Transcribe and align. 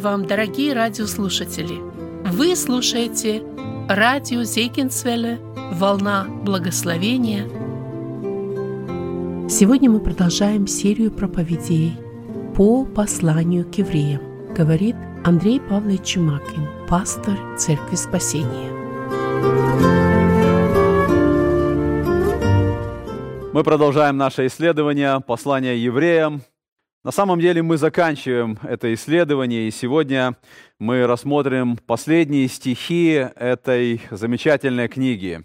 Вам, 0.00 0.24
дорогие 0.24 0.72
радиослушатели! 0.72 1.78
Вы 2.24 2.56
слушаете 2.56 3.42
радио 3.86 4.44
Зейкинсвелле 4.44 5.38
«Волна 5.74 6.24
благословения». 6.42 7.46
Сегодня 9.50 9.90
мы 9.90 10.00
продолжаем 10.00 10.66
серию 10.66 11.10
проповедей 11.10 11.98
по 12.56 12.86
посланию 12.86 13.70
к 13.70 13.74
евреям, 13.74 14.22
говорит 14.54 14.96
Андрей 15.22 15.60
Павлович 15.60 16.14
Чумакин, 16.14 16.66
пастор 16.88 17.36
Церкви 17.58 17.96
Спасения. 17.96 18.70
Мы 23.52 23.62
продолжаем 23.62 24.16
наше 24.16 24.46
исследование 24.46 25.20
послания 25.20 25.76
евреям. 25.76 26.40
На 27.02 27.12
самом 27.12 27.40
деле 27.40 27.62
мы 27.62 27.78
заканчиваем 27.78 28.58
это 28.62 28.92
исследование, 28.92 29.68
и 29.68 29.70
сегодня 29.70 30.36
мы 30.78 31.06
рассмотрим 31.06 31.78
последние 31.78 32.46
стихи 32.46 33.26
этой 33.36 34.02
замечательной 34.10 34.86
книги. 34.86 35.42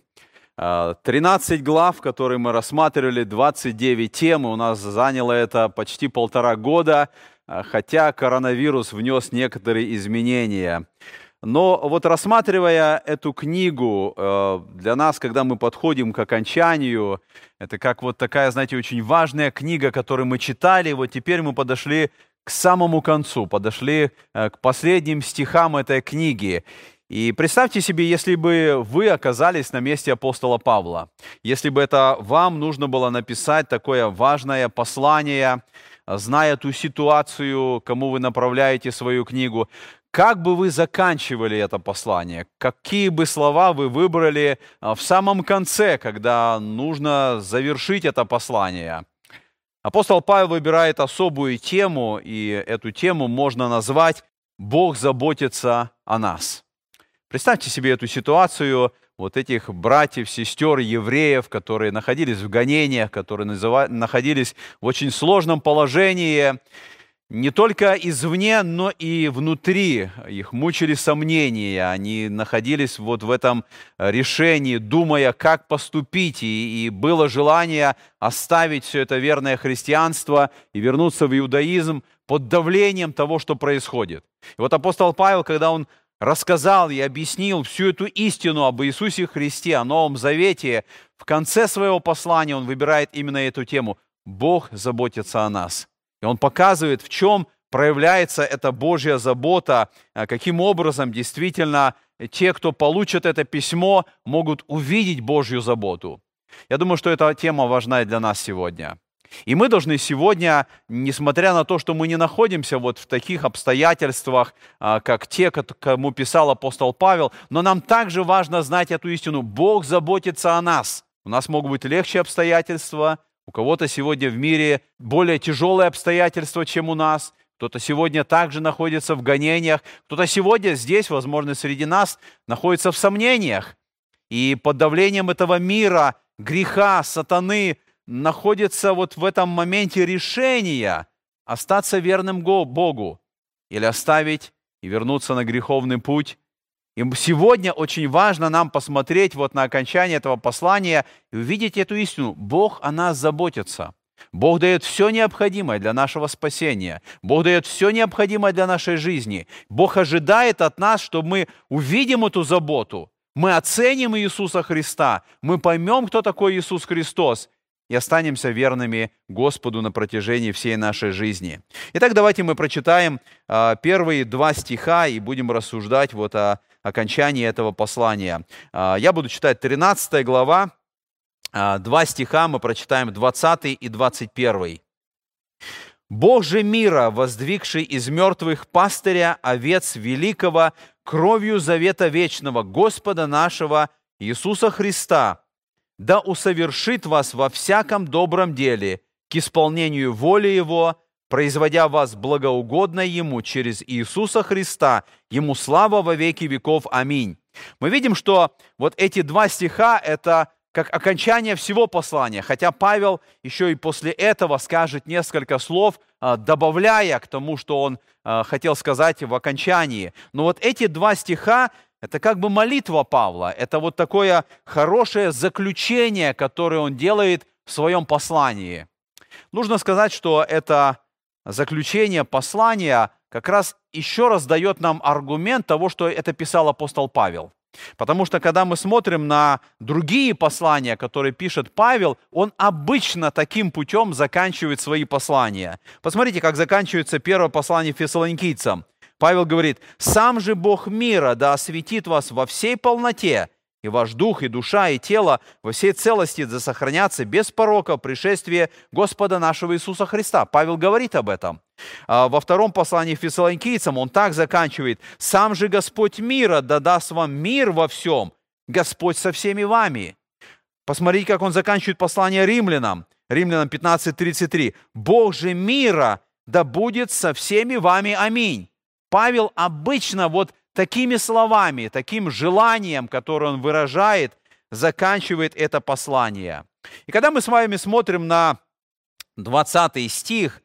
13 0.58 0.58
а, 0.58 1.63
глав, 1.63 2.02
которые 2.02 2.40
мы 2.40 2.52
рассматривали, 2.52 3.23
29 3.23 4.12
тем, 4.12 4.44
у 4.44 4.58
нас 4.58 4.80
заняло 4.80 5.32
это 5.32 5.70
почти 5.70 6.10
полтора 6.10 6.58
года, 6.58 7.08
а, 7.48 7.63
хотя 7.63 8.12
коронавирус 8.12 8.91
внес 8.91 9.32
некоторые 9.32 9.96
изменения. 9.96 10.88
Но 11.45 11.80
вот 11.84 12.08
рассматривая 12.08 13.04
эту 13.05 13.31
книгу, 13.31 14.16
э, 14.17 14.59
для 14.73 14.95
нас, 14.95 15.20
когда 15.20 15.44
мы 15.44 15.58
подходим 15.58 16.12
к 16.12 16.18
окончанию, 16.18 17.21
это 17.59 17.77
как 17.77 18.02
вот 18.02 18.18
такая, 18.18 18.49
знаете, 18.49 18.76
очень 18.76 19.04
важная 19.04 19.52
книга, 19.52 19.91
которую 19.91 20.26
мы 20.26 20.40
читали, 20.40 20.91
вот 20.94 21.12
теперь 21.12 21.44
мы 21.44 21.54
подошли 21.54 22.09
к 22.44 22.49
самому 22.49 23.04
концу, 23.04 23.46
подошли 23.46 24.10
э, 24.34 24.49
к 24.49 24.57
последним 24.60 25.21
стихам 25.21 25.77
этой 25.77 26.01
книги. 26.01 26.63
И 27.10 27.32
представьте 27.32 27.79
себе, 27.79 28.10
если 28.10 28.34
бы 28.34 28.84
вы 28.84 29.10
оказались 29.10 29.71
на 29.71 29.79
месте 29.79 30.13
апостола 30.13 30.57
Павла, 30.57 31.12
если 31.43 31.70
бы 31.70 31.79
это 31.79 32.18
вам 32.21 32.60
нужно 32.60 32.88
было 32.88 33.12
написать 33.12 33.70
такое 33.70 34.07
важное 34.07 34.68
послание, 34.70 35.62
зная 36.07 36.57
ту 36.57 36.71
ситуацию, 36.71 37.82
кому 37.82 38.10
вы 38.10 38.20
направляете 38.20 38.91
свою 38.91 39.26
книгу, 39.26 39.70
как 40.16 40.41
бы 40.41 40.55
вы 40.55 40.71
заканчивали 40.71 41.58
это 41.58 41.77
послание, 41.77 42.48
какие 42.58 43.10
бы 43.10 43.26
слова 43.26 43.74
вы 43.74 43.90
выбрали 43.90 44.60
а, 44.80 44.96
в 44.96 45.02
самом 45.02 45.44
конце, 45.44 45.98
когда 45.98 46.57
нужно 46.62 47.41
завершить 47.41 48.05
это 48.05 48.24
послание. 48.24 49.04
Апостол 49.84 50.22
Павел 50.22 50.48
выбирает 50.48 51.02
особую 51.02 51.57
тему, 51.57 52.18
и 52.24 52.48
эту 52.66 52.91
тему 52.91 53.27
можно 53.27 53.68
назвать 53.68 54.24
«Бог 54.57 54.96
заботится 54.96 55.91
о 56.05 56.18
нас». 56.18 56.63
Представьте 57.27 57.70
себе 57.70 57.91
эту 57.91 58.07
ситуацию 58.07 58.94
вот 59.18 59.35
этих 59.35 59.70
братьев, 59.70 60.29
сестер, 60.29 60.77
евреев, 60.77 61.50
которые 61.50 61.91
находились 61.91 62.38
в 62.38 62.48
гонениях, 62.48 63.12
которые 63.12 63.48
находились 63.90 64.56
в 64.79 64.85
очень 64.85 65.12
сложном 65.12 65.59
положении, 65.59 66.53
не 67.29 67.50
только 67.50 67.94
извне, 67.94 68.62
но 68.62 68.91
и 68.91 69.29
внутри 69.29 70.12
их 70.29 70.53
мучили 70.53 70.94
сомнения. 70.94 71.90
Они 71.90 72.29
находились 72.29 73.00
вот 73.00 73.23
в 73.23 73.31
этом 73.31 73.66
решении, 73.97 74.78
думая, 74.78 75.34
как 75.34 75.67
поступить. 75.67 76.44
И, 76.44 76.85
и 76.85 76.90
было 76.90 77.28
желание 77.28 77.95
оставить 78.19 78.84
все 78.84 79.01
это 79.01 79.17
верное 79.17 79.57
христианство 79.57 80.51
и 80.73 80.79
вернуться 80.79 81.25
в 81.25 81.35
иудаизм 81.35 82.03
под 82.28 82.47
давлением 82.47 83.12
того, 83.12 83.39
что 83.39 83.56
происходит. 83.56 84.23
И 84.57 84.62
вот 84.62 84.73
апостол 84.73 85.12
Павел, 85.13 85.44
когда 85.44 85.72
он 85.72 85.88
рассказал 86.19 86.91
и 86.91 87.00
объяснил 87.00 87.63
всю 87.63 87.89
эту 87.89 88.05
истину 88.05 88.66
об 88.66 88.83
Иисусе 88.83 89.25
Христе, 89.25 89.77
о 89.77 89.83
Новом 89.83 90.16
Завете, 90.16 90.85
в 91.17 91.25
конце 91.25 91.67
своего 91.67 92.00
послания 92.00 92.55
он 92.55 92.66
выбирает 92.66 93.09
именно 93.13 93.38
эту 93.38 93.66
тему. 93.66 93.97
Бог 94.25 94.69
заботится 94.71 95.41
о 95.41 95.50
нас. 95.50 95.88
Он 96.25 96.38
показывает, 96.38 97.02
в 97.02 97.09
чем 97.09 97.47
проявляется 97.72 98.44
эта 98.44 98.72
Божья 98.72 99.18
забота, 99.18 99.90
а 100.13 100.28
каким 100.28 100.62
образом 100.62 101.12
действительно 101.12 101.96
те, 102.31 102.53
кто 102.53 102.72
получат 102.72 103.25
это 103.25 103.44
письмо, 103.44 104.06
могут 104.25 104.63
увидеть 104.68 105.22
Божью 105.22 105.62
заботу. 105.62 106.22
Я 106.69 106.78
думаю, 106.78 106.97
что 106.97 107.09
эта 107.09 107.34
тема 107.34 107.68
важна 107.68 108.06
для 108.06 108.19
нас 108.19 108.40
сегодня. 108.40 108.97
И 109.46 109.56
мы 109.56 109.68
должны 109.68 109.97
сегодня, 109.97 110.68
несмотря 110.88 111.53
на 111.53 111.66
то, 111.66 111.78
что 111.78 111.94
мы 111.94 112.08
не 112.08 112.16
находимся 112.16 112.78
вот 112.78 112.97
в 112.97 113.07
таких 113.07 113.44
обстоятельствах, 113.44 114.53
а, 114.80 115.00
как 115.02 115.28
те, 115.28 115.52
кому 115.52 116.12
писал 116.12 116.50
апостол 116.50 116.94
Павел, 116.94 117.34
но 117.50 117.62
нам 117.62 117.81
также 117.81 118.24
важно 118.24 118.62
знать 118.62 118.92
эту 118.92 119.09
истину. 119.09 119.42
Бог 119.42 119.84
заботится 119.84 120.56
о 120.56 120.62
нас. 120.62 121.03
У 121.25 121.30
нас 121.30 121.50
могут 121.50 121.72
быть 121.72 121.86
легче 121.86 122.22
обстоятельства, 122.22 123.19
у 123.47 123.51
кого-то 123.51 123.88
сегодня 123.88 124.29
в 124.29 124.38
мире 124.38 124.81
более 125.00 125.39
тяжелые 125.39 125.88
обстоятельства, 125.88 126.66
чем 126.66 126.89
у 126.89 126.95
нас. 126.95 127.33
Кто-то 127.57 127.79
сегодня 127.79 128.23
также 128.23 128.59
находится 128.59 129.16
в 129.16 129.22
гонениях. 129.22 129.81
Кто-то 130.07 130.28
сегодня 130.28 130.73
здесь, 130.73 131.09
возможно, 131.09 131.56
среди 131.56 131.85
нас 131.85 132.19
находится 132.47 132.91
в 132.91 132.97
сомнениях. 132.97 133.78
И 134.29 134.56
под 134.61 134.78
давлением 134.78 135.29
этого 135.29 135.59
мира, 135.59 136.16
греха, 136.38 137.03
сатаны 137.03 137.78
находится 138.07 138.94
вот 138.94 139.16
в 139.16 139.23
этом 139.23 139.50
моменте 139.50 140.06
решения 140.06 141.07
остаться 141.45 142.00
верным 142.00 142.41
Богу 142.44 143.22
или 143.69 143.85
оставить 143.85 144.53
и 144.81 144.88
вернуться 144.88 145.35
на 145.35 145.44
греховный 145.44 146.00
путь 146.00 146.38
и 146.95 147.03
сегодня 147.16 147.73
очень 147.73 148.07
важно 148.07 148.50
нам 148.50 148.69
посмотреть 148.69 149.35
вот 149.35 149.53
на 149.53 149.63
окончание 149.63 150.17
этого 150.17 150.38
послания 150.38 151.06
и 151.31 151.38
увидеть 151.38 151.78
эту 151.78 151.95
истину. 151.95 152.33
Бог 152.33 152.79
о 152.81 152.91
нас 152.91 153.17
заботится. 153.17 153.94
Бог 154.31 154.59
дает 154.59 154.83
все 154.83 155.09
необходимое 155.09 155.79
для 155.79 155.94
нашего 155.94 156.28
спасения. 156.28 157.01
Бог 157.22 157.44
дает 157.44 157.66
все 157.66 157.89
необходимое 157.89 158.53
для 158.53 158.66
нашей 158.66 158.95
жизни. 158.95 159.45
Бог 159.69 159.97
ожидает 159.97 160.61
от 160.61 160.79
нас, 160.79 161.01
чтобы 161.01 161.28
мы 161.28 161.47
увидим 161.69 162.25
эту 162.25 162.44
заботу. 162.44 163.12
Мы 163.35 163.56
оценим 163.56 164.16
Иисуса 164.16 164.63
Христа. 164.63 165.23
Мы 165.41 165.59
поймем, 165.59 166.07
кто 166.07 166.22
такой 166.22 166.57
Иисус 166.57 166.85
Христос. 166.85 167.50
И 167.89 167.95
останемся 167.95 168.50
верными 168.50 169.12
Господу 169.27 169.81
на 169.81 169.91
протяжении 169.91 170.51
всей 170.51 170.75
нашей 170.75 171.12
жизни. 171.12 171.59
Итак, 171.94 172.13
давайте 172.16 172.41
мы 172.41 172.56
прочитаем 172.56 173.19
а, 173.47 173.75
первые 173.75 174.25
два 174.25 174.53
стиха 174.53 175.06
и 175.06 175.19
будем 175.19 175.51
рассуждать 175.51 176.13
вот 176.13 176.33
о 176.33 176.62
окончании 176.85 177.46
этого 177.46 177.72
послания. 177.72 178.46
А, 178.72 178.96
я 178.96 179.12
буду 179.12 179.28
читать 179.28 179.59
13 179.59 180.23
глава, 180.23 180.72
а, 181.51 181.79
два 181.79 182.06
стиха, 182.06 182.47
мы 182.47 182.59
прочитаем 182.59 183.12
20 183.12 183.66
и 183.66 183.90
21. 183.90 184.81
«Бог 186.09 186.44
же 186.44 186.62
мира, 186.62 187.09
воздвигший 187.09 187.81
из 187.81 188.07
мертвых 188.09 188.68
пастыря 188.68 189.40
овец 189.41 189.95
великого, 189.95 190.74
кровью 191.03 191.59
завета 191.59 192.07
вечного 192.07 192.62
Господа 192.62 193.25
нашего 193.25 193.90
Иисуса 194.19 194.69
Христа, 194.69 195.44
да 195.97 196.19
усовершит 196.19 197.07
вас 197.07 197.34
во 197.34 197.50
всяком 197.50 198.07
добром 198.07 198.53
деле, 198.53 199.01
к 199.29 199.35
исполнению 199.35 200.13
воли 200.13 200.50
Его, 200.50 201.01
производя 201.30 201.88
вас 201.88 202.16
благоугодно 202.16 203.02
Ему 203.02 203.41
через 203.41 203.84
Иисуса 203.86 204.44
Христа, 204.44 205.03
Ему 205.30 205.56
слава 205.56 206.02
во 206.02 206.16
веки 206.16 206.46
веков. 206.46 206.86
Аминь. 206.91 207.38
Мы 207.80 207.90
видим, 207.90 208.16
что 208.16 208.56
вот 208.78 208.94
эти 208.97 209.22
два 209.22 209.47
стиха– 209.47 210.00
это 210.03 210.50
как 210.72 210.94
окончание 210.94 211.56
всего 211.56 211.88
послания, 211.88 212.41
хотя 212.41 212.74
Павел 212.74 213.22
еще 213.44 213.72
и 213.72 213.75
после 213.75 214.12
этого 214.12 214.58
скажет 214.58 215.08
несколько 215.08 215.57
слов, 215.57 216.01
а, 216.19 216.36
добавляя 216.36 217.18
к 217.19 217.28
тому, 217.28 217.56
что 217.56 217.81
он 217.81 217.98
а, 218.25 218.44
хотел 218.44 218.75
сказать 218.75 219.24
в 219.24 219.33
окончании. 219.33 220.13
Но 220.33 220.44
вот 220.44 220.60
эти 220.60 220.88
два 220.88 221.16
стиха– 221.16 221.71
это 222.01 222.19
как 222.19 222.39
бы 222.39 222.50
молитва 222.50 223.04
Павла, 223.04 223.51
это 223.51 223.80
вот 223.80 223.95
такое 223.95 224.44
хорошее 224.66 225.31
заключение, 225.31 226.33
которое 226.33 226.81
он 226.81 226.98
делает 226.98 227.48
в 227.66 227.71
своем 227.71 228.06
послании. 228.06 228.88
Нужно 229.54 229.78
сказать, 229.78 230.12
что 230.12 230.45
это 230.48 231.00
заключение 231.45 232.24
послания 232.24 233.12
как 233.30 233.50
раз 233.50 233.75
еще 233.94 234.27
раз 234.30 234.45
дает 234.45 234.80
нам 234.80 235.01
аргумент 235.03 235.65
того, 235.65 235.89
что 235.89 236.07
это 236.07 236.33
писал 236.33 236.69
апостол 236.69 237.09
Павел. 237.09 237.51
Потому 237.97 238.25
что 238.25 238.39
когда 238.39 238.65
мы 238.65 238.77
смотрим 238.77 239.27
на 239.27 239.59
другие 239.80 240.33
послания, 240.33 240.95
которые 240.95 241.33
пишет 241.33 241.74
Павел, 241.74 242.18
он 242.31 242.53
обычно 242.57 243.31
таким 243.31 243.71
путем 243.71 244.13
заканчивает 244.13 244.80
свои 244.80 245.03
послания. 245.03 245.80
Посмотрите, 246.01 246.42
как 246.42 246.56
заканчивается 246.56 247.19
первое 247.19 247.50
послание 247.50 247.94
фессалоникийцам. 247.94 248.86
Павел 249.18 249.45
говорит, 249.45 249.80
«Сам 249.97 250.39
же 250.39 250.56
Бог 250.56 250.88
мира 250.88 251.36
да 251.36 251.53
осветит 251.53 252.07
вас 252.07 252.31
во 252.31 252.45
всей 252.45 252.75
полноте, 252.75 253.50
и 253.85 253.87
ваш 253.87 254.13
дух, 254.13 254.41
и 254.41 254.47
душа, 254.47 254.89
и 254.89 254.97
тело 254.97 255.39
во 255.61 255.71
всей 255.71 255.91
целости 255.93 256.43
да 256.43 256.59
сохранятся 256.59 257.23
без 257.23 257.51
порока 257.51 257.97
в 257.97 257.99
пришествии 257.99 258.69
Господа 258.91 259.37
нашего 259.37 259.75
Иисуса 259.75 260.07
Христа. 260.07 260.45
Павел 260.45 260.75
говорит 260.75 261.13
об 261.13 261.29
этом. 261.29 261.61
А 262.07 262.27
во 262.27 262.41
втором 262.41 262.71
послании 262.71 263.13
фессалоникийцам 263.13 263.99
он 263.99 264.09
так 264.09 264.33
заканчивает. 264.33 264.99
«Сам 265.19 265.53
же 265.53 265.67
Господь 265.67 266.19
мира 266.19 266.61
да 266.61 266.79
даст 266.79 267.11
вам 267.11 267.33
мир 267.33 267.71
во 267.71 267.87
всем, 267.87 268.33
Господь 268.67 269.17
со 269.17 269.31
всеми 269.31 269.61
вами». 269.61 270.17
Посмотрите, 270.87 271.27
как 271.27 271.43
он 271.43 271.51
заканчивает 271.51 271.99
послание 271.99 272.45
римлянам. 272.45 273.05
Римлянам 273.29 273.67
15.33. 273.67 274.73
«Бог 274.95 275.35
же 275.35 275.53
мира 275.53 276.21
да 276.47 276.63
будет 276.63 277.11
со 277.11 277.35
всеми 277.35 277.75
вами. 277.75 278.13
Аминь». 278.13 278.69
Павел 279.11 279.51
обычно 279.55 280.27
вот 280.27 280.53
такими 280.75 281.16
словами, 281.16 281.88
таким 281.88 282.30
желанием, 282.30 283.07
которое 283.07 283.54
он 283.54 283.62
выражает, 283.62 284.38
заканчивает 284.72 285.56
это 285.56 285.81
послание. 285.81 286.66
И 287.07 287.12
когда 287.12 287.31
мы 287.31 287.42
с 287.42 287.48
вами 287.48 287.77
смотрим 287.77 288.27
на 288.27 288.60
20 289.38 290.12
стих, 290.12 290.62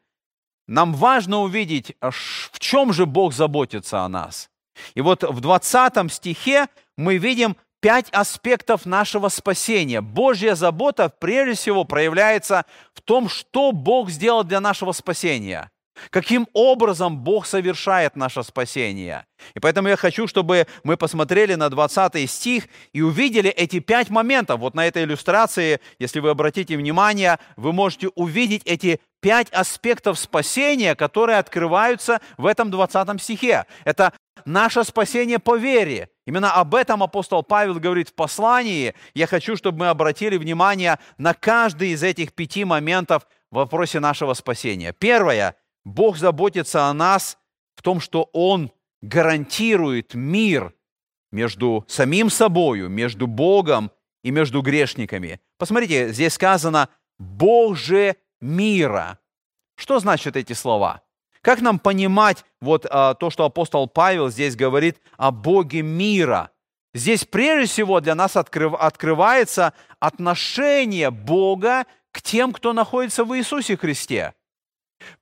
нам 0.67 0.93
важно 0.93 1.39
увидеть, 1.39 1.95
в 1.99 2.59
чем 2.59 2.93
же 2.93 3.05
Бог 3.05 3.33
заботится 3.33 4.01
о 4.01 4.09
нас. 4.09 4.49
И 4.93 5.01
вот 5.01 5.23
в 5.23 5.39
20 5.39 6.11
стихе 6.11 6.67
мы 6.97 7.17
видим 7.17 7.55
пять 7.79 8.09
аспектов 8.11 8.85
нашего 8.85 9.29
спасения. 9.29 10.01
Божья 10.01 10.55
забота 10.55 11.09
прежде 11.09 11.55
всего 11.55 11.83
проявляется 11.83 12.65
в 12.93 13.01
том, 13.01 13.27
что 13.27 13.71
Бог 13.71 14.09
сделал 14.09 14.43
для 14.43 14.59
нашего 14.59 14.91
спасения. 14.91 15.71
Каким 16.09 16.47
образом 16.53 17.17
Бог 17.17 17.45
совершает 17.45 18.15
наше 18.15 18.43
спасение. 18.43 19.25
И 19.55 19.59
поэтому 19.59 19.89
я 19.89 19.97
хочу, 19.97 20.27
чтобы 20.27 20.67
мы 20.83 20.97
посмотрели 20.97 21.55
на 21.55 21.69
20 21.69 22.29
стих 22.29 22.67
и 22.93 23.01
увидели 23.01 23.49
эти 23.49 23.79
пять 23.79 24.09
моментов. 24.09 24.59
Вот 24.59 24.73
на 24.73 24.87
этой 24.87 25.03
иллюстрации, 25.03 25.79
если 25.99 26.19
вы 26.19 26.29
обратите 26.29 26.77
внимание, 26.77 27.39
вы 27.57 27.73
можете 27.73 28.09
увидеть 28.15 28.61
эти 28.65 28.99
пять 29.19 29.49
аспектов 29.51 30.17
спасения, 30.17 30.95
которые 30.95 31.37
открываются 31.37 32.21
в 32.37 32.45
этом 32.45 32.71
20 32.71 33.21
стихе. 33.21 33.65
Это 33.85 34.13
наше 34.45 34.83
спасение 34.83 35.39
по 35.39 35.55
вере. 35.55 36.09
Именно 36.25 36.53
об 36.53 36.75
этом 36.75 37.03
апостол 37.03 37.43
Павел 37.43 37.75
говорит 37.75 38.09
в 38.09 38.13
послании. 38.13 38.95
Я 39.13 39.27
хочу, 39.27 39.55
чтобы 39.55 39.79
мы 39.79 39.87
обратили 39.89 40.37
внимание 40.37 40.99
на 41.17 41.33
каждый 41.33 41.89
из 41.89 42.03
этих 42.03 42.33
пяти 42.33 42.65
моментов 42.65 43.27
в 43.51 43.55
вопросе 43.55 43.99
нашего 43.99 44.33
спасения. 44.33 44.93
Первое. 44.93 45.55
Бог 45.83 46.17
заботится 46.17 46.85
о 46.85 46.93
нас 46.93 47.37
в 47.75 47.81
том, 47.81 47.99
что 47.99 48.29
Он 48.33 48.71
гарантирует 49.01 50.13
мир 50.13 50.73
между 51.31 51.85
самим 51.87 52.29
собою, 52.29 52.89
между 52.89 53.27
Богом 53.27 53.91
и 54.23 54.31
между 54.31 54.61
грешниками. 54.61 55.39
Посмотрите, 55.57 56.11
здесь 56.13 56.33
сказано 56.33 56.89
«Бог 57.17 57.77
же 57.77 58.15
мира». 58.39 59.19
Что 59.75 59.99
значат 59.99 60.35
эти 60.35 60.53
слова? 60.53 61.01
Как 61.41 61.61
нам 61.61 61.79
понимать 61.79 62.45
вот 62.59 62.85
а, 62.89 63.15
то, 63.15 63.31
что 63.31 63.45
апостол 63.45 63.87
Павел 63.87 64.29
здесь 64.29 64.55
говорит 64.55 65.01
о 65.17 65.31
Боге 65.31 65.81
мира? 65.81 66.51
Здесь 66.93 67.25
прежде 67.25 67.67
всего 67.67 67.99
для 67.99 68.13
нас 68.13 68.35
открыв, 68.35 68.73
открывается 68.75 69.73
отношение 69.99 71.09
Бога 71.09 71.85
к 72.11 72.21
тем, 72.21 72.51
кто 72.51 72.73
находится 72.73 73.23
в 73.23 73.35
Иисусе 73.35 73.77
Христе. 73.77 74.35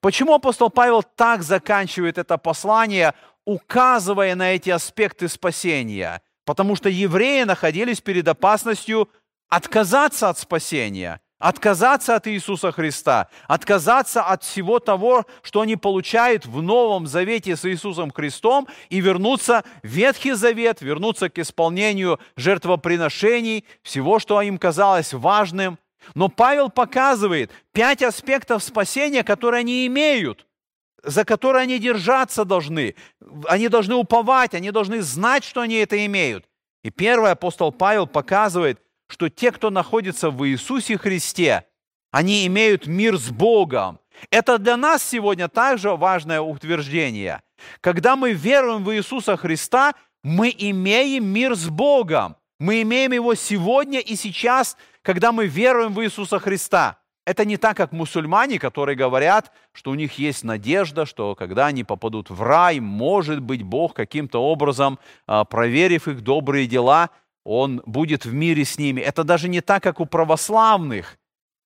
Почему 0.02 0.34
апостол 0.34 0.70
Павел 0.70 1.04
так 1.04 1.44
заканчивает 1.44 2.18
это 2.18 2.38
послание, 2.38 3.14
указывая 3.46 4.36
на 4.36 4.54
эти 4.54 4.70
аспекты 4.70 5.28
спасения? 5.28 6.22
Потому 6.46 6.76
что 6.76 6.90
евреи 6.90 7.44
находились 7.44 8.02
перед 8.02 8.28
опасностью 8.28 9.10
отказаться 9.50 10.30
от 10.30 10.38
спасения, 10.38 11.22
отказаться 11.40 12.16
от 12.16 12.28
Иисуса 12.28 12.72
Христа, 12.72 13.30
отказаться 13.48 14.24
от 14.24 14.44
всего 14.44 14.80
того, 14.80 15.26
что 15.42 15.62
они 15.62 15.76
получают 15.76 16.46
в 16.46 16.62
Новом 16.62 17.08
Завете 17.08 17.56
с 17.56 17.66
Иисусом 17.66 18.12
Христом 18.12 18.68
и 18.90 19.00
вернуться 19.00 19.64
в 19.84 19.88
Ветхий 19.88 20.34
Завет, 20.34 20.82
вернуться 20.82 21.30
к 21.30 21.40
исполнению 21.40 22.20
жертвоприношений, 22.36 23.66
всего, 23.82 24.20
что 24.20 24.42
им 24.42 24.58
казалось 24.58 25.14
важным– 25.14 25.78
но 26.16 26.30
Павел 26.30 26.70
показывает 26.70 27.52
пять 27.72 28.02
аспектов 28.04 28.64
спасения, 28.64 29.24
которые 29.24 29.60
они 29.60 29.86
имеют, 29.88 30.48
за 31.04 31.26
которые 31.26 31.64
они 31.64 31.80
держаться 31.80 32.46
должны. 32.46 32.96
Они 33.48 33.68
должны 33.68 33.96
уповать, 33.96 34.54
они 34.54 34.72
должны 34.72 35.02
знать, 35.02 35.44
что 35.44 35.62
они 35.62 35.76
это 35.76 36.06
имеют. 36.06 36.46
И 36.84 36.90
первый 36.90 37.32
апостол 37.32 37.72
Павел 37.72 38.08
показывает, 38.08 38.82
что 39.08 39.30
те, 39.30 39.52
кто 39.52 39.70
находится 39.70 40.30
в 40.30 40.48
Иисусе 40.48 40.98
Христе, 40.98 41.66
они 42.12 42.46
имеют 42.48 42.88
мир 42.88 43.18
с 43.18 43.30
Богом. 43.30 44.00
Это 44.30 44.58
для 44.58 44.78
нас 44.78 45.04
сегодня 45.04 45.48
также 45.48 45.96
важное 45.96 46.42
утверждение. 46.42 47.42
Когда 47.82 48.16
мы 48.16 48.34
веруем 48.34 48.84
в 48.84 48.94
Иисуса 48.94 49.38
Христа, 49.38 49.94
мы 50.24 50.54
имеем 50.58 51.26
мир 51.26 51.56
с 51.56 51.68
Богом. 51.68 52.36
Мы 52.60 52.82
имеем 52.82 53.14
его 53.14 53.36
сегодня 53.36 54.00
и 54.00 54.16
сейчас 54.16 54.76
когда 55.02 55.32
мы 55.32 55.48
веруем 55.48 55.94
в 55.94 56.04
Иисуса 56.04 56.40
Христа. 56.40 57.00
Это 57.26 57.46
не 57.46 57.58
так, 57.58 57.78
как 57.78 57.92
мусульмане, 57.92 58.58
которые 58.58 58.96
говорят, 58.96 59.52
что 59.72 59.92
у 59.92 59.96
них 59.96 60.18
есть 60.18 60.44
надежда, 60.44 61.06
что 61.06 61.36
когда 61.36 61.68
они 61.68 61.84
попадут 61.84 62.30
в 62.30 62.42
рай, 62.42 62.80
может 62.80 63.40
быть, 63.40 63.62
Бог 63.62 63.94
каким-то 63.94 64.42
образом, 64.42 64.98
а, 65.28 65.46
проверив 65.46 66.08
их 66.08 66.22
добрые 66.22 66.66
дела, 66.66 67.12
Он 67.44 67.82
будет 67.86 68.26
в 68.26 68.34
мире 68.34 68.66
с 68.66 68.78
ними. 68.78 69.02
Это 69.02 69.24
даже 69.24 69.48
не 69.48 69.62
так, 69.62 69.84
как 69.84 70.00
у 70.00 70.06
православных, 70.06 71.18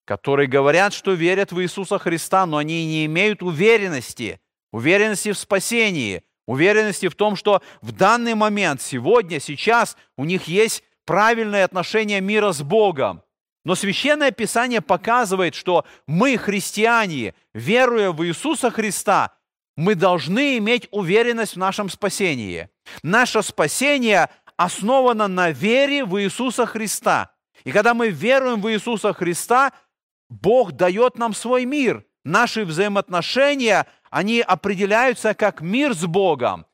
которые 0.06 0.48
говорят, 0.48 0.94
что 0.94 1.14
верят 1.14 1.52
в 1.52 1.62
Иисуса 1.62 1.98
Христа, 1.98 2.46
но 2.46 2.58
они 2.58 2.86
не 2.86 3.06
имеют 3.06 3.42
уверенности, 3.42 4.40
уверенности 4.72 5.32
в 5.32 5.38
спасении, 5.38 6.24
уверенности 6.46 7.08
в 7.08 7.16
том, 7.16 7.36
что 7.36 7.62
в 7.82 7.92
данный 7.94 8.36
момент, 8.36 8.82
сегодня, 8.82 9.40
сейчас 9.40 9.96
у 10.18 10.26
них 10.26 10.48
есть 10.48 10.84
правильное 11.06 11.66
отношение 11.66 12.22
мира 12.22 12.52
с 12.52 12.62
Богом. 12.62 13.24
Но 13.66 13.76
Священное 13.76 14.32
Писание 14.32 14.82
показывает, 14.82 15.56
что 15.56 15.86
мы, 16.06 16.38
христиане, 16.38 17.34
веруя 17.54 18.12
в 18.12 18.26
Иисуса 18.26 18.70
Христа, 18.70 19.32
мы 19.76 19.96
должны 19.96 20.58
иметь 20.58 20.88
уверенность 20.92 21.56
в 21.56 21.60
нашем 21.60 21.90
спасении. 21.90 22.70
Наше 23.02 23.42
спасение 23.42 24.30
основано 24.58 25.28
на 25.28 25.52
вере 25.52 26.04
в 26.04 26.22
Иисуса 26.22 26.66
Христа. 26.66 27.32
И 27.64 27.72
когда 27.72 27.94
мы 27.94 28.10
веруем 28.10 28.62
в 28.62 28.70
Иисуса 28.70 29.14
Христа, 29.14 29.72
Бог 30.30 30.74
дает 30.74 31.18
нам 31.18 31.34
свой 31.34 31.66
мир. 31.66 32.06
Наши 32.26 32.66
взаимоотношения, 32.66 33.88
они 34.10 34.42
определяются 34.42 35.34
как 35.34 35.62
мир 35.62 35.94
с 35.94 36.06
Богом. 36.06 36.66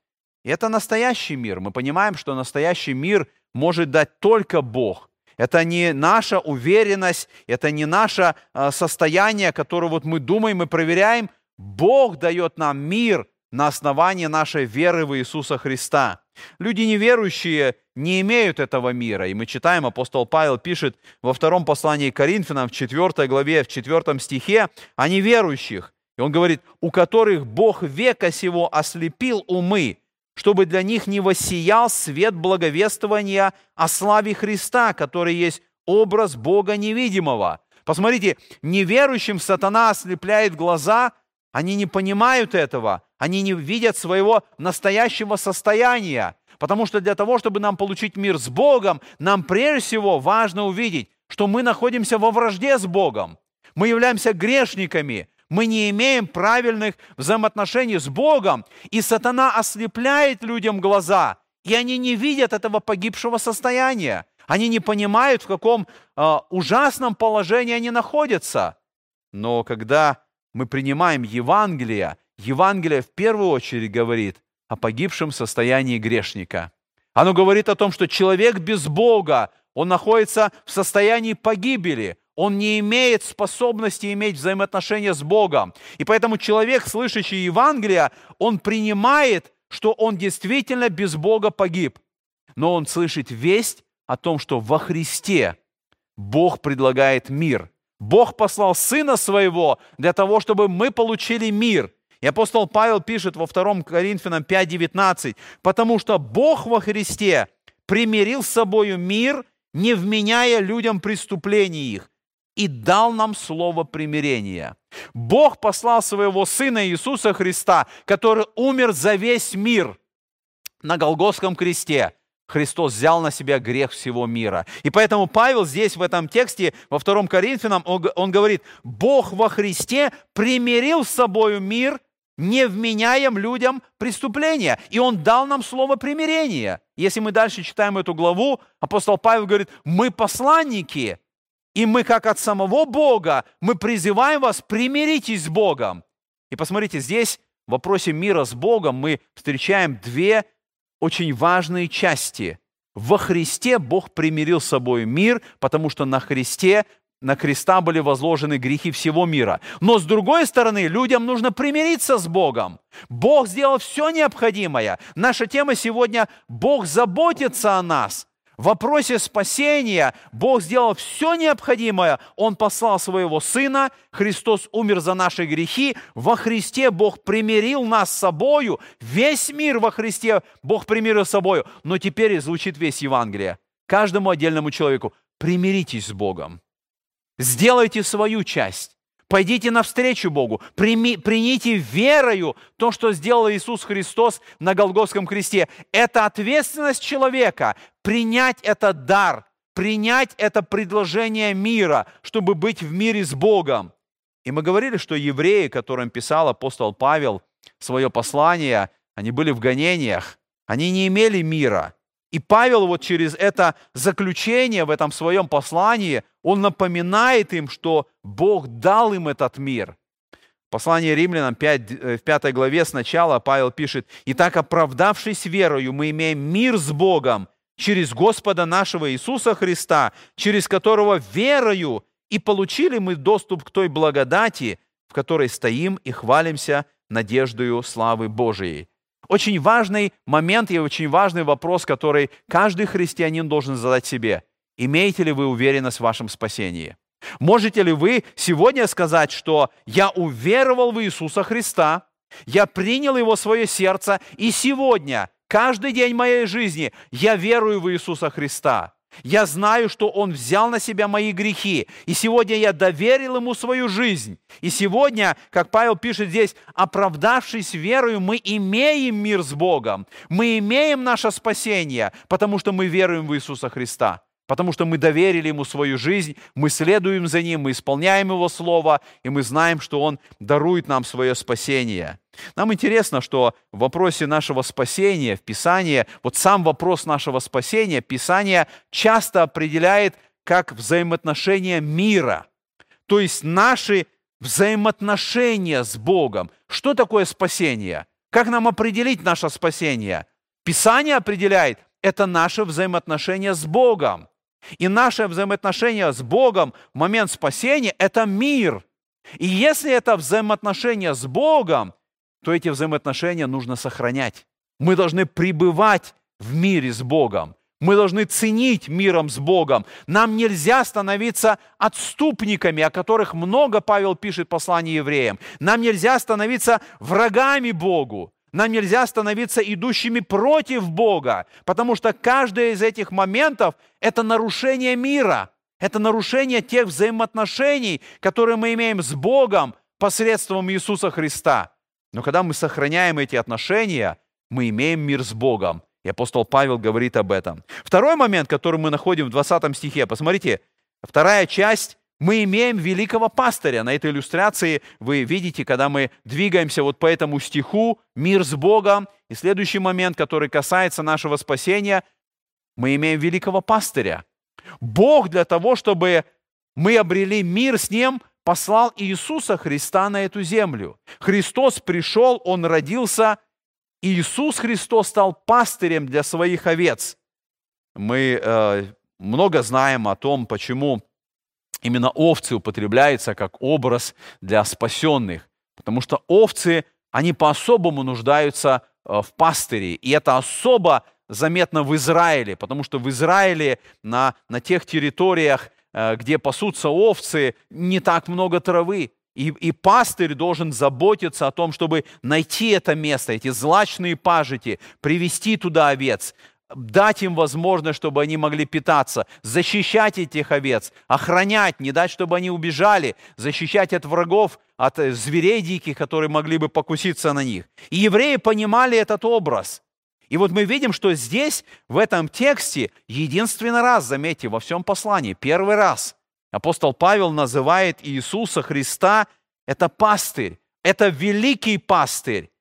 И 0.43 0.49
это 0.49 0.69
настоящий 0.69 1.35
мир. 1.35 1.59
Мы 1.59 1.71
понимаем, 1.71 2.15
что 2.15 2.35
настоящий 2.35 2.93
мир– 2.93 3.27
может 3.53 3.91
дать 3.91 4.19
только 4.19 4.61
Бог. 4.61 5.09
Это 5.37 5.63
не 5.63 5.93
наша 5.93 6.39
уверенность, 6.39 7.29
это 7.47 7.71
не 7.71 7.85
наше 7.85 8.35
а, 8.53 8.71
состояние, 8.71 9.53
которое 9.53 9.87
вот 9.87 10.03
мы 10.03 10.19
думаем 10.19 10.61
и 10.63 10.65
проверяем. 10.65 11.29
Бог 11.57 12.17
дает 12.17 12.57
нам 12.57 12.77
мир 12.77 13.25
на 13.51 13.67
основании 13.67 14.27
нашей 14.27 14.65
веры 14.65 15.05
в 15.05 15.17
Иисуса 15.17 15.57
Христа. 15.57 16.21
Люди 16.59 16.81
неверующие 16.81 17.75
не 17.95 18.21
имеют 18.21 18.59
этого 18.59 18.89
мира. 18.89 19.27
И 19.27 19.33
мы 19.33 19.45
читаем, 19.45 19.85
апостол 19.85 20.25
Павел 20.25 20.57
пишет 20.57 20.97
во 21.21 21.33
втором 21.33 21.65
послании 21.65 22.11
к 22.11 22.15
Коринфянам, 22.15 22.69
в 22.69 22.71
4 22.71 23.27
главе, 23.27 23.63
в 23.63 23.67
4 23.67 24.19
стихе, 24.19 24.67
о 24.95 25.07
неверующих. 25.07 25.93
И 26.17 26.21
он 26.21 26.31
говорит, 26.31 26.61
у 26.81 26.91
которых 26.91 27.45
Бог 27.45 27.81
века 27.81 28.31
сего 28.31 28.67
ослепил 28.71 29.43
умы, 29.47 29.97
чтобы 30.39 30.65
для 30.65 30.83
них 30.83 31.05
не 31.05 31.19
воссиял 31.19 31.89
свет 31.89 32.33
благовествования 32.33 33.53
о 33.75 33.89
славе 33.89 34.33
Христа, 34.33 34.93
который 34.93 35.35
есть 35.35 35.61
образ 35.85 36.37
Бога 36.37 36.77
невидимого. 36.77 37.59
Посмотрите, 37.83 38.37
неверующим 38.61 39.37
сатана 39.37 39.89
ослепляет 39.89 40.55
глаза, 40.55 41.11
они 41.51 41.75
не 41.75 41.87
понимают 41.87 42.55
этого, 42.55 43.03
они 43.17 43.41
не 43.41 43.51
видят 43.51 43.97
своего 43.97 44.45
настоящего 44.57 45.35
состояния. 45.35 46.37
Потому 46.57 46.85
что 46.85 47.01
для 47.01 47.15
того, 47.15 47.37
чтобы 47.37 47.59
нам 47.59 47.75
получить 47.75 48.15
мир 48.15 48.37
с 48.37 48.47
Богом, 48.47 49.01
нам 49.19 49.43
прежде 49.43 49.85
всего 49.85 50.19
важно 50.19 50.67
увидеть, 50.67 51.09
что 51.27 51.47
мы 51.47 51.63
находимся 51.63 52.17
во 52.17 52.31
вражде 52.31 52.77
с 52.77 52.85
Богом. 52.85 53.37
Мы 53.75 53.89
являемся 53.89 54.31
грешниками, 54.31 55.27
мы 55.49 55.65
не 55.65 55.89
имеем 55.89 56.27
правильных 56.27 56.95
взаимоотношений 57.17 57.97
с 57.97 58.07
Богом, 58.07 58.65
и 58.91 59.01
сатана 59.01 59.55
ослепляет 59.55 60.43
людям 60.43 60.79
глаза, 60.79 61.37
и 61.63 61.73
они 61.73 61.97
не 61.97 62.15
видят 62.15 62.53
этого 62.53 62.79
погибшего 62.79 63.37
состояния. 63.37 64.25
Они 64.47 64.67
не 64.67 64.79
понимают, 64.79 65.43
в 65.43 65.47
каком 65.47 65.87
э, 66.15 66.37
ужасном 66.49 67.13
положении 67.13 67.73
они 67.73 67.91
находятся. 67.91 68.77
Но 69.31 69.63
когда 69.63 70.23
мы 70.53 70.65
принимаем 70.65 71.23
Евангелие, 71.23 72.17
Евангелие 72.37 73.01
в 73.01 73.11
первую 73.13 73.49
очередь 73.49 73.91
говорит 73.91 74.41
о 74.67 74.75
погибшем 74.75 75.31
состоянии 75.31 75.97
грешника. 75.97 76.71
Оно 77.13 77.33
говорит 77.33 77.69
о 77.69 77.75
том, 77.75 77.91
что 77.91 78.07
человек 78.07 78.59
без 78.59 78.87
Бога, 78.87 79.51
он 79.73 79.87
находится 79.87 80.51
в 80.65 80.71
состоянии 80.71 81.33
погибели, 81.33 82.17
он 82.39 82.57
не 82.57 82.79
имеет 82.79 83.21
способности 83.21 84.13
иметь 84.13 84.37
взаимоотношения 84.37 85.13
с 85.13 85.23
Богом. 85.23 85.73
И 85.97 86.05
поэтому 86.05 86.37
человек, 86.37 86.87
слышащий 86.87 87.43
Евангелие, 87.43 88.11
он 88.37 88.59
принимает, 88.59 89.51
что 89.67 89.91
он 89.91 90.15
действительно 90.15 90.87
без 90.87 91.17
Бога 91.17 91.49
погиб. 91.49 91.99
Но 92.55 92.75
он 92.75 92.87
слышит 92.87 93.29
весть 93.29 93.83
о 94.07 94.15
том, 94.15 94.39
что 94.39 94.61
во 94.61 94.79
Христе 94.79 95.57
Бог 96.15 96.61
предлагает 96.61 97.27
мир. 97.27 97.71
Бог 97.99 98.37
послал 98.37 98.73
Сына 98.73 99.17
Своего 99.17 99.77
для 99.97 100.13
того, 100.13 100.39
чтобы 100.39 100.69
мы 100.69 100.91
получили 100.91 101.49
мир. 101.49 101.91
И 102.21 102.27
апостол 102.27 102.67
Павел 102.67 103.01
пишет 103.01 103.35
во 103.35 103.47
2 103.47 103.81
Коринфянам 103.81 104.43
5.19, 104.43 105.35
«Потому 105.61 105.99
что 105.99 106.17
Бог 106.17 106.67
во 106.67 106.79
Христе 106.79 107.49
примирил 107.85 108.43
с 108.43 108.47
собою 108.47 108.97
мир, 108.97 109.43
не 109.73 109.93
вменяя 109.93 110.61
людям 110.61 111.01
преступлений 111.01 111.91
их, 111.91 112.09
и 112.59 112.67
дал 112.67 113.13
нам 113.13 113.35
слово 113.35 113.85
примирения. 113.85 114.75
Бог 115.13 115.61
послал 115.61 116.01
своего 116.01 116.45
Сына 116.45 116.85
Иисуса 116.89 117.33
Христа, 117.33 117.87
который 118.03 118.47
умер 118.57 118.91
за 118.91 119.15
весь 119.15 119.55
мир 119.55 119.97
на 120.81 120.97
Голгофском 120.97 121.55
кресте. 121.55 122.13
Христос 122.49 122.93
взял 122.93 123.21
на 123.21 123.31
себя 123.31 123.59
грех 123.59 123.91
всего 123.91 124.25
мира. 124.25 124.65
И 124.83 124.89
поэтому 124.89 125.27
Павел 125.27 125.65
здесь, 125.65 125.95
в 125.95 126.01
этом 126.01 126.27
тексте, 126.27 126.73
во 126.89 126.99
втором 126.99 127.29
Коринфянам, 127.29 127.81
он, 127.85 128.31
говорит, 128.31 128.61
Бог 128.83 129.31
во 129.31 129.47
Христе 129.47 130.11
примирил 130.33 131.05
с 131.05 131.09
собою 131.09 131.61
мир, 131.61 132.01
не 132.35 132.67
вменяем 132.67 133.37
людям 133.37 133.81
преступления. 133.97 134.79
И 134.89 134.99
Он 134.99 135.23
дал 135.23 135.45
нам 135.45 135.63
слово 135.63 135.95
примирения. 135.95 136.81
Если 136.97 137.21
мы 137.21 137.31
дальше 137.31 137.63
читаем 137.63 137.97
эту 137.97 138.13
главу, 138.13 138.59
апостол 138.81 139.17
Павел 139.17 139.45
говорит, 139.45 139.69
мы 139.85 140.11
посланники, 140.11 141.19
и 141.75 141.85
мы, 141.85 142.03
как 142.03 142.25
от 142.25 142.39
самого 142.39 142.85
Бога, 142.85 143.45
мы 143.61 143.75
призываем 143.75 144.41
вас, 144.41 144.61
примиритесь 144.61 145.45
с 145.45 145.49
Богом. 145.49 146.03
И 146.51 146.55
посмотрите, 146.55 146.99
здесь 146.99 147.39
в 147.67 147.71
вопросе 147.71 148.13
мира 148.13 148.43
с 148.45 148.53
Богом 148.53 148.95
мы 148.95 149.19
встречаем 149.35 149.99
две 150.03 150.45
очень 150.99 151.33
важные 151.33 151.87
части. 151.87 152.59
Во 152.95 153.17
Христе 153.17 153.79
Бог 153.79 154.13
примирил 154.13 154.59
с 154.59 154.65
собой 154.65 155.05
мир, 155.05 155.41
потому 155.59 155.89
что 155.89 156.05
на 156.05 156.19
Христе 156.19 156.85
на 157.21 157.35
креста 157.35 157.81
были 157.81 157.99
возложены 157.99 158.57
грехи 158.57 158.91
всего 158.91 159.25
мира. 159.25 159.59
Но 159.81 159.99
с 159.99 160.05
другой 160.05 160.45
стороны, 160.47 160.87
людям 160.87 161.25
нужно 161.25 161.51
примириться 161.51 162.17
с 162.17 162.27
Богом. 162.27 162.79
Бог 163.09 163.47
сделал 163.47 163.77
все 163.77 164.09
необходимое. 164.09 164.99
Наша 165.15 165.45
тема 165.45 165.75
сегодня– 165.75 166.29
Бог 166.47 166.85
заботится 166.85 167.77
о 167.77 167.83
нас. 167.83 168.25
В 168.59 168.63
вопросе 168.63 169.19
спасения 169.19 170.13
Бог 170.33 170.61
сделал 170.61 170.93
все 170.93 171.35
необходимое. 171.35 172.19
Он 172.35 172.57
послал 172.57 172.99
своего 172.99 173.39
Сына, 173.39 173.89
Христос 174.11 174.67
умер 174.73 174.99
за 174.99 175.13
наши 175.13 175.45
грехи. 175.45 175.95
Во 176.13 176.35
Христе 176.35 176.91
Бог 176.91 177.23
примирил 177.23 177.85
нас 177.85 178.11
с 178.11 178.19
собою. 178.19 178.81
Весь 178.99 179.47
мир 179.49 179.79
во 179.79 179.91
Христе 179.91 180.41
Бог 180.61 180.85
примирил 180.85 181.23
с 181.23 181.29
собою. 181.29 181.65
Но 181.85 181.97
теперь 181.99 182.37
звучит 182.41 182.77
весь 182.77 183.01
Евангелие. 183.01 183.59
Каждому 183.87 184.29
отдельному 184.29 184.71
человеку 184.71 185.13
примиритесь 185.37 186.07
с 186.07 186.11
Богом. 186.11 186.59
Сделайте 187.37 188.03
свою 188.03 188.43
часть. 188.43 188.98
Пойдите 189.29 189.69
навстречу 189.69 190.31
Богу, 190.31 190.59
прими, 190.73 191.15
примите 191.15 191.75
верою 191.75 192.57
то, 192.77 192.91
что 192.91 193.13
сделал 193.13 193.47
Иисус 193.49 193.83
Христос 193.83 194.41
на 194.59 194.73
Голгофском 194.73 195.27
кресте. 195.27 195.69
Это 195.91 196.25
ответственность 196.25 197.03
человека 197.03 197.75
принять 198.01 198.57
этот 198.63 199.05
дар, 199.05 199.45
принять 199.75 200.31
это 200.37 200.63
предложение 200.63 201.53
мира, 201.53 202.07
чтобы 202.23 202.55
быть 202.55 202.81
в 202.81 202.91
мире 202.91 203.23
с 203.23 203.35
Богом. 203.35 203.93
И 204.45 204.51
мы 204.51 204.63
говорили, 204.63 204.97
что 204.97 205.13
евреи, 205.13 205.67
которым 205.67 206.09
писал 206.09 206.47
апостол 206.47 206.91
Павел 206.91 207.43
свое 207.77 208.09
послание, 208.09 208.89
они 209.13 209.29
были 209.29 209.51
в 209.51 209.59
гонениях, 209.59 210.39
они 210.65 210.89
не 210.89 211.07
имели 211.07 211.43
мира– 211.43 211.93
и 212.31 212.39
Павел 212.39 212.87
вот 212.87 213.01
через 213.01 213.35
это 213.35 213.75
заключение 213.93 214.85
в 214.85 214.89
этом 214.89 215.11
своем 215.11 215.47
послании, 215.47 216.23
он 216.43 216.61
напоминает 216.61 217.53
им, 217.53 217.67
что 217.67 218.07
Бог 218.23 218.67
дал 218.67 219.13
им 219.13 219.27
этот 219.27 219.57
мир. 219.57 219.97
Послание 220.69 221.15
римлянам 221.15 221.55
5, 221.55 221.91
э, 221.91 222.17
в 222.17 222.23
5 222.23 222.53
главе 222.53 222.85
сначала 222.85 223.39
Павел 223.39 223.71
пишет, 223.71 224.07
«Итак, 224.25 224.55
оправдавшись 224.57 225.45
верою, 225.45 225.93
мы 225.93 226.11
имеем 226.11 226.39
мир 226.39 226.77
с 226.77 226.91
Богом 226.91 227.47
через 227.75 228.13
Господа 228.13 228.65
нашего 228.65 229.11
Иисуса 229.11 229.55
Христа, 229.55 230.11
через 230.35 230.67
которого 230.67 231.19
верою 231.33 232.05
и 232.29 232.37
получили 232.37 232.99
мы 232.99 233.15
доступ 233.15 233.63
к 233.63 233.71
той 233.71 233.87
благодати, 233.87 234.79
в 235.07 235.13
которой 235.13 235.49
стоим 235.49 235.99
и 236.03 236.11
хвалимся 236.11 236.85
надеждою 237.09 237.81
славы 237.81 238.29
Божией». 238.29 238.87
Очень 239.29 239.59
важный 239.59 240.11
момент 240.25 240.71
и 240.71 240.79
очень 240.79 241.07
важный 241.07 241.43
вопрос, 241.43 241.85
который 241.85 242.31
каждый 242.49 242.87
христианин 242.87 243.47
должен 243.47 243.75
задать 243.75 244.05
себе. 244.05 244.43
Имеете 244.75 245.23
ли 245.23 245.31
вы 245.31 245.45
уверенность 245.45 245.99
в 245.99 246.03
вашем 246.03 246.27
спасении? 246.29 246.97
Можете 247.39 247.83
ли 247.83 247.91
вы 247.91 248.23
сегодня 248.35 248.87
сказать, 248.87 249.31
что 249.31 249.69
я 249.85 250.09
уверовал 250.09 250.91
в 250.91 251.01
Иисуса 251.03 251.43
Христа, 251.43 252.07
я 252.45 252.65
принял 252.65 253.17
Его 253.17 253.35
в 253.35 253.39
свое 253.39 253.67
сердце, 253.67 254.19
и 254.37 254.51
сегодня, 254.51 255.29
каждый 255.47 255.91
день 255.91 256.15
моей 256.15 256.45
жизни, 256.45 256.91
я 257.11 257.35
верую 257.35 257.81
в 257.81 257.91
Иисуса 257.91 258.29
Христа. 258.29 258.95
Я 259.23 259.45
знаю, 259.45 259.89
что 259.89 260.09
Он 260.09 260.31
взял 260.31 260.69
на 260.69 260.79
себя 260.79 261.07
мои 261.07 261.31
грехи, 261.31 261.87
и 262.05 262.13
сегодня 262.13 262.55
я 262.55 262.73
доверил 262.73 263.37
Ему 263.37 263.53
свою 263.53 263.89
жизнь. 263.89 264.37
И 264.61 264.69
сегодня, 264.69 265.35
как 265.49 265.71
Павел 265.71 265.95
пишет 265.95 266.29
здесь, 266.29 266.55
оправдавшись 266.73 267.73
верою, 267.73 268.19
мы 268.19 268.39
имеем 268.43 269.15
мир 269.15 269.41
с 269.41 269.53
Богом, 269.53 270.07
мы 270.29 270.57
имеем 270.59 271.03
наше 271.03 271.31
спасение, 271.31 272.13
потому 272.27 272.59
что 272.59 272.71
мы 272.71 272.87
веруем 272.87 273.27
в 273.27 273.35
Иисуса 273.35 273.69
Христа 273.69 274.23
потому 274.49 274.73
что 274.73 274.87
мы 274.87 274.97
доверили 274.97 275.49
Ему 275.49 275.63
свою 275.63 275.99
жизнь, 275.99 276.35
мы 276.55 276.71
следуем 276.71 277.27
за 277.27 277.43
Ним, 277.43 277.61
мы 277.61 277.71
исполняем 277.71 278.29
Его 278.31 278.49
Слово, 278.49 278.99
и 279.21 279.29
мы 279.29 279.43
знаем, 279.43 279.79
что 279.79 280.01
Он 280.01 280.19
дарует 280.39 280.87
нам 280.87 281.03
свое 281.03 281.35
спасение. 281.35 282.17
Нам 282.55 282.73
интересно, 282.73 283.21
что 283.21 283.53
в 283.71 283.77
вопросе 283.77 284.25
нашего 284.25 284.63
спасения, 284.63 285.35
в 285.35 285.41
Писании, 285.41 286.07
вот 286.23 286.35
сам 286.35 286.63
вопрос 286.63 287.05
нашего 287.05 287.37
спасения, 287.37 288.01
Писание 288.01 288.67
часто 288.89 289.43
определяет 289.43 290.15
как 290.43 290.71
взаимоотношения 290.71 291.79
мира, 291.79 292.47
то 293.05 293.19
есть 293.19 293.43
наши 293.43 294.07
взаимоотношения 294.41 295.83
с 295.83 295.95
Богом. 295.95 296.49
Что 296.67 296.95
такое 296.95 297.25
спасение? 297.25 298.07
Как 298.31 298.47
нам 298.47 298.67
определить 298.67 299.21
наше 299.21 299.47
спасение? 299.51 300.25
Писание 300.63 301.17
определяет, 301.17 301.77
это 302.01 302.25
наше 302.25 302.63
взаимоотношение 302.63 303.53
с 303.53 303.65
Богом. 303.65 304.27
И 304.77 304.87
наше 304.87 305.27
взаимоотношение 305.27 306.11
с 306.11 306.21
Богом 306.21 306.73
в 306.93 306.97
момент 306.97 307.31
спасения– 307.31 307.95
это 307.97 308.25
мир. 308.25 308.83
И 309.37 309.45
если 309.45 309.91
это 309.91 310.17
взаимоотношения 310.17 311.13
с 311.13 311.25
Богом, 311.25 311.93
то 312.43 312.53
эти 312.53 312.69
взаимоотношения 312.69 313.47
нужно 313.47 313.75
сохранять. 313.75 314.45
Мы 314.79 314.95
должны 314.95 315.25
пребывать 315.25 316.13
в 316.39 316.55
мире 316.55 316.91
с 316.91 317.01
Богом. 317.01 317.55
Мы 317.81 317.95
должны 317.95 318.25
ценить 318.25 318.89
миром 318.89 319.29
с 319.29 319.39
Богом. 319.39 319.85
Нам 320.05 320.35
нельзя 320.35 320.83
становиться 320.83 321.59
отступниками, 321.77 322.83
о 322.83 322.89
которых 322.89 323.33
много 323.33 323.79
Павел 323.79 324.15
пишет 324.15 324.47
в 324.47 324.49
послании 324.49 324.95
евреям. 324.95 325.39
Нам 325.59 325.81
нельзя 325.81 326.19
становиться 326.19 326.81
врагами 326.99 327.71
Богу. 327.71 328.33
Нам 328.51 328.71
нельзя 328.71 329.05
становиться 329.05 329.61
идущими 329.61 330.19
против 330.21 330.89
Бога, 330.89 331.45
потому 331.65 331.95
что 331.95 332.13
каждый 332.13 332.71
из 332.71 332.81
этих 332.81 333.11
моментов– 333.11 333.75
это 333.99 334.23
нарушение 334.23 334.95
мира, 334.95 335.51
это 335.79 335.99
нарушение 335.99 336.61
тех 336.61 336.87
взаимоотношений, 336.87 338.01
которые 338.19 338.55
мы 338.55 338.73
имеем 338.73 339.01
с 339.01 339.13
Богом 339.13 339.75
посредством 339.99 340.71
Иисуса 340.71 341.11
Христа. 341.11 341.73
Но 342.11 342.23
когда 342.23 342.41
мы 342.41 342.53
сохраняем 342.53 343.19
эти 343.19 343.35
отношения, 343.35 344.17
мы 344.49 344.69
имеем 344.69 345.01
мир 345.01 345.23
с 345.23 345.33
Богом. 345.33 345.83
И 346.03 346.09
апостол 346.09 346.43
Павел 346.43 346.79
говорит 346.79 347.17
об 347.17 347.31
этом. 347.31 347.63
Второй 347.83 348.15
момент, 348.15 348.47
который 348.47 348.79
мы 348.79 348.89
находим 348.89 349.27
в 349.27 349.29
20 349.29 349.77
стихе, 349.77 350.07
посмотрите, 350.07 350.61
вторая 351.03 351.45
часть 351.45 351.98
мы 352.19 352.43
имеем 352.43 352.77
великого 352.77 353.29
пастыря. 353.29 353.83
На 353.83 353.95
этой 353.95 354.11
иллюстрации 354.11 354.81
вы 354.99 355.23
видите, 355.23 355.63
когда 355.63 355.87
мы 355.89 356.11
двигаемся 356.25 356.83
вот 356.83 356.99
по 356.99 357.07
этому 357.07 357.39
стиху, 357.39 357.99
мир 358.15 358.43
с 358.43 358.53
Богом, 358.55 359.07
и 359.29 359.35
следующий 359.35 359.79
момент, 359.79 360.17
который 360.17 360.49
касается 360.49 361.01
нашего 361.01 361.37
спасения, 361.37 362.03
мы 362.75 362.95
имеем 362.95 363.19
великого 363.19 363.61
пастыря. 363.61 364.25
Бог 364.81 365.29
для 365.29 365.45
того, 365.45 365.75
чтобы 365.75 366.25
мы 366.75 366.97
обрели 366.97 367.41
мир 367.43 367.77
с 367.77 367.89
Ним, 367.89 368.21
послал 368.43 368.91
Иисуса 368.97 369.57
Христа 369.57 370.09
на 370.09 370.25
эту 370.25 370.41
землю. 370.41 370.99
Христос 371.19 371.79
пришел, 371.79 372.41
Он 372.43 372.65
родился, 372.65 373.37
Иисус 374.01 374.59
Христос 374.59 375.09
стал 375.09 375.33
пастырем 375.33 376.05
для 376.05 376.23
своих 376.23 376.67
овец. 376.67 377.17
Мы 377.95 378.39
э, 378.41 378.85
много 379.19 379.61
знаем 379.61 380.07
о 380.07 380.15
том, 380.15 380.45
почему 380.45 381.03
именно 381.81 382.09
овцы 382.09 382.55
употребляется 382.55 383.35
как 383.35 383.61
образ 383.61 384.15
для 384.41 384.63
спасенных, 384.63 385.47
потому 385.75 386.01
что 386.01 386.23
овцы, 386.27 386.85
они 387.11 387.33
по-особому 387.33 388.03
нуждаются 388.03 388.83
э, 389.05 389.21
в 389.21 389.33
пастыре, 389.35 389.95
и 389.95 390.11
это 390.11 390.37
особо 390.37 391.03
заметно 391.27 391.83
в 391.83 391.95
Израиле, 391.95 392.55
потому 392.55 392.83
что 392.83 392.99
в 392.99 393.09
Израиле 393.09 393.79
на, 394.03 394.35
на 394.49 394.59
тех 394.59 394.85
территориях, 394.85 395.69
э, 395.93 396.15
где 396.15 396.37
пасутся 396.37 396.89
овцы, 396.89 397.55
не 397.69 397.99
так 397.99 398.27
много 398.27 398.59
травы, 398.59 399.11
и, 399.35 399.53
и 399.59 399.71
пастырь 399.71 400.33
должен 400.33 400.73
заботиться 400.73 401.47
о 401.47 401.51
том, 401.51 401.71
чтобы 401.71 402.03
найти 402.21 402.69
это 402.69 402.93
место, 402.95 403.33
эти 403.33 403.49
злачные 403.49 404.17
пажити, 404.17 404.79
привести 404.99 405.55
туда 405.55 405.89
овец, 405.89 406.35
дать 406.75 407.23
им 407.23 407.35
возможность, 407.35 407.97
чтобы 407.97 408.21
они 408.21 408.37
могли 408.37 408.65
питаться, 408.65 409.25
защищать 409.41 410.17
этих 410.17 410.51
овец, 410.51 410.93
охранять, 411.07 411.79
не 411.79 411.91
дать, 411.91 412.11
чтобы 412.11 412.37
они 412.37 412.49
убежали, 412.51 413.15
защищать 413.37 413.93
от 413.93 414.05
врагов, 414.05 414.59
от 414.77 414.99
э, 414.99 415.11
зверей 415.11 415.61
диких, 415.61 415.97
которые 415.97 416.29
могли 416.29 416.57
бы 416.57 416.69
покуситься 416.69 417.33
на 417.33 417.43
них. 417.43 417.65
И 417.89 417.97
евреи 417.97 418.37
понимали 418.37 418.97
этот 418.97 419.25
образ. 419.25 419.81
И 420.29 420.37
вот 420.37 420.51
мы 420.51 420.63
видим, 420.63 420.93
что 420.93 421.13
здесь, 421.13 421.65
в 421.87 421.97
этом 421.97 422.29
тексте, 422.29 422.91
единственный 423.07 423.81
раз, 423.81 424.05
заметьте, 424.05 424.47
во 424.47 424.59
всем 424.59 424.83
послании, 424.83 425.33
первый 425.33 425.75
раз, 425.75 426.15
апостол 426.51 426.93
Павел 426.93 427.31
называет 427.31 427.97
Иисуса 428.03 428.61
Христа, 428.61 429.27
это 429.65 429.89
пастырь, 429.89 430.59
это 430.83 431.09
великий 431.09 431.79
пастырь. 431.79 432.51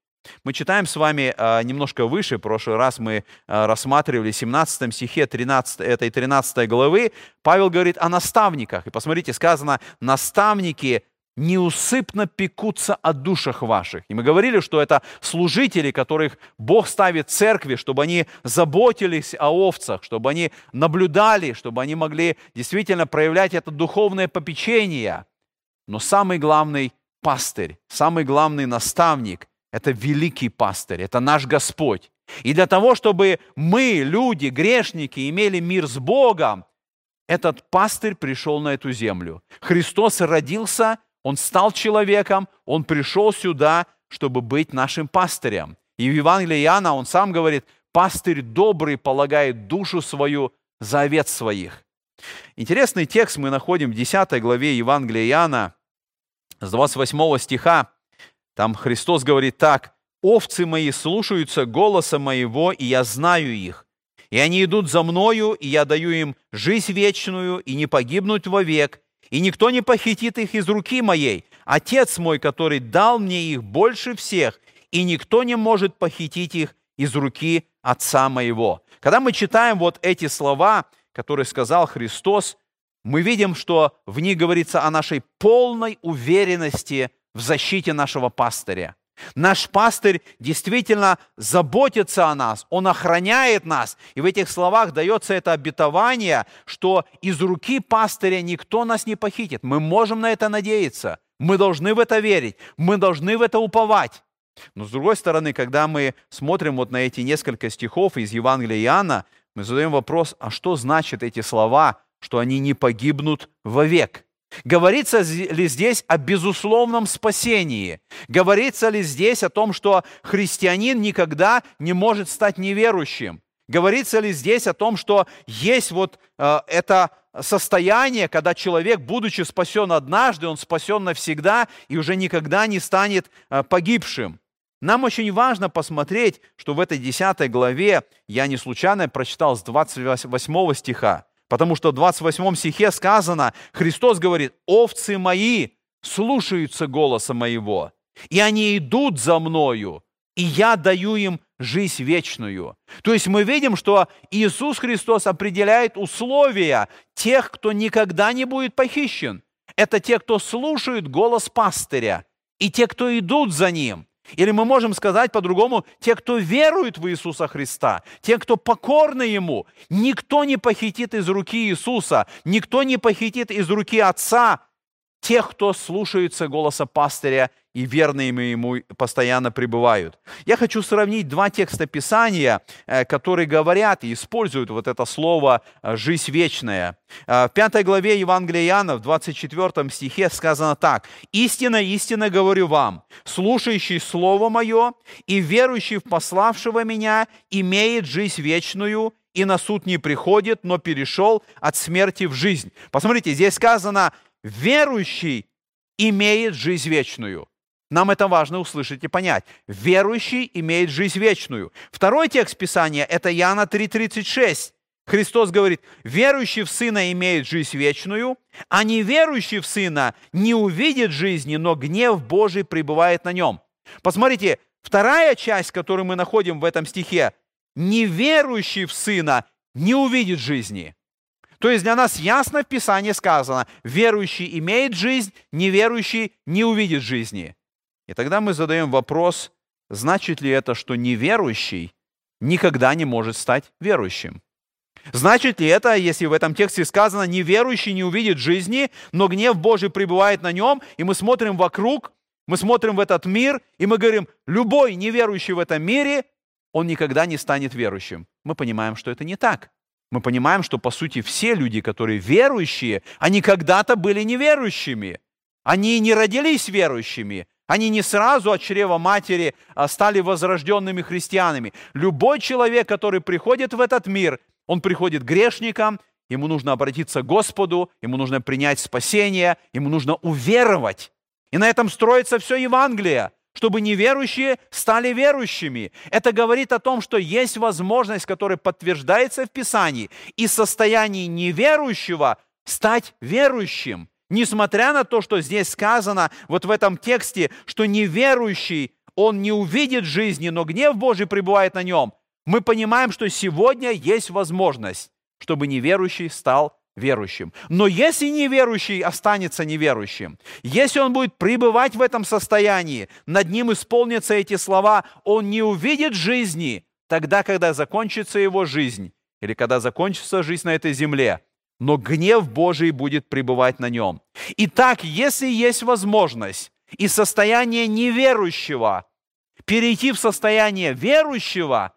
Мы 0.44 0.52
читаем 0.52 0.86
с 0.86 0.96
вами 0.96 1.34
э, 1.36 1.62
немножко 1.62 2.06
выше, 2.06 2.36
в 2.36 2.40
прошлый 2.40 2.76
раз 2.76 2.98
мы 2.98 3.24
э, 3.46 3.66
рассматривали 3.66 4.30
в 4.30 4.36
17 4.36 4.94
стихе 4.94 5.26
13, 5.26 5.80
этой 5.80 6.10
13 6.10 6.68
главы, 6.68 7.12
Павел 7.42 7.70
говорит 7.70 7.96
о 7.98 8.08
наставниках. 8.08 8.86
И 8.86 8.90
посмотрите, 8.90 9.32
сказано, 9.32 9.80
наставники 10.00 11.04
неусыпно 11.36 12.26
пекутся 12.26 12.96
о 12.96 13.12
душах 13.12 13.62
ваших. 13.62 14.02
И 14.08 14.14
мы 14.14 14.24
говорили, 14.24 14.58
что 14.60 14.82
это 14.82 15.02
служители, 15.20 15.92
которых 15.92 16.36
Бог 16.58 16.88
ставит 16.88 17.28
в 17.28 17.32
церкви, 17.32 17.76
чтобы 17.76 18.02
они 18.02 18.26
заботились 18.42 19.36
о 19.38 19.50
овцах, 19.50 20.02
чтобы 20.02 20.30
они 20.30 20.50
наблюдали, 20.72 21.52
чтобы 21.52 21.80
они 21.80 21.94
могли 21.94 22.36
действительно 22.54 23.06
проявлять 23.06 23.54
это 23.54 23.70
духовное 23.70 24.26
попечение. 24.26 25.26
Но 25.86 26.00
самый 26.00 26.38
главный 26.38 26.92
пастырь, 27.22 27.78
самый 27.88 28.24
главный 28.24 28.66
наставник– 28.66 29.48
это 29.72 29.90
великий 29.90 30.48
пастырь, 30.48 31.02
это 31.02 31.20
наш 31.20 31.46
Господь. 31.46 32.10
И 32.42 32.52
для 32.52 32.66
того, 32.66 32.94
чтобы 32.94 33.38
мы, 33.56 34.02
люди, 34.04 34.46
грешники, 34.46 35.28
имели 35.30 35.60
мир 35.60 35.86
с 35.86 35.98
Богом, 35.98 36.64
этот 37.26 37.68
пастырь 37.70 38.14
пришел 38.14 38.60
на 38.60 38.70
эту 38.74 38.92
землю. 38.92 39.42
Христос 39.60 40.20
родился, 40.20 40.98
Он 41.22 41.36
стал 41.36 41.72
человеком, 41.72 42.48
Он 42.64 42.84
пришел 42.84 43.32
сюда, 43.32 43.86
чтобы 44.08 44.40
быть 44.40 44.72
нашим 44.72 45.08
пастырем. 45.08 45.76
И 45.98 46.08
в 46.08 46.14
Евангелии 46.14 46.62
Иоанна 46.62 46.94
Он 46.94 47.06
сам 47.06 47.32
говорит, 47.32 47.64
пастырь 47.92 48.42
добрый 48.42 48.96
полагает 48.96 49.66
душу 49.66 50.00
свою 50.00 50.52
за 50.80 51.00
овец 51.00 51.30
своих. 51.30 51.84
Интересный 52.56 53.06
текст 53.06 53.36
мы 53.36 53.50
находим 53.50 53.90
в 53.90 53.94
10 53.94 54.40
главе 54.40 54.76
Евангелия 54.76 55.26
Иоанна, 55.28 55.74
с 56.60 56.70
28 56.70 57.38
стиха. 57.38 57.92
Там 58.58 58.74
Христос 58.74 59.22
говорит 59.22 59.56
так, 59.56 59.94
«Овцы 60.20 60.66
мои 60.66 60.90
слушаются 60.90 61.64
голоса 61.64 62.18
моего, 62.18 62.72
и 62.72 62.86
я 62.86 63.04
знаю 63.04 63.54
их. 63.54 63.86
И 64.30 64.38
они 64.40 64.64
идут 64.64 64.90
за 64.90 65.04
мною, 65.04 65.52
и 65.52 65.68
я 65.68 65.84
даю 65.84 66.10
им 66.10 66.34
жизнь 66.50 66.90
вечную, 66.90 67.60
и 67.60 67.76
не 67.76 67.86
погибнуть 67.86 68.48
вовек, 68.48 69.00
и 69.30 69.38
никто 69.38 69.70
не 69.70 69.80
похитит 69.80 70.38
их 70.38 70.56
из 70.56 70.68
руки 70.68 71.02
моей. 71.02 71.44
Отец 71.66 72.18
мой, 72.18 72.40
который 72.40 72.80
дал 72.80 73.20
мне 73.20 73.44
их 73.44 73.62
больше 73.62 74.16
всех, 74.16 74.58
и 74.90 75.04
никто 75.04 75.44
не 75.44 75.54
может 75.54 75.96
похитить 75.96 76.56
их 76.56 76.74
из 76.96 77.14
руки 77.14 77.68
Отца 77.82 78.28
моего». 78.28 78.82
Когда 78.98 79.20
мы 79.20 79.30
читаем 79.30 79.78
вот 79.78 80.00
эти 80.02 80.26
слова, 80.26 80.86
которые 81.12 81.46
сказал 81.46 81.86
Христос, 81.86 82.58
мы 83.04 83.22
видим, 83.22 83.54
что 83.54 83.96
в 84.04 84.18
них 84.18 84.36
говорится 84.36 84.82
о 84.82 84.90
нашей 84.90 85.22
полной 85.38 86.00
уверенности 86.02 87.12
в 87.38 87.40
защите 87.40 87.92
нашего 87.92 88.28
пастыря. 88.30 88.96
Наш 89.34 89.68
пастырь 89.68 90.22
действительно 90.38 91.18
заботится 91.36 92.26
о 92.26 92.34
нас, 92.34 92.66
он 92.68 92.86
охраняет 92.86 93.64
нас. 93.64 93.96
И 94.14 94.20
в 94.20 94.24
этих 94.24 94.48
словах 94.48 94.92
дается 94.92 95.34
это 95.34 95.52
обетование, 95.52 96.46
что 96.64 97.04
из 97.20 97.40
руки 97.40 97.80
пастыря 97.80 98.42
никто 98.42 98.84
нас 98.84 99.06
не 99.06 99.16
похитит. 99.16 99.62
Мы 99.62 99.80
можем 99.80 100.20
на 100.20 100.32
это 100.32 100.48
надеяться, 100.48 101.18
мы 101.38 101.58
должны 101.58 101.94
в 101.94 102.00
это 102.00 102.18
верить, 102.18 102.56
мы 102.76 102.96
должны 102.96 103.38
в 103.38 103.42
это 103.42 103.58
уповать. 103.58 104.24
Но 104.74 104.84
с 104.84 104.90
другой 104.90 105.16
стороны, 105.16 105.52
когда 105.52 105.86
мы 105.86 106.14
смотрим 106.30 106.76
вот 106.76 106.90
на 106.90 106.98
эти 106.98 107.20
несколько 107.20 107.70
стихов 107.70 108.16
из 108.16 108.32
Евангелия 108.32 108.78
Иоанна, 108.82 109.24
мы 109.54 109.62
задаем 109.62 109.92
вопрос, 109.92 110.34
а 110.40 110.50
что 110.50 110.74
значит 110.74 111.22
эти 111.22 111.40
слова, 111.40 112.00
что 112.20 112.38
они 112.38 112.58
не 112.58 112.74
погибнут 112.74 113.48
вовек? 113.64 114.24
Говорится 114.64 115.20
ли 115.20 115.68
здесь 115.68 116.04
о 116.06 116.16
безусловном 116.16 117.06
спасении? 117.06 118.00
Говорится 118.28 118.88
ли 118.88 119.02
здесь 119.02 119.42
о 119.42 119.50
том, 119.50 119.72
что 119.72 120.04
христианин 120.22 121.00
никогда 121.00 121.62
не 121.78 121.92
может 121.92 122.28
стать 122.28 122.58
неверующим? 122.58 123.42
Говорится 123.68 124.20
ли 124.20 124.32
здесь 124.32 124.66
о 124.66 124.72
том, 124.72 124.96
что 124.96 125.26
есть 125.46 125.90
вот 125.90 126.18
э, 126.38 126.60
это 126.66 127.10
состояние, 127.38 128.28
когда 128.28 128.54
человек, 128.54 129.00
будучи 129.00 129.42
спасен 129.42 129.92
однажды, 129.92 130.46
он 130.46 130.56
спасен 130.56 131.04
навсегда 131.04 131.68
и 131.88 131.98
уже 131.98 132.16
никогда 132.16 132.66
не 132.66 132.80
станет 132.80 133.30
э, 133.50 133.62
погибшим? 133.62 134.40
Нам 134.80 135.04
очень 135.04 135.30
важно 135.32 135.68
посмотреть, 135.68 136.40
что 136.56 136.72
в 136.72 136.80
этой 136.80 136.98
10 136.98 137.50
главе, 137.50 138.04
я 138.28 138.46
не 138.46 138.56
случайно 138.56 139.08
прочитал 139.08 139.56
с 139.56 139.62
28 139.62 140.74
стиха, 140.74 141.26
Потому 141.48 141.76
что 141.76 141.90
в 141.90 141.94
28 141.94 142.54
стихе 142.54 142.90
сказано, 142.90 143.54
Христос 143.72 144.18
говорит, 144.18 144.54
овцы 144.66 145.18
мои 145.18 145.68
слушаются 146.02 146.86
голоса 146.86 147.34
моего, 147.34 147.92
и 148.28 148.40
они 148.40 148.76
идут 148.76 149.18
за 149.18 149.38
мною, 149.38 150.02
и 150.36 150.42
я 150.42 150.76
даю 150.76 151.16
им 151.16 151.40
жизнь 151.58 152.02
вечную. 152.02 152.76
То 153.02 153.12
есть 153.12 153.26
мы 153.26 153.44
видим, 153.44 153.76
что 153.76 154.08
Иисус 154.30 154.78
Христос 154.78 155.26
определяет 155.26 155.96
условия 155.96 156.88
тех, 157.14 157.50
кто 157.50 157.72
никогда 157.72 158.32
не 158.32 158.44
будет 158.44 158.76
похищен. 158.76 159.42
Это 159.76 160.00
те, 160.00 160.18
кто 160.18 160.38
слушают 160.38 161.08
голос 161.08 161.48
пастыря, 161.48 162.24
и 162.58 162.70
те, 162.70 162.86
кто 162.86 163.16
идут 163.16 163.52
за 163.52 163.70
ним. 163.70 164.07
Или 164.36 164.50
мы 164.50 164.64
можем 164.64 164.94
сказать 164.94 165.32
по-другому, 165.32 165.84
те, 166.00 166.14
кто 166.14 166.38
верует 166.38 166.98
в 166.98 167.08
Иисуса 167.08 167.48
Христа, 167.48 168.02
те, 168.20 168.38
кто 168.38 168.56
покорны 168.56 169.22
Ему, 169.22 169.66
никто 169.88 170.44
не 170.44 170.56
похитит 170.56 171.14
из 171.14 171.28
руки 171.28 171.68
Иисуса, 171.68 172.26
никто 172.44 172.82
не 172.82 172.96
похитит 172.96 173.50
из 173.50 173.68
руки 173.70 173.98
Отца 173.98 174.60
тех, 175.20 175.50
кто 175.50 175.72
слушается 175.72 176.48
голоса 176.48 176.86
пастыря 176.86 177.50
и 177.78 177.86
верные 177.86 178.50
ему 178.50 178.78
постоянно 178.96 179.52
пребывают. 179.52 180.18
Я 180.46 180.56
хочу 180.56 180.82
сравнить 180.82 181.28
два 181.28 181.48
текста 181.48 181.86
Писания, 181.86 182.60
э, 182.88 183.04
которые 183.04 183.46
говорят 183.46 184.02
и 184.02 184.12
используют 184.12 184.70
вот 184.70 184.88
это 184.88 185.04
слово 185.04 185.62
э, 185.82 185.96
«жизнь 185.96 186.32
вечная». 186.32 186.98
Э, 187.28 187.46
в 187.46 187.50
пятой 187.50 187.84
главе 187.84 188.18
Евангелия 188.18 188.66
Иоанна, 188.66 188.96
в 188.96 189.00
24 189.00 189.90
стихе 189.90 190.28
сказано 190.28 190.74
так. 190.74 191.06
«Истинно, 191.30 191.80
истинно 191.80 192.30
говорю 192.30 192.66
вам, 192.66 193.04
слушающий 193.22 194.00
Слово 194.00 194.48
Мое 194.48 194.94
и 195.28 195.38
верующий 195.38 195.98
в 195.98 196.02
пославшего 196.02 196.82
Меня 196.82 197.28
имеет 197.48 198.06
жизнь 198.06 198.42
вечную, 198.42 199.14
и 199.34 199.44
на 199.44 199.56
суд 199.56 199.86
не 199.86 199.98
приходит, 199.98 200.64
но 200.64 200.78
перешел 200.78 201.44
от 201.60 201.76
смерти 201.76 202.24
в 202.24 202.32
жизнь». 202.32 202.72
Посмотрите, 202.90 203.34
здесь 203.34 203.54
сказано 203.54 204.12
«верующий 204.42 205.46
имеет 205.96 206.54
жизнь 206.54 206.88
вечную». 206.88 207.46
Нам 207.90 208.10
это 208.10 208.28
важно 208.28 208.58
услышать 208.58 209.02
и 209.02 209.08
понять. 209.08 209.44
Верующий 209.66 210.50
имеет 210.54 210.90
жизнь 210.90 211.18
вечную. 211.18 211.72
Второй 211.90 212.28
текст 212.28 212.56
Писания– 212.56 213.04
это 213.08 213.34
Иоанна 213.34 213.62
3,36. 213.62 214.72
Христос 215.06 215.50
говорит, 215.50 215.80
верующий 216.04 216.64
в 216.64 216.70
Сына 216.70 217.10
имеет 217.12 217.46
жизнь 217.46 217.78
вечную, 217.78 218.36
а 218.68 218.84
неверующий 218.84 219.60
в 219.60 219.66
Сына 219.66 220.14
не 220.34 220.52
увидит 220.54 221.12
жизни, 221.12 221.56
но 221.56 221.74
гнев 221.74 222.22
Божий 222.22 222.62
пребывает 222.62 223.24
на 223.24 223.32
нем. 223.32 223.62
Посмотрите, 224.02 224.58
вторая 224.82 225.34
часть, 225.34 225.70
которую 225.70 226.04
мы 226.04 226.14
находим 226.14 226.60
в 226.60 226.64
этом 226.66 226.84
стихе, 226.84 227.32
неверующий 227.74 228.84
в 228.84 228.92
Сына 228.92 229.46
не 229.74 229.94
увидит 229.94 230.40
жизни. 230.40 230.94
То 231.58 231.70
есть 231.70 231.84
для 231.84 231.96
нас 231.96 232.18
ясно 232.18 232.62
в 232.62 232.66
Писании 232.66 233.12
сказано, 233.12 233.66
верующий 233.84 234.58
имеет 234.58 234.92
жизнь, 234.92 235.32
неверующий 235.52 236.34
не 236.44 236.64
увидит 236.64 237.02
жизни. 237.02 237.56
И 238.08 238.14
тогда 238.14 238.40
мы 238.40 238.54
задаем 238.54 238.90
вопрос, 238.90 239.52
значит 239.90 240.40
ли 240.40 240.50
это, 240.50 240.74
что 240.74 240.96
неверующий 240.96 241.92
никогда 242.40 242.94
не 242.94 243.04
может 243.04 243.36
стать 243.36 243.70
верующим? 243.80 244.42
Значит 245.12 245.60
ли 245.60 245.68
это, 245.68 245.94
если 245.94 246.26
в 246.26 246.32
этом 246.32 246.54
тексте 246.54 246.84
сказано, 246.84 247.22
неверующий 247.22 247.92
не 247.92 248.02
увидит 248.02 248.38
жизни, 248.38 248.90
но 249.12 249.28
гнев 249.28 249.56
Божий 249.56 249.90
пребывает 249.90 250.42
на 250.42 250.52
нем, 250.52 250.82
и 250.96 251.04
мы 251.04 251.14
смотрим 251.14 251.56
вокруг, 251.56 252.12
мы 252.46 252.56
смотрим 252.56 252.96
в 252.96 253.00
этот 253.00 253.26
мир, 253.26 253.60
и 253.78 253.86
мы 253.86 253.98
говорим, 253.98 254.26
любой 254.46 254.94
неверующий 254.94 255.52
в 255.52 255.58
этом 255.58 255.82
мире, 255.82 256.24
он 256.72 256.86
никогда 256.86 257.26
не 257.26 257.36
станет 257.36 257.74
верующим. 257.74 258.26
Мы 258.44 258.54
понимаем, 258.54 258.96
что 258.96 259.10
это 259.10 259.24
не 259.24 259.36
так. 259.36 259.70
Мы 260.10 260.22
понимаем, 260.22 260.62
что 260.62 260.78
по 260.78 260.90
сути 260.90 261.20
все 261.20 261.54
люди, 261.54 261.82
которые 261.82 262.18
верующие, 262.18 263.02
они 263.18 263.42
когда-то 263.42 263.96
были 263.96 264.22
неверующими. 264.22 265.20
Они 265.64 266.00
не 266.00 266.14
родились 266.14 266.68
верующими, 266.68 267.46
они 267.68 267.90
не 267.90 268.02
сразу 268.02 268.50
от 268.50 268.60
чрева 268.60 268.98
матери 268.98 269.54
а, 269.76 269.86
стали 269.86 270.18
возрожденными 270.20 271.02
христианами. 271.02 271.72
Любой 271.92 272.40
человек, 272.40 272.88
который 272.88 273.20
приходит 273.20 273.74
в 273.74 273.80
этот 273.80 274.06
мир, 274.06 274.40
он 274.66 274.80
приходит 274.80 275.22
грешником, 275.22 276.00
ему 276.28 276.48
нужно 276.48 276.72
обратиться 276.72 277.22
к 277.22 277.26
Господу, 277.26 277.90
ему 278.02 278.16
нужно 278.16 278.40
принять 278.40 278.80
спасение, 278.80 279.58
ему 279.72 279.90
нужно 279.90 280.14
уверовать. 280.16 281.12
И 281.52 281.58
на 281.58 281.68
этом 281.68 281.90
строится 281.90 282.38
все 282.38 282.56
Евангелие, 282.56 283.32
чтобы 283.52 283.82
неверующие 283.82 284.58
стали 284.70 285.12
верующими. 285.12 285.92
Это 286.10 286.32
говорит 286.32 286.72
о 286.72 286.78
том, 286.78 287.02
что 287.02 287.18
есть 287.18 287.58
возможность, 287.58 288.24
которая 288.24 288.56
подтверждается 288.56 289.44
в 289.44 289.50
Писании, 289.50 290.10
и 290.36 290.46
состояние 290.46 291.26
неверующего 291.26 292.38
стать 292.64 293.14
верующим. 293.20 294.08
Несмотря 294.30 294.92
на 294.92 295.04
то, 295.04 295.20
что 295.20 295.40
здесь 295.40 295.68
сказано 295.68 296.30
вот 296.48 296.64
в 296.64 296.70
этом 296.70 296.96
тексте, 296.96 297.50
что 297.64 297.86
неверующий, 297.86 298.94
он 299.14 299.42
не 299.42 299.52
увидит 299.52 300.04
жизни, 300.04 300.50
но 300.50 300.64
гнев 300.64 300.96
Божий 300.96 301.26
пребывает 301.26 301.74
на 301.74 301.82
нем, 301.82 302.12
мы 302.46 302.60
понимаем, 302.60 303.10
что 303.10 303.28
сегодня 303.28 303.90
есть 303.90 304.30
возможность, 304.30 305.10
чтобы 305.38 305.66
неверующий 305.66 306.28
стал 306.28 306.78
верующим. 306.96 307.52
Но 307.68 307.86
если 307.86 308.28
неверующий 308.28 309.00
останется 309.00 309.64
неверующим, 309.64 310.38
если 310.62 311.00
он 311.00 311.12
будет 311.12 311.36
пребывать 311.36 311.94
в 311.94 312.02
этом 312.02 312.24
состоянии, 312.24 313.08
над 313.26 313.48
ним 313.48 313.72
исполнятся 313.72 314.34
эти 314.34 314.56
слова, 314.56 315.04
он 315.24 315.50
не 315.50 315.62
увидит 315.62 316.14
жизни 316.14 316.86
тогда, 317.08 317.42
когда 317.42 317.72
закончится 317.72 318.38
его 318.38 318.64
жизнь, 318.64 319.12
или 319.40 319.54
когда 319.54 319.80
закончится 319.80 320.42
жизнь 320.42 320.66
на 320.66 320.74
этой 320.74 320.92
земле, 320.92 321.40
но 321.78 321.96
гнев 321.96 322.50
Божий 322.50 322.90
будет 322.90 323.28
пребывать 323.28 323.78
на 323.78 323.88
нем. 323.88 324.20
Итак, 324.56 325.04
если 325.04 325.46
есть 325.46 325.82
возможность 325.82 326.72
из 326.96 327.12
состояния 327.12 327.86
неверующего 327.86 329.06
перейти 329.64 330.12
в 330.12 330.18
состояние 330.18 330.94
верующего, 330.94 331.92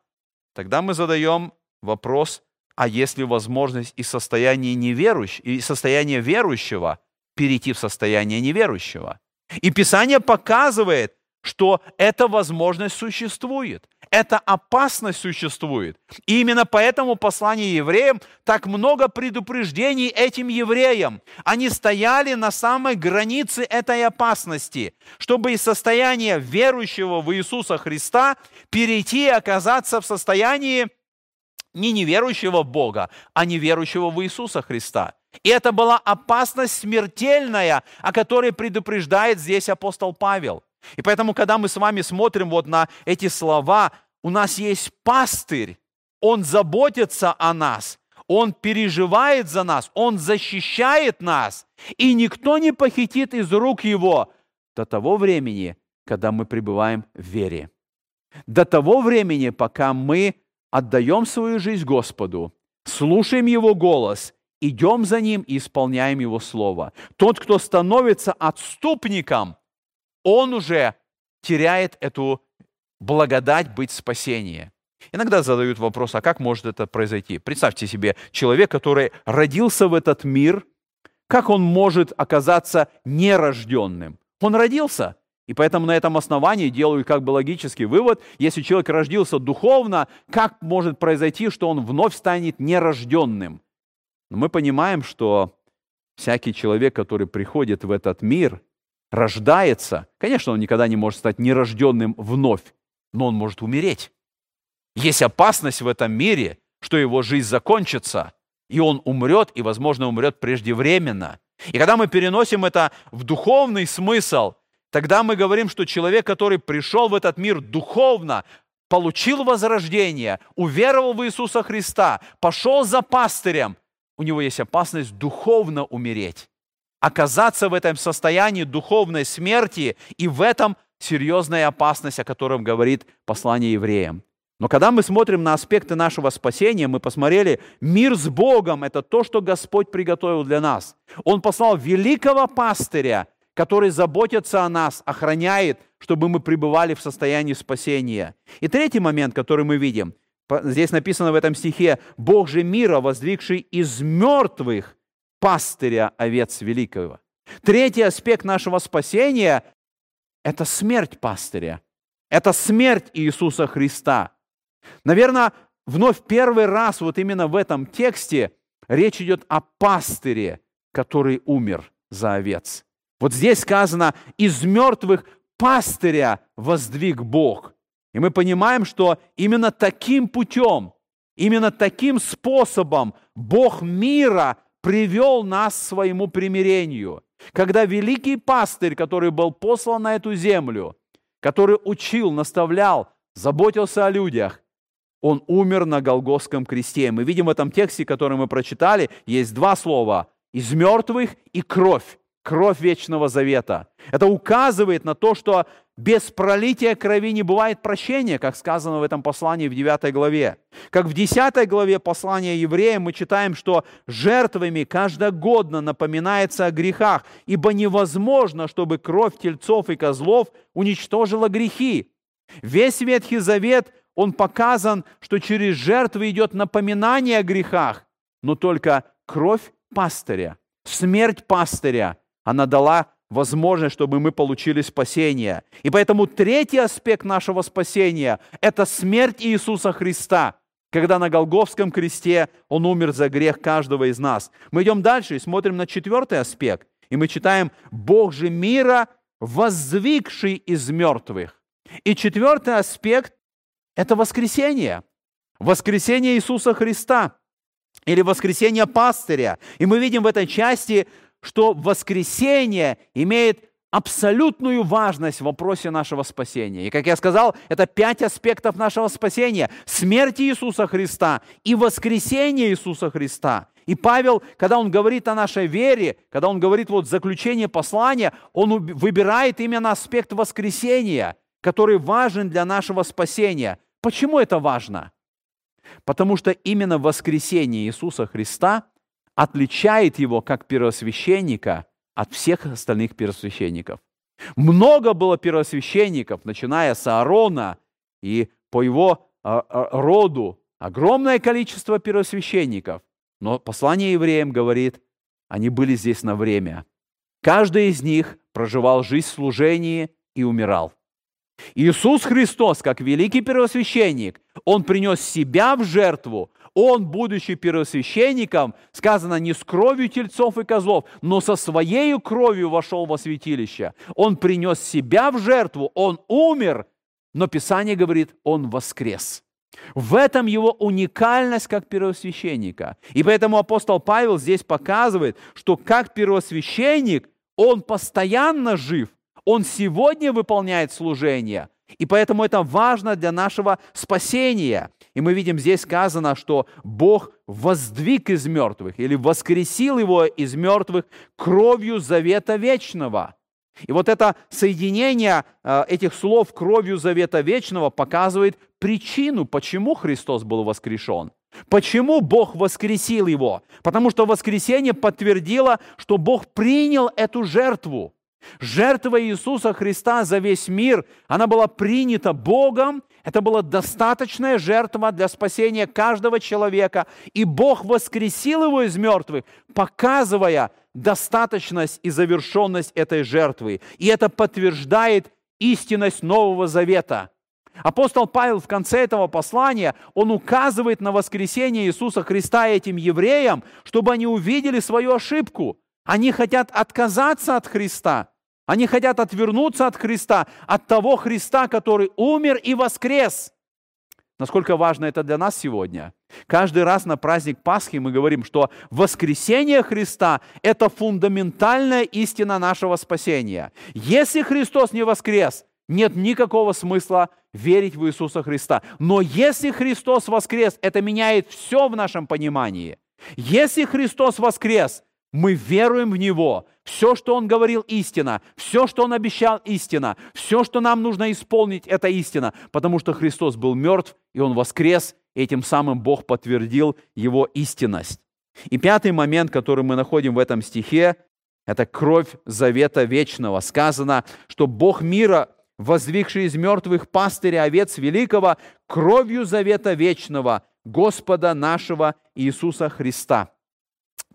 тогда 0.54 0.82
мы 0.82 0.94
задаем 0.94 1.54
вопрос, 1.82 2.44
а 2.76 2.88
есть 2.88 3.18
ли 3.18 3.24
возможность 3.24 3.94
из 3.96 4.08
состояния 4.08 4.76
неверующего, 4.76 5.46
из 5.46 5.66
состояния 5.66 6.20
верующего 6.20 7.00
перейти 7.36 7.74
в 7.74 7.80
состояние 7.80 8.42
неверующего? 8.42 9.20
И 9.62 9.72
Писание 9.72 10.20
показывает, 10.20 11.16
что 11.42 11.82
эта 11.98 12.28
возможность 12.28 12.96
существует. 12.96 13.88
Эта 14.12 14.40
опасность 14.40 15.20
существует. 15.20 15.98
И 16.26 16.42
именно 16.42 16.66
поэтому 16.66 17.16
послание 17.16 17.74
евреям 17.74 18.20
так 18.44 18.66
много 18.66 19.08
предупреждений 19.08 20.08
этим 20.08 20.50
евреям. 20.50 21.22
Они 21.46 21.70
стояли 21.70 22.34
на 22.34 22.52
самой 22.52 22.96
границе 22.96 23.64
этой 23.64 24.06
опасности, 24.06 24.96
чтобы 25.18 25.54
из 25.54 25.62
состояния 25.62 26.40
верующего 26.40 27.22
в 27.22 27.34
Иисуса 27.34 27.78
Христа 27.78 28.36
перейти 28.70 29.28
и 29.28 29.30
оказаться 29.30 30.02
в 30.02 30.06
состоянии 30.06 30.88
не 31.74 31.94
неверующего 31.94 32.64
в 32.64 32.68
Бога, 32.68 33.10
а 33.34 33.46
неверующего 33.46 34.10
в 34.10 34.22
Иисуса 34.22 34.62
Христа. 34.62 35.14
И 35.42 35.48
это 35.48 35.72
была 35.72 35.98
опасность 35.98 36.74
смертельная, 36.74 37.84
о 38.02 38.12
которой 38.12 38.52
предупреждает 38.52 39.40
здесь 39.40 39.70
апостол 39.70 40.14
Павел– 40.14 40.64
и 40.96 41.02
поэтому, 41.02 41.34
когда 41.34 41.58
мы 41.58 41.68
с 41.68 41.78
вами 41.78 42.02
смотрим 42.02 42.50
вот 42.50 42.68
на 42.68 42.88
эти 43.06 43.28
слова, 43.28 43.92
у 44.24 44.30
нас 44.30 44.58
есть 44.60 44.92
пастырь, 45.04 45.78
он 46.20 46.44
заботится 46.44 47.36
о 47.38 47.54
нас, 47.54 48.00
он 48.28 48.54
переживает 48.54 49.50
за 49.50 49.64
нас, 49.64 49.92
он 49.94 50.18
защищает 50.18 51.22
нас, 51.22 51.66
и 51.98 52.14
никто 52.14 52.58
не 52.58 52.72
похитит 52.72 53.34
из 53.34 53.52
рук 53.52 53.84
его 53.84 54.32
до 54.76 54.86
того 54.86 55.18
времени, 55.18 55.76
когда 56.06 56.32
мы 56.32 56.46
пребываем 56.46 57.06
в 57.14 57.22
вере. 57.22 57.70
До 58.48 58.64
того 58.66 59.02
времени, 59.02 59.50
пока 59.50 59.94
мы 59.94 60.36
отдаем 60.70 61.26
свою 61.26 61.60
жизнь 61.60 61.84
Господу, 61.84 62.54
слушаем 62.86 63.46
Его 63.46 63.76
голос, 63.76 64.34
идем 64.62 65.04
за 65.04 65.20
Ним 65.20 65.42
и 65.42 65.58
исполняем 65.58 66.20
Его 66.20 66.40
Слово. 66.40 66.94
Тот, 67.18 67.40
кто 67.40 67.60
становится 67.60 68.32
отступником– 68.34 69.58
он 70.24 70.54
уже 70.54 70.96
теряет 71.42 71.98
эту 72.00 72.42
благодать 73.00 73.74
быть 73.74 73.92
спасение. 73.92 74.72
Иногда 75.12 75.42
задают 75.42 75.80
вопрос, 75.80 76.14
а 76.16 76.22
как 76.22 76.40
может 76.40 76.66
это 76.66 76.86
произойти? 76.86 77.40
Представьте 77.40 77.88
себе 77.88 78.16
человек, 78.32 78.70
который 78.70 79.12
родился 79.26 79.88
в 79.88 79.94
этот 79.94 80.24
мир, 80.24 80.66
как 81.28 81.50
он 81.50 81.62
может 81.62 82.14
оказаться 82.18 82.90
нерожденным? 83.06 84.20
Он 84.42 84.56
родился, 84.56 85.16
и 85.48 85.54
поэтому 85.54 85.86
на 85.86 85.96
этом 85.96 86.18
основании 86.18 86.70
делаю 86.70 87.04
как 87.04 87.24
бы 87.24 87.32
логический 87.32 87.86
вывод, 87.86 88.22
если 88.38 88.62
человек 88.62 88.90
родился 88.90 89.40
духовно, 89.40 90.08
как 90.30 90.62
может 90.62 91.00
произойти, 91.00 91.50
что 91.50 91.70
он 91.70 91.86
вновь 91.86 92.16
станет 92.16 92.60
нерожденным? 92.60 93.62
Но 94.30 94.38
мы 94.38 94.50
понимаем, 94.50 95.04
что 95.04 95.58
всякий 96.16 96.54
человек, 96.54 96.96
который 96.96 97.28
приходит 97.28 97.84
в 97.84 97.92
этот 97.92 98.22
мир, 98.22 98.62
рождается, 99.12 100.08
конечно, 100.18 100.54
он 100.54 100.60
никогда 100.60 100.88
не 100.88 100.96
может 100.96 101.20
стать 101.20 101.38
нерожденным 101.38 102.16
вновь, 102.18 102.74
но 103.14 103.28
он 103.28 103.36
может 103.36 103.62
умереть. 103.62 104.12
Есть 104.96 105.22
опасность 105.22 105.82
в 105.82 105.88
этом 105.88 106.12
мире, 106.12 106.58
что 106.82 106.98
его 106.98 107.22
жизнь 107.22 107.48
закончится, 107.48 108.34
и 108.70 108.80
он 108.80 109.02
умрет, 109.06 109.52
и, 109.54 109.62
возможно, 109.62 110.08
умрет 110.08 110.40
преждевременно. 110.40 111.40
И 111.72 111.78
когда 111.78 111.98
мы 111.98 112.08
переносим 112.08 112.66
это 112.66 112.92
в 113.12 113.24
духовный 113.24 113.86
смысл, 113.86 114.54
тогда 114.90 115.24
мы 115.24 115.36
говорим, 115.36 115.70
что 115.70 115.86
человек, 115.86 116.26
который 116.26 116.58
пришел 116.58 117.10
в 117.10 117.16
этот 117.16 117.38
мир 117.38 117.62
духовно, 117.62 118.46
получил 118.90 119.44
возрождение, 119.44 120.40
уверовал 120.56 121.14
в 121.14 121.24
Иисуса 121.26 121.64
Христа, 121.64 122.22
пошел 122.40 122.84
за 122.84 123.02
пастырем, 123.02 123.78
у 124.18 124.24
него 124.24 124.42
есть 124.42 124.60
опасность 124.60 125.18
духовно 125.18 125.86
умереть 125.86 126.51
оказаться 127.02 127.68
в 127.68 127.74
этом 127.74 127.98
состоянии 127.98 128.64
духовной 128.64 129.26
смерти, 129.26 129.98
и 130.16 130.30
в 130.30 130.42
этом 130.42 130.78
серьезная 131.00 131.68
опасность, 131.68 132.20
о 132.20 132.24
котором 132.24 132.64
говорит 132.64 133.06
послание 133.26 133.74
евреям. 133.74 134.24
Но 134.60 134.70
когда 134.70 134.92
мы 134.92 135.02
смотрим 135.02 135.42
на 135.42 135.56
аспекты 135.56 135.96
нашего 135.96 136.30
спасения, 136.30 136.88
мы 136.88 137.00
посмотрели, 137.00 137.60
мир 137.82 138.16
с 138.16 138.30
Богом– 138.30 138.84
это 138.86 139.02
то, 139.02 139.24
что 139.24 139.42
Господь 139.42 139.90
приготовил 139.90 140.44
для 140.44 140.62
нас. 140.62 140.96
Он 141.24 141.42
послал 141.42 141.76
великого 141.76 142.46
пастыря, 142.46 143.28
который 143.56 143.90
заботится 143.90 144.64
о 144.64 144.70
нас, 144.70 145.02
охраняет, 145.06 145.80
чтобы 145.98 146.30
мы 146.30 146.40
пребывали 146.40 146.94
в 146.94 147.02
состоянии 147.02 147.54
спасения. 147.54 148.36
И 148.60 148.68
третий 148.68 149.00
момент, 149.00 149.34
который 149.34 149.66
мы 149.66 149.78
видим, 149.78 150.14
здесь 150.64 150.92
написано 150.92 151.32
в 151.32 151.36
этом 151.36 151.56
стихе, 151.56 151.98
«Бог 152.18 152.48
же 152.48 152.62
мира, 152.62 153.00
воздвигший 153.00 153.58
из 153.58 154.02
мертвых 154.02 154.96
пастыря 155.42 156.14
овец 156.18 156.62
великого. 156.62 157.20
Третий 157.64 158.04
аспект 158.04 158.46
нашего 158.46 158.78
спасения– 158.80 159.64
это 160.46 160.64
смерть 160.64 161.20
пастыря. 161.20 161.82
Это 162.30 162.54
смерть 162.54 163.10
Иисуса 163.14 163.68
Христа. 163.68 164.32
Наверное, 165.04 165.52
вновь 165.86 166.22
первый 166.26 166.66
раз 166.66 167.02
вот 167.02 167.18
именно 167.18 167.48
в 167.48 167.58
этом 167.58 167.86
тексте 167.86 168.54
речь 168.88 169.20
идет 169.20 169.44
о 169.50 169.62
пастыре, 169.62 170.62
который 170.94 171.42
умер 171.46 171.92
за 172.10 172.36
овец. 172.36 172.86
Вот 173.20 173.34
здесь 173.34 173.60
сказано, 173.60 174.14
из 174.38 174.64
мертвых 174.64 175.26
пастыря 175.58 176.40
воздвиг 176.56 177.22
Бог. 177.22 177.74
И 178.14 178.20
мы 178.20 178.32
понимаем, 178.32 178.86
что 178.86 179.20
именно 179.36 179.72
таким 179.72 180.28
путем, 180.28 180.94
именно 181.36 181.72
таким 181.72 182.20
способом 182.20 183.14
Бог 183.36 183.82
мира 183.82 184.58
привел 184.82 185.44
нас 185.44 185.74
к 185.74 185.84
своему 185.84 186.28
примирению. 186.28 187.24
Когда 187.54 187.86
великий 187.86 188.38
пастырь, 188.38 188.96
который 188.96 189.32
был 189.32 189.52
послан 189.52 190.04
на 190.04 190.16
эту 190.16 190.36
землю, 190.36 190.96
который 191.40 191.78
учил, 191.84 192.32
наставлял, 192.32 193.10
заботился 193.34 194.06
о 194.06 194.10
людях, 194.10 194.62
он 195.22 195.44
умер 195.48 195.86
на 195.86 196.02
Голгофском 196.02 196.66
кресте. 196.66 197.12
Мы 197.12 197.24
видим 197.24 197.46
в 197.46 197.50
этом 197.50 197.72
тексте, 197.72 198.06
который 198.06 198.38
мы 198.38 198.48
прочитали, 198.48 199.10
есть 199.26 199.54
два 199.54 199.76
слова– 199.76 200.28
из 200.54 200.74
мертвых 200.74 201.36
и 201.54 201.62
кровь. 201.62 202.18
кровь 202.44 202.80
вечного 202.82 203.28
завета. 203.28 203.88
Это 204.12 204.26
указывает 204.26 205.06
на 205.06 205.14
то, 205.14 205.36
что 205.36 205.68
без 205.98 206.32
пролития 206.32 206.96
крови 206.96 207.32
не 207.32 207.44
бывает 207.44 207.82
прощения, 207.82 208.40
как 208.40 208.56
сказано 208.56 209.00
в 209.00 209.04
этом 209.04 209.22
послании 209.22 209.68
в 209.68 209.76
9 209.76 210.14
главе. 210.14 210.58
Как 210.90 211.06
в 211.06 211.14
10 211.14 211.68
главе 211.68 212.00
послания 212.00 212.58
евреям 212.58 213.04
мы 213.04 213.14
читаем, 213.14 213.56
что 213.56 213.84
жертвами 214.08 214.84
каждогодно 214.84 215.82
напоминается 215.82 216.66
о 216.66 216.72
грехах, 216.72 217.26
ибо 217.46 217.74
невозможно, 217.74 218.68
чтобы 218.68 218.98
кровь 218.98 219.38
тельцов 219.38 219.90
и 219.90 219.96
козлов 219.96 220.48
уничтожила 220.74 221.50
грехи. 221.50 222.12
Весь 222.62 223.02
Ветхий 223.02 223.40
Завет, 223.40 223.94
он 224.16 224.34
показан, 224.34 225.06
что 225.20 225.40
через 225.40 225.76
жертвы 225.76 226.30
идет 226.30 226.54
напоминание 226.54 227.40
о 227.40 227.44
грехах, 227.44 228.06
но 228.42 228.56
только 228.56 229.06
кровь 229.26 229.72
пастыря, 229.94 230.58
смерть 230.84 231.46
пастыря, 231.48 232.18
она 232.44 232.66
дала 232.66 233.08
возможность, 233.32 233.94
чтобы 233.94 234.20
мы 234.20 234.32
получили 234.32 234.82
спасение. 234.82 235.64
И 235.82 235.90
поэтому 235.90 236.28
третий 236.28 236.78
аспект 236.78 237.24
нашего 237.24 237.64
спасения– 237.64 238.40
это 238.62 238.86
смерть 238.86 239.38
Иисуса 239.40 239.92
Христа, 239.94 240.56
когда 240.92 241.18
на 241.18 241.30
Голговском 241.30 241.92
кресте 241.92 242.50
Он 242.68 242.86
умер 242.86 243.14
за 243.14 243.30
грех 243.30 243.60
каждого 243.62 244.12
из 244.12 244.20
нас. 244.20 244.52
Мы 244.72 244.84
идем 244.84 245.02
дальше 245.02 245.38
и 245.38 245.40
смотрим 245.40 245.78
на 245.78 245.88
четвертый 245.88 246.40
аспект. 246.40 246.88
И 247.10 247.16
мы 247.16 247.28
читаем 247.28 247.72
«Бог 247.90 248.34
же 248.34 248.50
мира, 248.50 249.08
воздвигший 249.40 250.56
из 250.56 250.90
мертвых». 250.90 251.62
И 252.04 252.16
четвертый 252.16 252.76
аспект– 252.78 253.34
это 253.96 254.16
воскресение. 254.16 255.04
Воскресение 255.60 256.36
Иисуса 256.36 256.74
Христа 256.74 257.38
или 258.06 258.22
воскресение 258.22 258.88
пастыря. 258.88 259.58
И 259.78 259.86
мы 259.86 260.00
видим 260.00 260.24
в 260.24 260.28
этой 260.28 260.48
части 260.48 261.08
что 261.42 261.74
воскресение 261.74 262.98
имеет 263.14 263.72
абсолютную 263.92 264.84
важность 264.84 265.42
в 265.42 265.46
вопросе 265.46 265.92
нашего 265.92 266.24
спасения. 266.24 266.88
И, 266.88 266.90
как 266.90 267.06
я 267.06 267.16
сказал, 267.16 267.56
это 267.68 267.86
пять 267.86 268.22
аспектов 268.22 268.78
нашего 268.78 269.10
спасения. 269.10 269.70
Смерть 269.86 270.40
Иисуса 270.40 270.88
Христа 270.88 271.42
и 271.64 271.76
воскресение 271.76 272.70
Иисуса 272.70 273.12
Христа. 273.12 273.68
И 273.86 273.96
Павел, 273.96 274.42
когда 274.58 274.80
он 274.80 274.90
говорит 274.90 275.28
о 275.28 275.36
нашей 275.36 275.68
вере, 275.68 276.18
когда 276.30 276.48
он 276.48 276.60
говорит 276.60 276.90
вот 276.90 277.08
заключение 277.08 277.68
послания, 277.68 278.32
он 278.54 278.86
выбирает 278.86 279.60
именно 279.60 279.92
аспект 279.92 280.32
воскресения, 280.32 281.36
который 281.60 281.98
важен 281.98 282.50
для 282.50 282.64
нашего 282.64 283.04
спасения. 283.04 283.80
Почему 284.02 284.40
это 284.40 284.60
важно? 284.60 285.12
Потому 286.06 286.38
что 286.38 286.52
именно 286.52 286.98
воскресение 286.98 287.86
Иисуса 287.88 288.28
Христа 288.28 288.86
отличает 289.36 290.20
его 290.20 290.42
как 290.42 290.68
первосвященника 290.68 291.86
от 292.16 292.34
всех 292.34 292.66
остальных 292.66 293.16
первосвященников. 293.16 294.00
Много 294.56 295.14
было 295.14 295.38
первосвященников, 295.38 296.46
начиная 296.46 296.96
с 296.96 297.06
Аарона 297.08 297.78
и 298.22 298.50
по 298.70 298.82
его 298.82 299.30
а, 299.44 299.60
а, 299.60 300.02
роду, 300.02 300.60
огромное 300.80 301.40
количество 301.40 302.00
первосвященников. 302.00 303.02
Но 303.40 303.60
послание 303.60 304.14
евреям 304.14 304.52
говорит, 304.52 305.02
они 305.48 305.70
были 305.70 305.96
здесь 305.96 306.24
на 306.24 306.36
время. 306.36 306.86
Каждый 307.42 307.90
из 307.90 308.02
них 308.02 308.38
проживал 308.54 309.04
жизнь 309.04 309.28
в 309.28 309.32
служении 309.32 310.10
и 310.36 310.44
умирал. 310.44 310.94
Иисус 311.76 312.24
Христос, 312.24 312.82
как 312.82 313.02
великий 313.02 313.42
первосвященник, 313.42 314.42
Он 314.66 314.84
принес 314.84 315.22
себя 315.22 315.76
в 315.76 315.84
жертву, 315.84 316.52
он, 316.74 317.06
будучи 317.06 317.56
первосвященником, 317.56 318.74
сказано, 318.92 319.40
не 319.40 319.54
с 319.54 319.64
кровью 319.64 320.10
тельцов 320.10 320.58
и 320.58 320.64
козлов, 320.64 321.06
но 321.22 321.42
со 321.42 321.56
своей 321.56 322.20
кровью 322.20 322.70
вошел 322.70 323.06
во 323.06 323.18
святилище. 323.18 323.94
Он 324.16 324.38
принес 324.38 324.80
себя 324.80 325.32
в 325.32 325.40
жертву, 325.40 325.92
он 325.96 326.20
умер, 326.28 326.86
но 327.34 327.48
Писание 327.48 327.96
говорит, 327.96 328.36
он 328.44 328.70
воскрес. 328.70 329.44
В 329.96 330.16
этом 330.16 330.48
его 330.48 330.72
уникальность 330.72 331.68
как 331.68 331.88
первосвященника. 331.88 332.98
И 333.14 333.24
поэтому 333.24 333.58
апостол 333.58 334.00
Павел 334.00 334.38
здесь 334.38 334.64
показывает, 334.64 335.38
что 335.54 335.78
как 335.78 336.14
первосвященник 336.14 337.30
он 337.56 337.82
постоянно 337.82 338.76
жив, 338.76 339.10
он 339.46 339.64
сегодня 339.64 340.34
выполняет 340.34 340.92
служение, 340.92 341.70
и 341.98 342.06
поэтому 342.06 342.44
это 342.44 342.64
важно 342.64 343.16
для 343.16 343.32
нашего 343.32 343.80
спасения. 343.94 344.90
И 345.14 345.22
мы 345.22 345.34
видим, 345.34 345.60
здесь 345.60 345.82
сказано, 345.82 346.36
что 346.36 346.66
Бог 346.84 347.32
воздвиг 347.48 348.30
из 348.30 348.48
мертвых 348.48 349.00
или 349.00 349.16
воскресил 349.16 349.98
его 349.98 350.26
из 350.26 350.56
мертвых 350.56 351.06
кровью 351.36 352.00
завета 352.00 352.56
вечного. 352.56 353.36
И 353.88 353.92
вот 353.92 354.10
это 354.10 354.36
соединение 354.50 355.44
э, 355.64 355.84
этих 355.88 356.14
слов 356.14 356.54
кровью 356.54 356.98
завета 356.98 357.42
вечного 357.42 357.90
показывает 357.90 358.58
причину, 358.80 359.46
почему 359.46 359.96
Христос 359.96 360.44
был 360.44 360.64
воскрешен. 360.64 361.32
Почему 361.70 362.22
Бог 362.22 362.56
воскресил 362.56 363.28
его? 363.28 363.62
Потому 363.84 364.10
что 364.10 364.26
воскресение 364.26 364.94
подтвердило, 364.94 365.80
что 365.98 366.18
Бог 366.18 366.48
принял 366.48 367.10
эту 367.16 367.44
жертву. 367.44 368.14
Жертва 368.60 369.22
Иисуса 369.22 369.74
Христа 369.74 370.24
за 370.24 370.40
весь 370.40 370.68
мир, 370.68 371.06
она 371.28 371.48
была 371.48 371.68
принята 371.68 372.34
Богом, 372.34 373.04
это 373.24 373.42
была 373.42 373.62
достаточная 373.62 374.58
жертва 374.58 375.12
для 375.12 375.28
спасения 375.28 375.88
каждого 375.88 376.40
человека, 376.40 377.08
и 377.34 377.44
Бог 377.44 377.86
воскресил 377.86 378.64
его 378.66 378.82
из 378.84 378.98
мертвых, 378.98 379.44
показывая 379.74 380.72
достаточность 380.94 382.00
и 382.04 382.10
завершенность 382.10 382.92
этой 382.96 383.24
жертвы. 383.24 383.82
И 383.98 384.08
это 384.08 384.30
подтверждает 384.30 385.32
истинность 385.60 386.24
Нового 386.24 386.68
Завета. 386.68 387.30
Апостол 387.84 388.28
Павел 388.28 388.60
в 388.60 388.68
конце 388.68 389.00
этого 389.00 389.28
послания, 389.28 389.96
он 390.14 390.30
указывает 390.32 391.00
на 391.00 391.12
воскресение 391.12 391.86
Иисуса 391.86 392.22
Христа 392.22 392.68
этим 392.68 392.98
евреям, 392.98 393.64
чтобы 393.84 394.12
они 394.12 394.28
увидели 394.28 394.80
свою 394.80 395.14
ошибку. 395.14 395.78
Они 396.04 396.32
хотят 396.32 396.72
отказаться 396.72 397.56
от 397.56 397.68
Христа– 397.68 398.30
они 398.72 398.88
хотят 398.88 399.20
отвернуться 399.20 399.86
от 399.86 399.98
Христа, 399.98 400.48
от 400.66 400.88
того 400.88 401.18
Христа, 401.18 401.68
который 401.68 402.10
умер 402.16 402.56
и 402.56 402.74
воскрес. 402.74 403.52
Насколько 404.40 404.78
важно 404.78 405.04
это 405.04 405.24
для 405.24 405.38
нас 405.38 405.58
сегодня? 405.58 406.14
Каждый 406.48 406.86
раз 406.86 407.06
на 407.06 407.18
праздник 407.18 407.62
Пасхи 407.62 407.98
мы 407.98 408.14
говорим, 408.14 408.46
что 408.46 408.72
воскресение 408.90 409.84
Христа– 409.84 410.40
это 410.64 410.88
фундаментальная 410.88 412.04
истина 412.04 412.60
нашего 412.60 412.96
спасения. 412.96 413.74
Если 413.94 414.42
Христос 414.42 414.94
не 414.94 415.04
воскрес, 415.04 415.66
нет 415.90 416.16
никакого 416.16 416.72
смысла 416.72 417.30
верить 417.54 417.98
в 417.98 418.08
Иисуса 418.08 418.42
Христа. 418.42 418.84
Но 419.00 419.20
если 419.20 419.72
Христос 419.72 420.30
воскрес, 420.30 420.80
это 420.82 421.02
меняет 421.02 421.50
все 421.50 421.90
в 421.90 421.96
нашем 421.98 422.26
понимании. 422.26 422.98
Если 423.36 423.84
Христос 423.84 424.40
воскрес, 424.40 425.04
мы 425.32 425.54
веруем 425.54 426.12
в 426.12 426.18
Него. 426.18 426.68
Все, 426.84 427.16
что 427.16 427.36
Он 427.36 427.48
говорил, 427.48 427.82
истина. 427.82 428.42
Все, 428.56 428.88
что 428.88 429.04
Он 429.04 429.14
обещал, 429.14 429.62
истина. 429.64 430.18
Все, 430.34 430.64
что 430.64 430.82
нам 430.82 431.02
нужно 431.02 431.32
исполнить, 431.32 431.88
это 431.88 432.08
истина. 432.10 432.54
Потому 432.72 433.00
что 433.00 433.14
Христос 433.14 433.56
был 433.56 433.76
мертв, 433.76 434.16
и 434.34 434.40
Он 434.40 434.54
воскрес, 434.54 435.16
и 435.36 435.44
этим 435.44 435.64
самым 435.64 436.02
Бог 436.02 436.26
подтвердил 436.26 436.98
Его 437.16 437.46
истинность. 437.54 438.20
И 438.70 438.78
пятый 438.78 439.14
момент, 439.14 439.52
который 439.52 439.84
мы 439.84 439.96
находим 439.96 440.36
в 440.36 440.40
этом 440.40 440.62
стихе, 440.62 441.16
это 441.66 441.86
кровь 441.86 442.28
завета 442.46 443.04
вечного. 443.04 443.62
Сказано, 443.62 444.26
что 444.48 444.68
Бог 444.68 445.02
мира, 445.02 445.50
воздвигший 445.78 446.46
из 446.46 446.56
мертвых 446.56 447.10
пастыря 447.10 447.64
овец 447.64 447.98
великого, 447.98 448.58
кровью 448.88 449.46
завета 449.46 449.94
вечного 449.94 450.64
Господа 450.84 451.54
нашего 451.54 452.16
Иисуса 452.36 452.90
Христа 452.90 453.52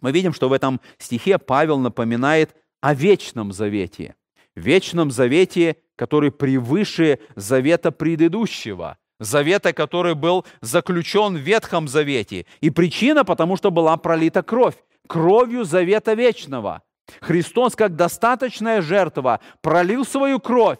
мы 0.00 0.12
видим, 0.12 0.32
что 0.32 0.48
в 0.48 0.52
этом 0.52 0.80
стихе 0.98 1.38
Павел 1.38 1.78
напоминает 1.78 2.54
о 2.80 2.94
вечном 2.94 3.52
завете. 3.52 4.14
Вечном 4.54 5.10
завете, 5.10 5.76
который 5.96 6.30
превыше 6.30 7.18
завета 7.34 7.90
предыдущего. 7.90 8.98
Завета, 9.18 9.72
который 9.72 10.14
был 10.14 10.44
заключен 10.60 11.36
в 11.36 11.40
Ветхом 11.40 11.88
Завете. 11.88 12.46
И 12.60 12.68
причина, 12.70 13.24
потому 13.24 13.56
что 13.56 13.70
была 13.70 13.96
пролита 13.96 14.42
кровь. 14.42 14.74
Кровью 15.06 15.64
завета 15.64 16.14
вечного. 16.14 16.82
Христос, 17.20 17.76
как 17.76 17.96
достаточная 17.96 18.82
жертва, 18.82 19.40
пролил 19.62 20.04
свою 20.04 20.40
кровь 20.40 20.78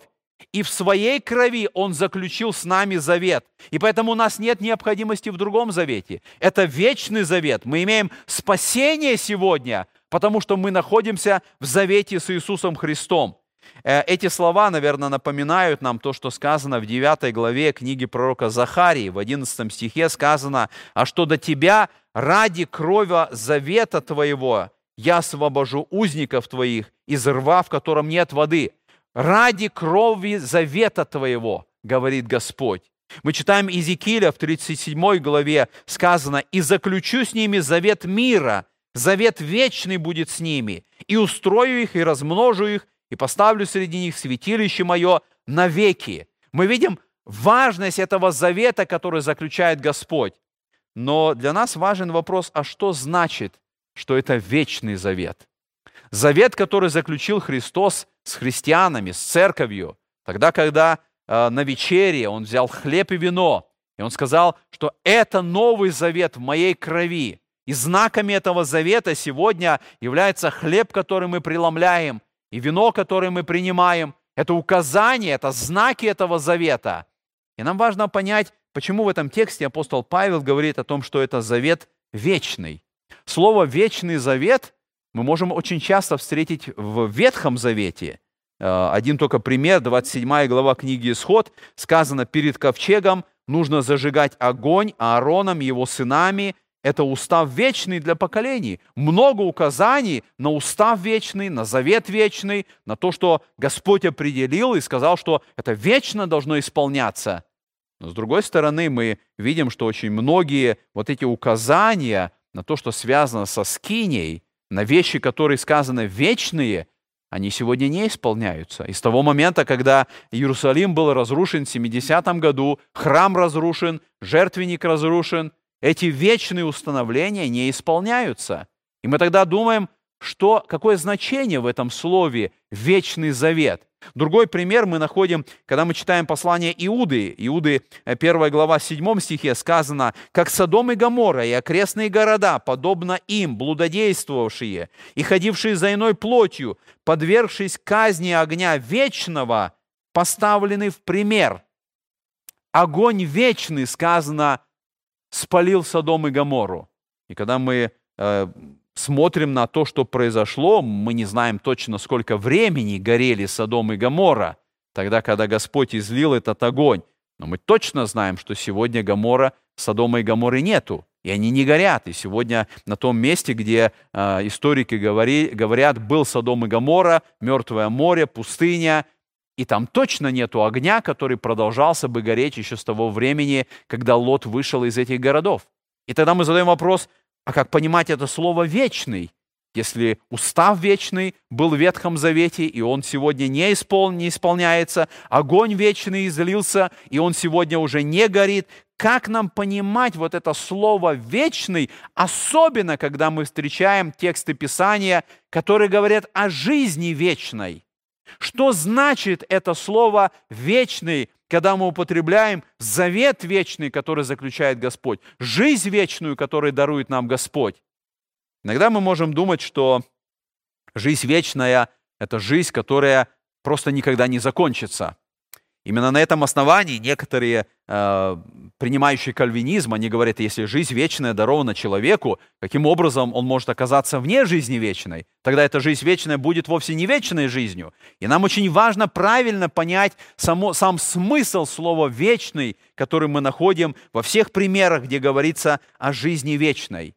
и 0.53 0.63
в 0.63 0.69
своей 0.69 1.21
крови 1.21 1.69
Он 1.75 1.95
заключил 1.95 2.53
с 2.53 2.65
нами 2.65 2.97
завет. 2.97 3.45
И 3.71 3.79
поэтому 3.79 4.13
у 4.13 4.15
нас 4.15 4.39
нет 4.39 4.61
необходимости 4.61 5.29
в 5.29 5.37
другом 5.37 5.73
завете. 5.73 6.23
Это 6.41 6.65
вечный 6.65 7.23
завет. 7.23 7.65
Мы 7.65 7.83
имеем 7.83 8.11
спасение 8.27 9.17
сегодня, 9.17 9.87
потому 10.09 10.41
что 10.41 10.57
мы 10.57 10.71
находимся 10.71 11.43
в 11.61 11.65
завете 11.65 12.21
с 12.21 12.31
Иисусом 12.31 12.77
Христом. 12.77 13.39
Э, 13.85 14.03
эти 14.03 14.29
слова, 14.29 14.71
наверное, 14.71 15.09
напоминают 15.09 15.83
нам 15.83 15.99
то, 15.99 16.13
что 16.13 16.31
сказано 16.31 16.81
в 16.81 16.87
9 16.87 17.33
главе 17.33 17.73
книги 17.73 18.07
пророка 18.07 18.51
Захарии. 18.51 19.09
В 19.09 19.19
11 19.19 19.73
стихе 19.73 20.09
сказано, 20.09 20.71
«А 20.95 21.07
что 21.07 21.27
до 21.27 21.37
тебя 21.37 21.89
ради 22.15 22.65
крови 22.65 23.29
завета 23.31 24.01
твоего 24.01 24.71
я 24.97 25.19
освобожу 25.19 25.87
узников 25.91 26.49
твоих 26.49 26.91
из 27.07 27.27
рва, 27.27 27.63
в 27.63 27.69
котором 27.69 28.09
нет 28.09 28.33
воды, 28.33 28.73
ради 29.17 29.69
крови 29.69 30.37
завета 30.37 31.07
твоего, 31.07 31.67
говорит 31.83 32.27
Господь. 32.27 32.83
Мы 33.23 33.33
читаем 33.33 33.69
Иезекииля 33.69 34.31
в 34.31 34.37
37 34.37 35.19
главе, 35.19 35.69
сказано, 35.87 36.45
«И 36.53 36.61
заключу 36.61 37.25
с 37.25 37.33
ними 37.33 37.59
завет 37.59 38.05
мира, 38.05 38.67
завет 38.95 39.41
вечный 39.41 39.97
будет 39.97 40.29
с 40.29 40.41
ними, 40.41 40.85
и 41.07 41.17
устрою 41.17 41.83
их, 41.83 41.97
и 41.97 42.05
размножу 42.05 42.67
их, 42.67 42.87
и 43.11 43.17
поставлю 43.17 43.65
среди 43.65 43.99
них 43.99 44.19
святилище 44.19 44.85
мое 44.85 45.23
навеки». 45.47 46.29
Мы 46.53 46.67
видим 46.67 46.99
важность 47.25 47.99
этого 47.99 48.33
завета, 48.33 48.85
который 48.85 49.23
заключает 49.23 49.81
Господь. 49.81 50.35
Но 50.95 51.35
для 51.35 51.55
нас 51.55 51.77
важен 51.77 52.13
вопрос, 52.13 52.51
а 52.53 52.65
что 52.65 52.93
значит, 52.93 53.61
что 53.95 54.19
это 54.19 54.37
вечный 54.37 54.97
завет? 54.97 55.49
Завет, 56.11 56.55
который 56.57 56.89
заключил 56.89 57.41
Христос 57.41 58.07
с 58.23 58.35
христианами, 58.35 59.13
с 59.13 59.19
церковью, 59.19 59.99
тогда, 60.25 60.53
когда 60.53 60.99
э, 61.27 61.49
на 61.49 61.65
вечере 61.65 62.29
он 62.29 62.45
взял 62.45 62.67
хлеб 62.67 63.13
и 63.13 63.17
вино, 63.17 63.69
и 63.99 64.03
он 64.03 64.11
сказал, 64.11 64.57
что 64.71 64.95
это 65.05 65.43
новый 65.43 65.91
завет 65.91 66.37
в 66.37 66.41
моей 66.41 66.75
крови. 66.75 67.41
И 67.67 67.73
знаками 67.73 68.33
этого 68.33 68.65
завета 68.65 69.15
сегодня 69.15 69.81
является 70.01 70.51
хлеб, 70.51 70.93
который 70.93 71.29
мы 71.29 71.41
преломляем, 71.41 72.23
и 72.53 72.61
вино, 72.61 72.93
которое 72.93 73.31
мы 73.31 73.43
принимаем. 73.43 74.15
Это 74.37 74.55
указание, 74.55 75.35
это 75.35 75.51
знаки 75.51 76.07
этого 76.07 76.39
завета. 76.39 77.07
И 77.57 77.63
нам 77.63 77.79
важно 77.79 78.09
понять, 78.09 78.53
Почему 78.77 79.05
в 79.05 79.09
этом 79.09 79.31
тексте 79.31 79.69
апостол 79.69 80.03
Павел 80.03 80.43
говорит 80.43 80.79
о 80.79 80.85
том, 80.85 81.01
что 81.01 81.23
это 81.23 81.41
завет 81.41 81.89
вечный? 82.13 82.85
Слово 83.25 83.65
«вечный 83.65 84.17
завет» 84.17 84.75
мы 85.17 85.23
можем 85.23 85.51
очень 85.51 85.81
часто 85.81 86.19
встретить 86.19 86.69
в 86.77 87.07
Ветхом 87.09 87.57
Завете. 87.57 88.21
Э, 88.61 88.91
один 88.93 89.17
только 89.17 89.39
пример, 89.39 89.81
27 89.81 90.47
глава 90.47 90.75
книги 90.75 91.11
«Исход», 91.11 91.51
сказано, 91.75 92.27
«Перед 92.27 92.59
ковчегом 92.59 93.25
нужно 93.49 93.81
зажигать 93.81 94.35
огонь 94.39 94.93
Аароном, 94.99 95.61
его 95.61 95.87
сынами, 95.87 96.55
это 96.83 97.03
устав 97.03 97.49
вечный 97.49 97.99
для 97.99 98.15
поколений. 98.15 98.79
Много 98.95 99.41
указаний 99.41 100.23
на 100.39 100.51
устав 100.51 101.01
вечный, 101.01 101.49
на 101.49 101.65
завет 101.65 102.11
вечный, 102.11 102.67
на 102.85 102.95
то, 102.95 103.11
что 103.11 103.43
Господь 103.57 104.05
определил 104.05 104.75
и 104.75 104.83
сказал, 104.83 105.17
что 105.17 105.43
это 105.57 105.73
вечно 105.73 106.27
должно 106.27 106.59
исполняться. 106.59 107.43
Но 108.01 108.11
с 108.11 108.13
другой 108.13 108.43
стороны, 108.43 108.91
мы 108.91 109.19
видим, 109.39 109.71
что 109.71 109.87
очень 109.87 110.11
многие 110.11 110.77
вот 110.93 111.09
эти 111.09 111.25
указания 111.25 112.33
на 112.53 112.63
то, 112.63 112.77
что 112.77 112.93
связано 112.93 113.47
со 113.47 113.65
скиней, 113.65 114.43
на 114.71 114.85
вещи, 114.85 115.19
которые 115.19 115.59
сказаны 115.59 116.07
вечные, 116.07 116.89
они 117.31 117.51
сегодня 117.51 117.89
не 117.89 118.07
исполняются. 118.07 118.85
И 118.85 118.93
с 118.93 119.01
того 119.01 119.23
момента, 119.23 119.65
когда 119.65 120.07
Иерусалим 120.31 120.95
был 120.95 121.13
разрушен 121.13 121.65
в 121.65 121.69
70 121.69 122.25
году, 122.39 122.79
храм 122.93 123.37
разрушен, 123.37 124.01
жертвенник 124.21 124.85
разрушен, 124.85 125.53
эти 125.81 126.07
вечные 126.07 126.65
установления 126.65 127.49
не 127.49 127.69
исполняются. 127.69 128.69
И 129.03 129.09
мы 129.09 129.19
тогда 129.19 129.45
думаем, 129.45 129.89
что, 130.19 130.65
какое 130.67 130.97
значение 130.97 131.61
в 131.61 131.67
этом 131.67 131.91
слове 131.91 132.53
«вечный 132.71 133.31
завет». 133.31 133.86
Другой 134.15 134.47
пример 134.47 134.87
мы 134.87 134.99
находим, 134.99 135.45
когда 135.65 135.85
мы 135.85 135.95
читаем 135.95 136.27
послание 136.27 136.75
Иуды. 136.87 137.35
Иуды, 137.39 137.83
1 138.05 138.43
э, 138.43 138.51
глава, 138.51 138.79
7 138.79 139.21
стихе 139.21 139.55
сказано, 139.55 140.15
«Как 140.33 140.51
Содом 140.51 140.93
и 140.93 140.95
Гоморра 140.95 141.45
и 141.45 141.53
окрестные 141.53 142.09
города, 142.09 142.59
подобно 142.59 143.21
им, 143.27 143.57
блудодействовавшие 143.57 144.91
и 145.15 145.23
ходившие 145.23 145.77
за 145.77 145.95
иной 145.95 146.15
плотью, 146.15 146.79
подвергшись 147.05 147.79
казни 147.83 148.31
огня 148.31 148.77
вечного, 148.77 149.75
поставлены 150.13 150.91
в 150.91 151.03
пример». 151.03 151.63
Огонь 152.73 153.25
вечный, 153.25 153.87
сказано, 153.87 154.61
спалил 155.31 155.83
Содом 155.83 156.27
и 156.27 156.31
Гоморру. 156.31 156.91
И 157.29 157.35
когда 157.35 157.59
мы 157.59 157.91
э, 158.19 158.47
смотрим 158.99 159.53
на 159.53 159.67
то, 159.67 159.85
что 159.85 160.05
произошло, 160.05 160.83
мы 160.83 161.15
не 161.15 161.25
знаем 161.25 161.59
точно, 161.59 161.99
сколько 161.99 162.37
времени 162.37 162.99
горели 162.99 163.47
Содом 163.47 163.93
и 163.93 163.97
Гомора, 163.97 164.57
тогда, 164.95 165.23
когда 165.23 165.47
Господь 165.47 165.95
излил 165.95 166.35
этот 166.35 166.63
огонь. 166.63 167.03
Но 167.39 167.47
мы 167.47 167.59
точно 167.59 168.07
знаем, 168.07 168.39
что 168.39 168.55
сегодня 168.55 169.03
Гомора, 169.03 169.53
Содома 169.77 170.21
и 170.21 170.23
Гоморы 170.23 170.63
нету, 170.63 171.05
и 171.23 171.31
они 171.31 171.51
не 171.51 171.65
горят. 171.65 172.09
И 172.09 172.13
сегодня 172.13 172.67
на 172.87 172.97
том 172.97 173.19
месте, 173.19 173.53
где 173.53 173.93
э, 174.13 174.47
историки 174.47 174.95
говори, 174.95 175.49
говорят, 175.49 175.99
был 175.99 176.25
Содом 176.25 176.65
и 176.65 176.69
Гомора, 176.69 177.23
мертвое 177.41 177.91
море, 177.91 178.27
пустыня, 178.27 179.05
и 179.59 179.65
там 179.65 179.87
точно 179.87 180.29
нету 180.29 180.65
огня, 180.65 181.01
который 181.01 181.37
продолжался 181.37 182.09
бы 182.09 182.23
гореть 182.23 182.57
еще 182.57 182.77
с 182.77 182.85
того 182.85 183.11
времени, 183.11 183.67
когда 183.87 184.17
Лот 184.17 184.47
вышел 184.47 184.85
из 184.85 184.99
этих 184.99 185.19
городов. 185.19 185.67
И 186.07 186.15
тогда 186.15 186.35
мы 186.35 186.45
задаем 186.45 186.67
вопрос, 186.67 187.09
а 187.47 187.53
как 187.53 187.71
понимать 187.71 188.11
это 188.11 188.27
слово 188.27 188.65
«вечный»? 188.65 189.31
Если 189.75 190.19
устав 190.31 190.81
вечный 190.81 191.35
был 191.51 191.69
в 191.69 191.77
Ветхом 191.77 192.17
Завете, 192.17 192.65
и 192.65 192.81
он 192.81 193.03
сегодня 193.03 193.47
не, 193.47 193.73
испол... 193.73 194.11
не 194.11 194.29
исполняется, 194.29 195.09
огонь 195.29 195.75
вечный 195.75 196.27
излился, 196.27 196.91
и 197.09 197.19
он 197.19 197.35
сегодня 197.35 197.79
уже 197.79 198.03
не 198.03 198.27
горит, 198.29 198.67
как 198.97 199.29
нам 199.29 199.49
понимать 199.49 200.17
вот 200.17 200.35
это 200.35 200.55
слово 200.55 201.15
«вечный», 201.15 201.91
особенно 202.15 202.97
когда 202.97 203.31
мы 203.31 203.45
встречаем 203.45 204.13
тексты 204.13 204.55
Писания, 204.55 205.23
которые 205.51 205.89
говорят 205.89 206.25
о 206.33 206.49
жизни 206.49 207.09
вечной? 207.09 207.86
Что 208.39 208.73
значит 208.73 209.45
это 209.49 209.75
слово 209.75 210.33
«вечный», 210.51 211.31
когда 211.49 211.77
мы 211.77 211.87
употребляем 211.87 212.65
завет 212.79 213.45
вечный, 213.45 213.91
который 213.91 214.25
заключает 214.25 214.79
Господь, 214.79 215.21
жизнь 215.39 215.89
вечную, 215.91 216.37
которую 216.37 216.73
дарует 216.73 217.09
нам 217.09 217.29
Господь? 217.29 217.83
Иногда 218.65 218.91
мы 218.91 219.01
можем 219.01 219.33
думать, 219.33 219.61
что 219.61 220.03
жизнь 220.95 221.27
вечная– 221.27 221.89
это 222.19 222.39
жизнь, 222.41 222.73
которая 222.73 223.29
просто 223.63 223.93
никогда 223.93 224.27
не 224.27 224.39
закончится. 224.39 225.17
Именно 225.87 226.11
на 226.11 226.21
этом 226.21 226.43
основании 226.43 226.99
некоторые 226.99 227.65
э, 227.87 228.37
принимающие 228.77 229.33
кальвинизм, 229.33 229.95
они 229.95 230.09
говорят, 230.09 230.41
если 230.41 230.65
жизнь 230.65 230.93
вечная 230.93 231.33
дарована 231.33 231.77
человеку, 231.77 232.41
каким 232.61 232.87
образом 232.87 233.33
он 233.33 233.47
может 233.47 233.69
оказаться 233.69 234.19
вне 234.19 234.47
жизни 234.47 234.79
вечной? 234.79 235.29
Тогда 235.45 235.63
эта 235.63 235.79
жизнь 235.79 236.05
вечная 236.05 236.39
будет 236.39 236.67
вовсе 236.67 236.97
не 236.97 237.07
вечной 237.07 237.47
жизнью. 237.47 237.95
И 238.19 238.27
нам 238.27 238.43
очень 238.43 238.69
важно 238.69 239.07
правильно 239.07 239.69
понять 239.69 240.15
само, 240.35 240.73
сам 240.73 240.99
смысл 240.99 241.67
слова 241.67 242.09
«вечный», 242.09 242.77
который 242.97 243.29
мы 243.29 243.41
находим 243.41 243.95
во 244.13 244.23
всех 244.23 244.51
примерах, 244.51 245.05
где 245.05 245.21
говорится 245.21 245.79
о 246.01 246.13
жизни 246.13 246.55
вечной. 246.55 247.15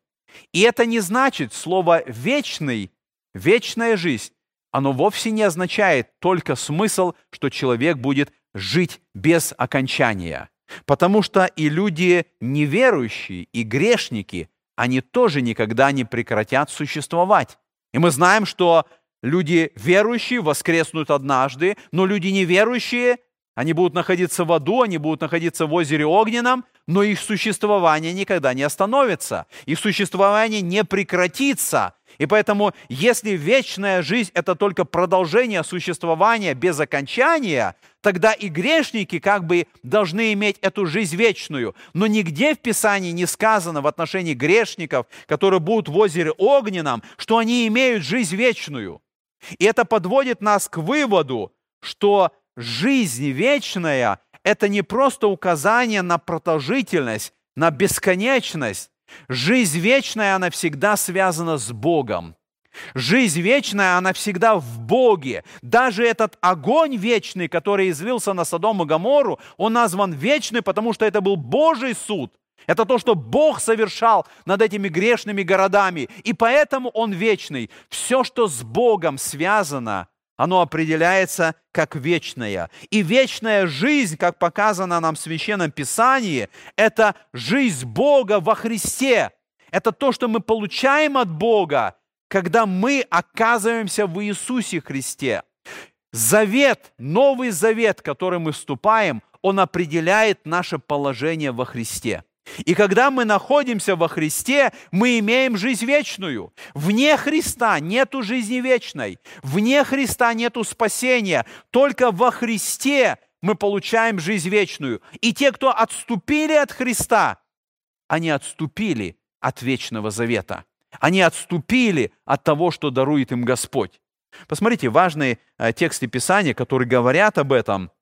И 0.54 0.62
это 0.62 0.86
не 0.86 1.00
значит 1.00 1.56
слово 1.56 2.04
«вечный», 2.06 2.92
«вечная 3.34 3.98
жизнь», 3.98 4.32
оно 4.72 4.92
вовсе 4.92 5.32
не 5.32 5.42
означает 5.42 6.10
только 6.20 6.56
смысл, 6.56 7.14
что 7.32 7.50
человек 7.50 7.98
будет 7.98 8.32
жить 8.54 9.02
без 9.14 9.54
окончания. 9.58 10.50
Потому 10.86 11.22
что 11.22 11.46
и 11.46 11.70
люди 11.70 12.26
неверующие, 12.40 13.48
и 13.52 13.64
грешники, 13.64 14.50
они 14.76 15.02
тоже 15.02 15.42
никогда 15.42 15.92
не 15.92 16.06
прекратят 16.06 16.70
существовать. 16.70 17.58
И 17.94 17.98
мы 17.98 18.12
знаем, 18.12 18.46
что 18.46 18.86
люди 19.24 19.72
верующие 19.76 20.42
воскреснут 20.42 21.10
однажды, 21.10 21.76
но 21.92 22.06
люди 22.06 22.28
неверующие, 22.28 23.18
они 23.56 23.74
будут 23.74 23.94
находиться 23.94 24.46
в 24.46 24.54
аду, 24.54 24.84
они 24.84 24.98
будут 24.98 25.22
находиться 25.22 25.66
в 25.66 25.74
озере 25.74 26.06
Огненном, 26.06 26.66
но 26.88 27.04
их 27.04 27.20
существование 27.20 28.14
никогда 28.14 28.54
не 28.54 28.64
остановится. 28.64 29.48
Их 29.66 29.80
существование 29.80 30.62
не 30.62 30.84
прекратится– 30.84 31.96
и 32.18 32.26
поэтому, 32.26 32.74
если 32.90 33.32
вечная 33.32 34.02
жизнь– 34.02 34.32
это 34.34 34.56
только 34.56 34.86
продолжение 34.86 35.64
существования 35.64 36.54
без 36.54 36.80
окончания, 36.80 37.76
тогда 38.02 38.34
и 38.34 38.48
грешники 38.48 39.20
как 39.20 39.46
бы 39.46 39.68
должны 39.84 40.34
иметь 40.34 40.58
эту 40.62 40.86
жизнь 40.86 41.16
вечную. 41.16 41.76
Но 41.94 42.08
нигде 42.08 42.56
в 42.56 42.60
Писании 42.60 43.12
не 43.12 43.26
сказано 43.26 43.82
в 43.82 43.88
отношении 43.88 44.34
грешников, 44.34 45.06
которые 45.28 45.60
будут 45.60 45.90
в 45.90 45.98
озере 45.98 46.32
огненном, 46.32 47.04
что 47.18 47.38
они 47.38 47.68
имеют 47.68 48.04
жизнь 48.04 48.36
вечную. 48.36 49.02
И 49.58 49.66
это 49.66 49.86
подводит 49.86 50.42
нас 50.42 50.68
к 50.68 50.78
выводу, 50.78 51.54
что 51.82 52.32
жизнь 52.58 53.30
вечная– 53.30 54.20
это 54.44 54.68
не 54.68 54.82
просто 54.82 55.28
указание 55.28 56.02
на 56.02 56.18
продолжительность, 56.18 57.34
на 57.56 57.72
бесконечность, 57.72 58.90
Жизнь 59.28 59.80
вечная, 59.80 60.36
она 60.36 60.50
всегда 60.50 60.98
связана 60.98 61.58
с 61.58 61.72
Богом. 61.72 62.36
Жизнь 62.94 63.42
вечная, 63.42 63.98
она 63.98 64.14
всегда 64.14 64.56
в 64.56 64.80
Боге. 64.80 65.44
Даже 65.62 66.06
этот 66.06 66.38
огонь 66.42 66.96
вечный, 66.96 67.48
который 67.48 67.90
излился 67.90 68.34
на 68.34 68.46
Содом 68.46 68.82
и 68.82 68.86
Гоморру, 68.86 69.40
он 69.58 69.74
назван 69.74 70.14
вечный, 70.14 70.62
потому 70.62 70.94
что 70.94 71.06
это 71.06 71.22
был 71.22 71.36
Божий 71.36 71.96
суд. 71.96 72.34
Это 72.68 72.86
то, 72.86 73.00
что 73.00 73.16
Бог 73.16 73.60
совершал 73.60 74.28
над 74.46 74.62
этими 74.62 74.90
грешными 74.90 75.44
городами. 75.44 76.10
И 76.24 76.34
поэтому 76.34 76.90
Он 76.90 77.12
вечный. 77.12 77.70
Все, 77.90 78.24
что 78.24 78.48
с 78.48 78.62
Богом 78.62 79.18
связано, 79.18 80.08
оно 80.40 80.62
определяется 80.62 81.54
как 81.74 81.98
вечное. 81.98 82.70
И 82.92 83.02
вечная 83.02 83.68
жизнь, 83.68 84.16
как 84.16 84.40
показано 84.40 85.02
нам 85.02 85.16
в 85.16 85.20
Священном 85.20 85.70
Писании, 85.70 86.48
это 86.78 87.16
жизнь 87.34 87.86
Бога 87.86 88.40
во 88.40 88.56
Христе. 88.56 89.32
Это 89.70 89.92
то, 89.92 90.14
что 90.14 90.30
мы 90.30 90.40
получаем 90.40 91.18
от 91.18 91.30
Бога, 91.30 91.98
когда 92.30 92.66
мы 92.66 93.06
оказываемся 93.10 94.08
в 94.08 94.24
Иисусе 94.24 94.80
Христе. 94.80 95.44
Завет, 96.14 96.94
Новый 96.98 97.50
Завет, 97.50 98.02
который 98.02 98.40
мы 98.40 98.54
вступаем, 98.54 99.22
он 99.42 99.60
определяет 99.60 100.46
наше 100.46 100.80
положение 100.80 101.52
во 101.52 101.66
Христе. 101.66 102.24
И 102.66 102.74
когда 102.76 103.12
мы 103.12 103.26
находимся 103.26 103.96
во 103.96 104.08
Христе, 104.08 104.72
мы 104.92 105.20
имеем 105.20 105.58
жизнь 105.58 105.86
вечную. 105.86 106.54
Вне 106.74 107.18
Христа 107.18 107.80
нету 107.80 108.24
жизни 108.24 108.58
вечной. 108.58 109.20
Вне 109.44 109.84
Христа 109.84 110.34
нету 110.34 110.64
спасения. 110.64 111.46
Только 111.72 112.12
во 112.12 112.32
Христе 112.32 113.18
мы 113.42 113.56
получаем 113.56 114.20
жизнь 114.20 114.50
вечную. 114.50 115.02
И 115.22 115.34
те, 115.34 115.52
кто 115.52 115.76
отступили 115.76 116.54
от 116.54 116.72
Христа, 116.72 117.40
они 118.08 118.30
отступили 118.30 119.18
от 119.40 119.62
вечного 119.62 120.12
завета. 120.12 120.66
Они 121.00 121.22
отступили 121.22 122.12
от 122.26 122.44
того, 122.44 122.72
что 122.72 122.90
дарует 122.90 123.32
им 123.32 123.44
Господь. 123.44 124.02
Посмотрите, 124.48 124.90
важные 124.90 125.40
э, 125.58 125.72
тексты 125.74 126.08
Писания, 126.08 126.54
которые 126.54 126.88
говорят 126.88 127.38
об 127.38 127.54
этом– 127.54 127.92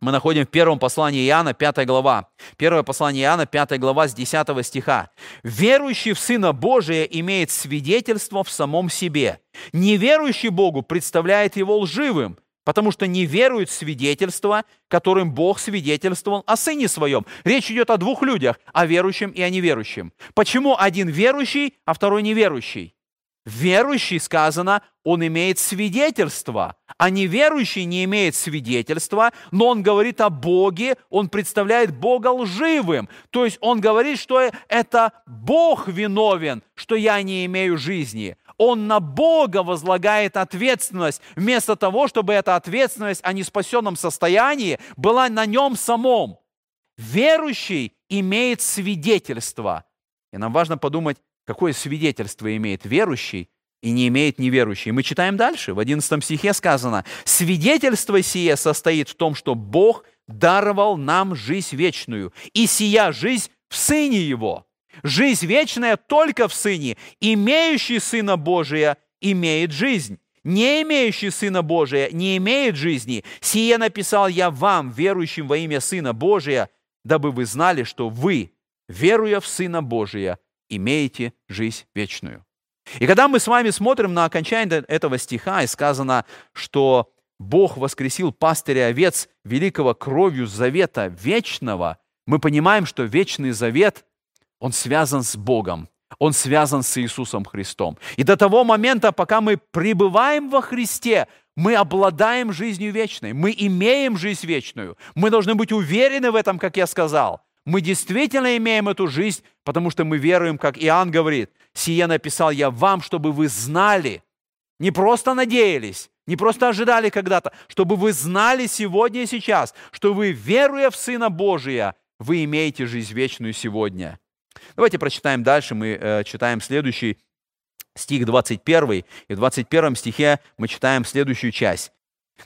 мы 0.00 0.12
находим 0.12 0.46
в 0.46 0.48
первом 0.48 0.78
послании 0.78 1.26
Иоанна, 1.28 1.52
5 1.52 1.86
глава. 1.86 2.28
Первое 2.56 2.82
послание 2.82 3.24
Иоанна, 3.24 3.46
5 3.46 3.78
глава, 3.78 4.08
с 4.08 4.14
10 4.14 4.66
стиха. 4.66 5.10
«Верующий 5.42 6.12
в 6.12 6.18
Сына 6.18 6.52
Божия 6.52 7.04
имеет 7.04 7.50
свидетельство 7.50 8.42
в 8.42 8.50
самом 8.50 8.88
себе. 8.88 9.40
Неверующий 9.72 10.48
Богу 10.48 10.82
представляет 10.82 11.56
его 11.56 11.78
лживым, 11.78 12.38
потому 12.64 12.92
что 12.92 13.06
не 13.06 13.26
верует 13.26 13.68
в 13.68 13.72
свидетельство, 13.72 14.64
которым 14.88 15.32
Бог 15.32 15.58
свидетельствовал 15.58 16.44
о 16.46 16.56
Сыне 16.56 16.88
Своем. 16.88 17.26
Речь 17.44 17.70
идет 17.70 17.90
о 17.90 17.98
двух 17.98 18.22
людях, 18.22 18.58
о 18.72 18.86
верующем 18.86 19.30
и 19.30 19.42
о 19.42 19.50
неверующем. 19.50 20.12
Почему 20.34 20.76
один 20.78 21.08
верующий, 21.08 21.74
а 21.84 21.92
второй 21.92 22.22
неверующий? 22.22 22.94
Верующий, 23.46 24.20
сказано, 24.20 24.82
он 25.02 25.26
имеет 25.26 25.58
свидетельство, 25.58 26.76
а 26.98 27.08
неверующий 27.08 27.86
не 27.86 28.04
имеет 28.04 28.34
свидетельства, 28.34 29.32
но 29.50 29.68
он 29.68 29.82
говорит 29.82 30.20
о 30.20 30.28
Боге, 30.28 30.98
он 31.08 31.30
представляет 31.30 31.96
Бога 31.96 32.28
лживым. 32.28 33.08
То 33.30 33.46
есть 33.46 33.56
он 33.62 33.80
говорит, 33.80 34.18
что 34.18 34.50
это 34.68 35.12
Бог 35.26 35.88
виновен, 35.88 36.62
что 36.74 36.96
я 36.96 37.22
не 37.22 37.46
имею 37.46 37.78
жизни. 37.78 38.36
Он 38.58 38.86
на 38.86 39.00
Бога 39.00 39.62
возлагает 39.62 40.36
ответственность, 40.36 41.22
вместо 41.34 41.76
того, 41.76 42.08
чтобы 42.08 42.34
эта 42.34 42.56
ответственность 42.56 43.22
о 43.24 43.32
неспасенном 43.32 43.96
состоянии 43.96 44.78
была 44.98 45.30
на 45.30 45.46
нем 45.46 45.76
самом. 45.76 46.38
Верующий 46.98 47.94
имеет 48.10 48.60
свидетельство. 48.60 49.86
И 50.30 50.36
нам 50.36 50.52
важно 50.52 50.76
подумать, 50.76 51.16
какое 51.50 51.72
свидетельство 51.72 52.56
имеет 52.56 52.84
верующий 52.84 53.48
и 53.82 53.90
не 53.90 54.06
имеет 54.06 54.38
неверующий. 54.38 54.92
Мы 54.92 55.02
читаем 55.02 55.36
дальше, 55.36 55.74
в 55.74 55.80
11 55.80 56.22
стихе 56.22 56.52
сказано, 56.52 57.04
«Свидетельство 57.24 58.22
сие 58.22 58.56
состоит 58.56 59.08
в 59.08 59.16
том, 59.16 59.34
что 59.34 59.56
Бог 59.56 60.04
даровал 60.28 60.96
нам 60.96 61.34
жизнь 61.34 61.74
вечную, 61.74 62.32
и 62.52 62.68
сия 62.68 63.10
жизнь 63.10 63.50
в 63.68 63.74
Сыне 63.76 64.20
Его». 64.20 64.64
Жизнь 65.02 65.44
вечная 65.44 65.96
только 65.96 66.46
в 66.46 66.54
Сыне. 66.54 66.96
Имеющий 67.20 67.98
Сына 67.98 68.36
Божия 68.36 68.96
имеет 69.20 69.72
жизнь. 69.72 70.20
Не 70.44 70.82
имеющий 70.82 71.30
Сына 71.30 71.62
Божия 71.62 72.10
не 72.12 72.36
имеет 72.36 72.76
жизни. 72.76 73.24
Сие 73.40 73.76
написал 73.76 74.28
я 74.28 74.52
вам, 74.52 74.92
верующим 74.92 75.48
во 75.48 75.56
имя 75.56 75.80
Сына 75.80 76.12
Божия, 76.12 76.70
дабы 77.04 77.32
вы 77.32 77.44
знали, 77.44 77.82
что 77.82 78.08
вы, 78.08 78.52
веруя 78.88 79.40
в 79.40 79.48
Сына 79.48 79.82
Божия, 79.82 80.38
имеете 80.70 81.34
жизнь 81.48 81.84
вечную. 81.94 82.44
И 82.98 83.06
когда 83.06 83.28
мы 83.28 83.38
с 83.38 83.46
вами 83.46 83.70
смотрим 83.70 84.14
на 84.14 84.24
окончание 84.24 84.84
этого 84.88 85.18
стиха, 85.18 85.62
и 85.62 85.66
сказано, 85.66 86.24
что 86.52 87.12
Бог 87.38 87.76
воскресил 87.76 88.32
пастыря 88.32 88.86
овец 88.86 89.28
великого 89.44 89.94
кровью 89.94 90.46
завета 90.46 91.06
вечного, 91.06 91.98
мы 92.26 92.38
понимаем, 92.38 92.86
что 92.86 93.04
вечный 93.04 93.52
завет, 93.52 94.04
он 94.58 94.72
связан 94.72 95.22
с 95.22 95.36
Богом, 95.36 95.88
он 96.18 96.32
связан 96.32 96.82
с 96.82 96.98
Иисусом 96.98 97.44
Христом. 97.44 97.96
И 98.16 98.24
до 98.24 98.36
того 98.36 98.64
момента, 98.64 99.12
пока 99.12 99.40
мы 99.40 99.56
пребываем 99.56 100.50
во 100.50 100.60
Христе, 100.60 101.28
мы 101.56 101.74
обладаем 101.74 102.52
жизнью 102.52 102.92
вечной, 102.92 103.32
мы 103.32 103.54
имеем 103.56 104.16
жизнь 104.16 104.46
вечную. 104.46 104.96
Мы 105.14 105.30
должны 105.30 105.54
быть 105.54 105.72
уверены 105.72 106.30
в 106.30 106.36
этом, 106.36 106.58
как 106.58 106.76
я 106.76 106.86
сказал. 106.86 107.42
Мы 107.70 107.82
действительно 107.82 108.56
имеем 108.56 108.88
эту 108.88 109.06
жизнь, 109.06 109.44
потому 109.62 109.90
что 109.90 110.04
мы 110.04 110.18
веруем, 110.18 110.58
как 110.58 110.76
Иоанн 110.76 111.12
говорит, 111.12 111.52
«Сие 111.72 112.08
написал 112.08 112.50
я 112.50 112.68
вам, 112.68 113.00
чтобы 113.00 113.30
вы 113.30 113.46
знали». 113.46 114.24
Не 114.80 114.90
просто 114.90 115.34
надеялись, 115.34 116.10
не 116.26 116.36
просто 116.36 116.70
ожидали 116.70 117.10
когда-то, 117.10 117.52
чтобы 117.68 117.94
вы 117.94 118.12
знали 118.12 118.66
сегодня 118.66 119.22
и 119.22 119.26
сейчас, 119.26 119.72
что 119.92 120.12
вы, 120.14 120.32
веруя 120.32 120.90
в 120.90 120.96
Сына 120.96 121.30
Божия, 121.30 121.94
вы 122.18 122.42
имеете 122.42 122.86
жизнь 122.86 123.14
вечную 123.14 123.52
сегодня. 123.52 124.18
Давайте 124.74 124.98
прочитаем 124.98 125.44
дальше. 125.44 125.76
Мы 125.76 125.96
э, 126.00 126.24
читаем 126.24 126.60
следующий 126.60 127.18
стих 127.94 128.26
21. 128.26 129.04
И 129.28 129.34
в 129.34 129.36
21 129.36 129.94
стихе 129.94 130.40
мы 130.58 130.66
читаем 130.66 131.04
следующую 131.04 131.52
часть. 131.52 131.92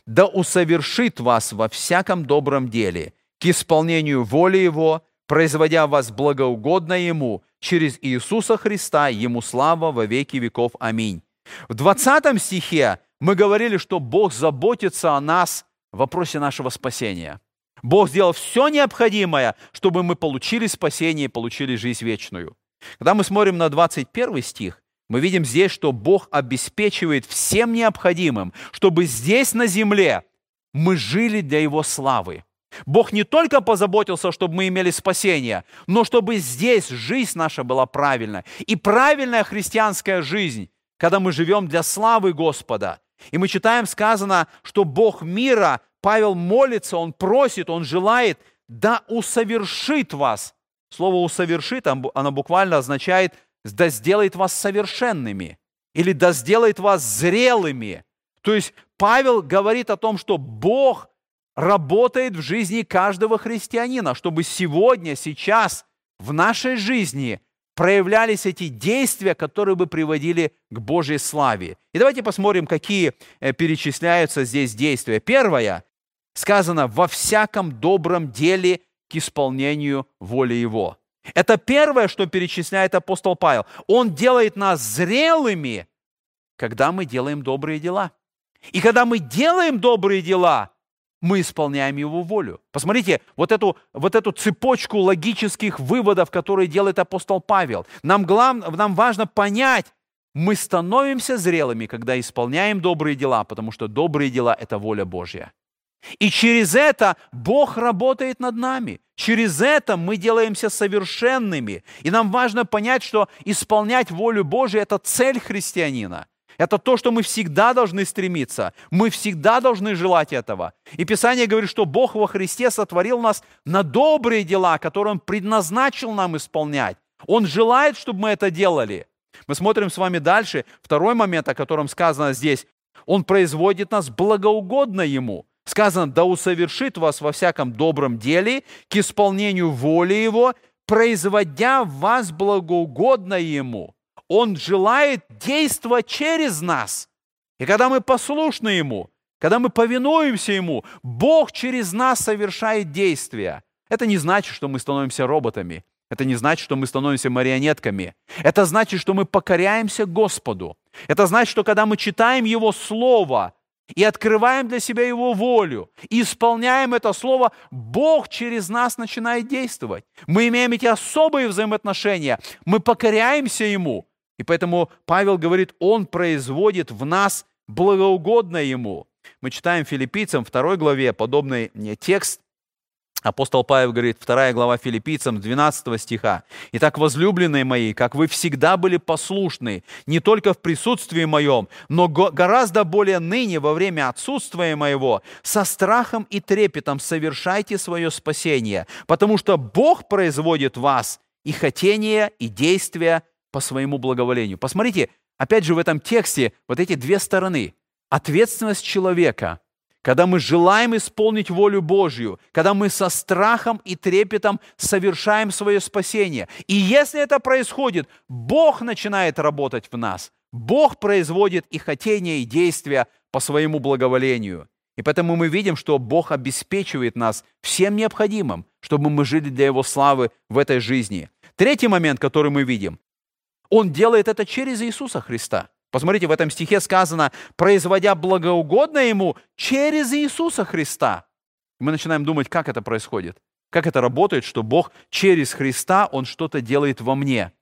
«Да 0.05 0.27
усовершит 0.27 1.19
вас 1.19 1.55
во 1.55 1.71
всяком 1.71 2.27
добром 2.27 2.69
деле, 2.69 3.15
к 3.41 3.47
исполнению 3.47 4.25
воли 4.25 4.59
Его, 4.59 5.03
производя 5.27 5.87
вас 5.87 6.11
благоугодно 6.11 6.95
Ему, 6.95 7.43
через 7.61 7.99
Иисуса 8.01 8.57
Христа, 8.57 9.09
Ему 9.09 9.41
слава 9.41 9.93
во 9.93 10.07
веки 10.07 10.37
веков. 10.37 10.73
Аминь. 10.79 11.23
В 11.69 11.75
20 11.75 12.41
стихе 12.41 13.01
мы 13.21 13.35
говорили, 13.35 13.77
что 13.77 14.01
Бог 14.01 14.33
заботится 14.33 15.13
о 15.13 15.21
нас 15.21 15.67
в 15.93 15.99
вопросе 15.99 16.39
нашего 16.39 16.69
спасения. 16.69 17.41
Бог 17.83 18.09
сделал 18.09 18.33
все 18.33 18.69
необходимое, 18.69 19.57
чтобы 19.73 20.03
мы 20.03 20.17
получили 20.17 20.67
спасение 20.67 21.27
и 21.27 21.29
получили 21.29 21.77
жизнь 21.77 22.05
вечную. 22.05 22.57
Когда 22.99 23.15
мы 23.15 23.25
смотрим 23.25 23.59
на 23.59 23.69
21 23.69 24.43
стих, 24.43 24.83
мы 25.09 25.21
видим 25.21 25.45
здесь, 25.45 25.71
что 25.71 25.93
Бог 25.93 26.29
обеспечивает 26.31 27.27
всем 27.27 27.73
необходимым, 27.73 28.53
чтобы 28.73 29.05
здесь 29.05 29.53
на 29.53 29.67
земле 29.67 30.25
мы 30.73 30.97
жили 30.97 31.41
для 31.41 31.61
Его 31.61 31.83
славы. 31.83 32.45
Бог 32.87 33.13
не 33.13 33.25
только 33.25 33.61
позаботился, 33.61 34.33
чтобы 34.33 34.55
мы 34.55 34.69
имели 34.69 34.91
спасение, 34.91 35.65
но 35.87 36.05
чтобы 36.05 36.37
здесь 36.37 36.89
жизнь 36.89 37.39
наша 37.39 37.65
была 37.65 37.87
правильная. 37.87 38.45
И 38.67 38.77
правильная 38.77 39.45
христианская 39.45 40.23
жизнь, 40.23 40.71
когда 40.97 41.21
мы 41.21 41.33
живем 41.33 41.69
для 41.69 41.83
славы 41.83 42.33
Господа. 42.33 43.01
И 43.31 43.39
мы 43.39 43.49
читаем, 43.49 43.87
сказано, 43.87 44.49
что 44.63 44.85
Бог 44.85 45.23
мира, 45.23 45.81
Павел 46.01 46.35
молится, 46.35 46.97
он 46.97 47.13
просит, 47.13 47.71
он 47.71 47.85
желает, 47.85 48.39
да 48.69 49.03
усовершит 49.09 50.13
вас. 50.13 50.55
Слово 50.91 51.17
«усовершит», 51.17 51.87
оно 51.87 52.31
буквально 52.31 52.79
означает 52.79 53.35
«да 53.65 53.89
сделает 53.89 54.37
вас 54.37 54.53
совершенными» 54.53 55.59
или 55.93 56.13
«да 56.13 56.33
сделает 56.33 56.79
вас 56.79 57.03
зрелыми». 57.03 58.05
То 58.43 58.55
есть 58.55 58.75
Павел 58.97 59.43
говорит 59.43 59.91
о 59.91 59.97
том, 59.97 60.19
что 60.19 60.39
Бог 60.39 61.09
работает 61.57 62.37
в 62.37 62.43
жизни 62.43 62.83
каждого 62.83 63.39
христианина, 63.39 64.15
чтобы 64.15 64.43
сегодня, 64.43 65.17
сейчас, 65.17 65.85
в 66.19 66.33
нашей 66.33 66.77
жизни 66.77 67.41
проявлялись 67.75 68.47
эти 68.47 68.69
действия, 68.69 69.35
которые 69.35 69.77
бы 69.77 69.87
приводили 69.87 70.53
к 70.71 70.79
Божьей 70.79 71.19
славе. 71.19 71.77
И 71.93 71.99
давайте 71.99 72.23
посмотрим, 72.23 72.67
какие 72.67 73.13
э, 73.41 73.53
перечисляются 73.53 74.45
здесь 74.45 74.75
действия. 74.75 75.21
Первое, 75.21 75.85
сказано, 76.35 76.87
во 76.87 77.09
всяком 77.09 77.73
добром 77.73 78.31
деле 78.31 78.81
к 79.11 79.17
исполнению 79.17 80.07
воли 80.21 80.55
Его. 80.55 80.99
Это 81.35 81.57
первое, 81.57 82.09
что 82.09 82.27
перечисляет 82.27 82.95
апостол 82.95 83.35
Павел. 83.35 83.67
Он 83.87 84.15
делает 84.15 84.57
нас 84.57 84.81
зрелыми, 84.81 85.89
когда 86.57 86.93
мы 86.93 87.07
делаем 87.07 87.43
добрые 87.43 87.81
дела. 87.81 88.13
И 88.73 88.81
когда 88.81 89.05
мы 89.05 89.19
делаем 89.19 89.81
добрые 89.81 90.23
дела, 90.23 90.74
мы 91.25 91.41
исполняем 91.41 91.97
Его 91.97 92.23
волю. 92.23 92.61
Посмотрите, 92.71 93.23
вот 93.35 93.51
эту, 93.51 93.79
вот 93.95 94.15
эту 94.15 94.31
цепочку 94.33 94.99
логических 94.99 95.81
выводов, 95.81 96.31
которые 96.31 96.69
делает 96.69 96.99
апостол 96.99 97.41
Павел. 97.41 97.87
Нам, 98.03 98.25
глав, 98.25 98.77
нам 98.77 98.95
важно 98.95 99.27
понять, 99.27 99.87
мы 100.35 100.55
становимся 100.55 101.39
зрелыми, 101.39 101.87
когда 101.87 102.21
исполняем 102.21 102.81
добрые 102.81 103.17
дела, 103.17 103.45
потому 103.45 103.73
что 103.73 103.89
добрые 103.89 104.31
дела– 104.31 104.55
это 104.61 104.77
воля 104.77 105.07
Божья. 105.07 105.53
И 106.19 106.29
через 106.29 106.75
это 106.75 107.17
Бог 107.33 107.79
работает 107.79 108.39
над 108.39 108.57
нами. 108.57 109.01
Через 109.17 109.63
это 109.63 109.97
мы 109.97 110.19
делаемся 110.19 110.69
совершенными. 110.69 111.85
И 112.03 112.11
нам 112.11 112.31
важно 112.31 112.67
понять, 112.67 113.03
что 113.03 113.29
исполнять 113.47 114.11
волю 114.11 114.45
Божию– 114.45 114.83
это 114.83 114.99
цель 114.99 115.41
христианина. 115.41 116.27
Это 116.59 116.79
то, 116.79 116.97
что 116.97 117.11
мы 117.11 117.23
всегда 117.23 117.75
должны 117.75 118.05
стремиться. 118.05 118.73
Мы 118.91 119.11
всегда 119.11 119.61
должны 119.61 119.95
желать 119.95 120.33
этого. 120.33 120.73
И 120.93 121.05
Писание 121.05 121.47
говорит, 121.47 121.71
что 121.71 121.85
Бог 121.85 122.15
во 122.15 122.27
Христе 122.27 122.71
сотворил 122.71 123.21
нас 123.21 123.43
на 123.65 123.83
добрые 123.83 124.45
дела, 124.45 124.79
которые 124.79 125.13
Он 125.13 125.21
предназначил 125.21 126.13
нам 126.13 126.37
исполнять. 126.37 126.97
Он 127.27 127.47
желает, 127.47 127.97
чтобы 127.97 128.21
мы 128.21 128.31
это 128.31 128.51
делали. 128.51 129.07
Мы 129.47 129.55
смотрим 129.55 129.91
с 129.91 129.99
вами 129.99 130.19
дальше. 130.19 130.65
Второй 130.83 131.15
момент, 131.15 131.49
о 131.49 131.55
котором 131.55 131.89
сказано 131.89 132.33
здесь. 132.33 132.67
Он 133.07 133.25
производит 133.25 133.91
нас 133.91 134.09
благоугодно 134.09 135.03
Ему. 135.03 135.47
Сказано, 135.67 136.13
да 136.13 136.25
усовершит 136.25 136.99
вас 136.99 137.21
во 137.21 137.33
всяком 137.33 137.73
добром 137.73 138.19
деле 138.19 138.65
к 138.89 138.97
исполнению 138.97 139.71
воли 139.71 140.15
Его, 140.15 140.55
производя 140.87 141.85
в 141.85 141.91
вас 141.95 142.31
благоугодно 142.31 143.35
Ему. 143.35 143.95
Он 144.29 144.57
желает 144.57 145.25
действовать 145.41 146.07
через 146.07 146.61
нас. 146.61 147.09
И 147.59 147.67
когда 147.67 147.89
мы 147.89 148.01
послушны 148.01 148.71
Ему, 148.71 149.11
когда 149.39 149.59
мы 149.59 149.69
повинуемся 149.69 150.53
Ему, 150.53 150.85
Бог 151.03 151.53
через 151.53 151.93
нас 151.93 152.21
совершает 152.21 152.93
действия. 152.93 153.63
Это 153.89 154.07
не 154.07 154.17
значит, 154.17 154.55
что 154.55 154.69
мы 154.69 154.79
становимся 154.79 155.27
роботами. 155.27 155.85
Это 156.11 156.25
не 156.25 156.35
значит, 156.35 156.65
что 156.65 156.77
мы 156.77 156.87
становимся 156.87 157.31
марионетками. 157.31 158.15
Это 158.43 158.65
значит, 158.65 159.01
что 159.01 159.15
мы 159.15 159.25
покоряемся 159.25 160.07
Господу. 160.07 160.77
Это 161.09 161.27
значит, 161.27 161.51
что 161.51 161.65
когда 161.65 161.87
мы 161.87 161.97
читаем 161.97 162.45
Его 162.45 162.73
Слово 162.73 163.55
и 163.95 164.05
открываем 164.05 164.69
для 164.69 164.81
себя 164.81 165.07
Его 165.07 165.33
волю, 165.35 165.91
и 166.09 166.23
исполняем 166.23 166.95
это 166.95 167.13
Слово, 167.13 167.53
Бог 167.71 168.29
через 168.29 168.69
нас 168.69 168.97
начинает 168.97 169.49
действовать. 169.49 170.05
Мы 170.27 170.49
имеем 170.49 170.73
эти 170.73 170.87
особые 170.87 171.49
взаимоотношения. 171.49 172.39
Мы 172.65 172.81
покоряемся 172.81 173.65
Ему. 173.65 174.07
И 174.39 174.43
поэтому 174.43 174.91
Павел 175.07 175.39
говорит, 175.39 175.75
Он 175.79 176.07
производит 176.07 176.91
в 176.91 177.05
нас 177.05 177.47
благоугодно 177.67 178.59
Ему. 178.59 179.07
Мы 179.41 179.51
читаем 179.51 179.85
филиппийцам 179.85 180.45
2 180.45 180.77
главе 180.77 181.13
подобный 181.13 181.71
текст, 181.99 182.41
Апостол 183.25 183.65
Павел 183.65 183.93
говорит, 183.93 184.19
2 184.25 184.53
глава 184.53 184.77
филиппийцам, 184.77 185.41
12 185.41 185.99
стиха. 185.99 186.45
«Итак, 186.73 186.99
возлюбленные 186.99 187.65
мои, 187.65 187.95
как 187.95 188.15
вы 188.15 188.27
всегда 188.27 188.77
были 188.77 188.99
послушны, 188.99 189.83
не 190.07 190.21
только 190.21 190.53
в 190.53 190.59
присутствии 190.59 191.25
моем, 191.25 191.69
но 191.89 192.07
гораздо 192.07 192.85
более 192.85 193.21
ныне 193.21 193.61
во 193.61 193.73
время 193.73 194.11
отсутствия 194.11 194.77
моего, 194.77 195.23
со 195.43 195.65
страхом 195.65 196.27
и 196.29 196.39
трепетом 196.39 197.01
совершайте 197.01 197.79
свое 197.79 198.11
спасение, 198.11 198.87
потому 199.07 199.39
что 199.39 199.57
Бог 199.57 200.07
производит 200.07 200.77
вас 200.77 201.19
и 201.45 201.53
хотение, 201.53 202.31
и 202.39 202.49
действия 202.49 203.23
по 203.55 203.61
своему 203.61 203.99
благоволению». 203.99 204.59
Посмотрите, 204.59 205.11
опять 205.39 205.63
же 205.63 205.77
в 205.77 205.79
этом 205.79 206.01
тексте 206.01 206.53
вот 206.69 206.81
эти 206.81 206.97
две 206.97 207.21
стороны. 207.21 207.75
Ответственность 208.11 208.85
человека– 208.85 209.61
когда 210.03 210.27
мы 210.27 210.39
желаем 210.39 210.95
исполнить 210.95 211.49
волю 211.49 211.81
Божью, 211.81 212.39
когда 212.53 212.75
мы 212.75 212.91
со 212.91 213.09
страхом 213.09 213.81
и 213.87 213.97
трепетом 213.97 214.61
совершаем 214.77 215.51
свое 215.51 215.81
спасение. 215.81 216.47
И 216.67 216.75
если 216.75 217.23
это 217.23 217.41
происходит, 217.41 218.07
Бог 218.29 218.83
начинает 218.83 219.39
работать 219.39 219.87
в 219.91 219.97
нас. 219.97 220.31
Бог 220.53 221.01
производит 221.01 221.65
и 221.71 221.79
хотения, 221.79 222.41
и 222.41 222.45
действия 222.45 223.07
по 223.33 223.41
своему 223.41 223.79
благоволению. 223.79 224.69
И 224.99 225.03
поэтому 225.03 225.37
мы 225.37 225.49
видим, 225.49 225.75
что 225.75 225.99
Бог 225.99 226.33
обеспечивает 226.33 227.17
нас 227.17 227.43
всем 227.63 227.97
необходимым, 227.97 228.67
чтобы 228.81 229.09
мы 229.09 229.25
жили 229.25 229.49
для 229.49 229.65
Его 229.67 229.83
славы 229.83 230.31
в 230.51 230.59
этой 230.59 230.81
жизни. 230.81 231.31
Третий 231.57 231.89
момент, 231.89 232.21
который 232.21 232.51
мы 232.51 232.65
видим, 232.65 232.99
Он 233.71 233.93
делает 233.93 234.29
это 234.29 234.47
через 234.47 234.83
Иисуса 234.83 235.21
Христа– 235.21 235.69
Посмотрите, 235.95 236.27
в 236.27 236.33
этом 236.33 236.51
стихе 236.51 236.81
сказано, 236.81 237.31
производя 237.55 238.17
благоугодно 238.17 238.99
Ему 238.99 239.37
через 239.55 240.13
Иисуса 240.13 240.65
Христа. 240.65 241.25
Мы 241.79 241.93
начинаем 241.93 242.25
думать, 242.25 242.49
как 242.49 242.69
это 242.69 242.83
происходит, 242.83 243.39
как 243.71 243.87
это 243.87 244.01
работает, 244.01 244.43
что 244.43 244.65
Бог 244.65 244.91
через 245.09 245.53
Христа, 245.53 246.09
Он 246.11 246.25
что-то 246.25 246.61
делает 246.61 247.01
во 247.01 247.15
мне. 247.15 247.53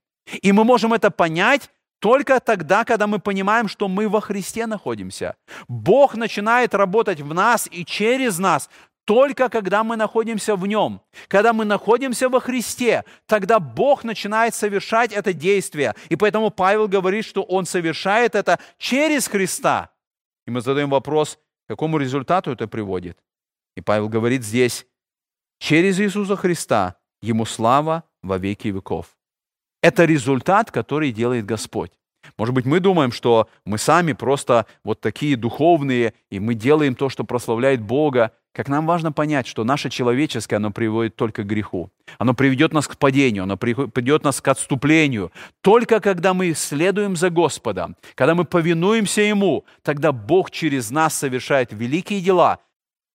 И 0.40 0.50
мы 0.52 0.64
можем 0.64 0.94
это 0.94 1.10
понять 1.10 1.68
только 1.98 2.40
тогда, 2.40 2.86
когда 2.86 3.06
мы 3.06 3.18
понимаем, 3.18 3.68
что 3.68 3.86
мы 3.86 4.08
во 4.08 4.22
Христе 4.22 4.66
находимся. 4.66 5.36
Бог 5.68 6.14
начинает 6.14 6.74
работать 6.74 7.20
в 7.20 7.34
нас 7.34 7.68
и 7.70 7.84
через 7.84 8.38
нас 8.38 8.70
только 9.04 9.48
когда 9.48 9.84
мы 9.84 9.96
находимся 9.96 10.56
в 10.56 10.66
Нем. 10.66 11.00
Когда 11.28 11.52
мы 11.52 11.64
находимся 11.64 12.28
во 12.28 12.40
Христе, 12.40 13.04
тогда 13.26 13.58
Бог 13.58 14.04
начинает 14.04 14.54
совершать 14.54 15.12
это 15.12 15.32
действие. 15.32 15.94
И 16.08 16.16
поэтому 16.16 16.50
Павел 16.50 16.88
говорит, 16.88 17.24
что 17.24 17.42
Он 17.42 17.66
совершает 17.66 18.34
это 18.34 18.58
через 18.78 19.28
Христа. 19.28 19.90
И 20.46 20.50
мы 20.50 20.60
задаем 20.60 20.90
вопрос, 20.90 21.38
к 21.66 21.68
какому 21.68 21.98
результату 21.98 22.50
это 22.50 22.68
приводит. 22.68 23.18
И 23.76 23.80
Павел 23.80 24.08
говорит 24.08 24.44
здесь, 24.44 24.86
через 25.58 26.00
Иисуса 26.00 26.36
Христа 26.36 26.96
Ему 27.22 27.44
слава 27.44 28.02
во 28.22 28.36
веки 28.36 28.68
веков. 28.68 29.16
Это 29.80 30.04
результат, 30.04 30.70
который 30.70 31.12
делает 31.12 31.46
Господь. 31.46 31.92
Может 32.36 32.54
быть, 32.54 32.66
мы 32.66 32.80
думаем, 32.80 33.12
что 33.12 33.48
мы 33.64 33.78
сами 33.78 34.12
просто 34.12 34.66
вот 34.84 35.00
такие 35.00 35.36
духовные, 35.36 36.14
и 36.30 36.40
мы 36.40 36.54
делаем 36.54 36.94
то, 36.94 37.08
что 37.08 37.24
прославляет 37.24 37.80
Бога. 37.80 38.32
Как 38.52 38.68
нам 38.68 38.86
важно 38.86 39.12
понять, 39.12 39.46
что 39.46 39.64
наше 39.64 39.88
человеческое, 39.88 40.56
оно 40.56 40.70
приводит 40.70 41.16
только 41.16 41.42
к 41.42 41.46
греху. 41.46 41.90
Оно 42.18 42.34
приведет 42.34 42.74
нас 42.74 42.86
к 42.86 42.98
падению, 42.98 43.44
оно 43.44 43.56
приведет 43.56 44.24
нас 44.24 44.42
к 44.42 44.48
отступлению. 44.48 45.32
Только 45.62 46.00
когда 46.00 46.34
мы 46.34 46.52
следуем 46.52 47.16
за 47.16 47.30
Господом, 47.30 47.96
когда 48.14 48.34
мы 48.34 48.44
повинуемся 48.44 49.22
Ему, 49.22 49.64
тогда 49.82 50.12
Бог 50.12 50.50
через 50.50 50.90
нас 50.90 51.14
совершает 51.14 51.72
великие 51.72 52.20
дела, 52.20 52.58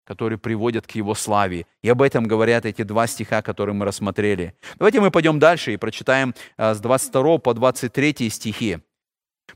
которые 0.06 0.40
приводят 0.40 0.88
к 0.88 0.92
Его 0.92 1.14
славе. 1.14 1.68
И 1.84 1.90
об 1.90 2.02
этом 2.02 2.24
говорят 2.26 2.66
эти 2.66 2.82
два 2.82 3.06
стиха, 3.06 3.44
которые 3.44 3.76
мы 3.76 3.86
рассмотрели. 3.86 4.56
Давайте 4.80 5.02
мы 5.02 5.12
пойдем 5.12 5.38
дальше 5.38 5.72
и 5.72 5.78
прочитаем 5.78 6.34
а, 6.58 6.74
с 6.74 6.80
22 6.80 7.38
по 7.38 7.54
23 7.54 8.30
стихи. 8.32 8.80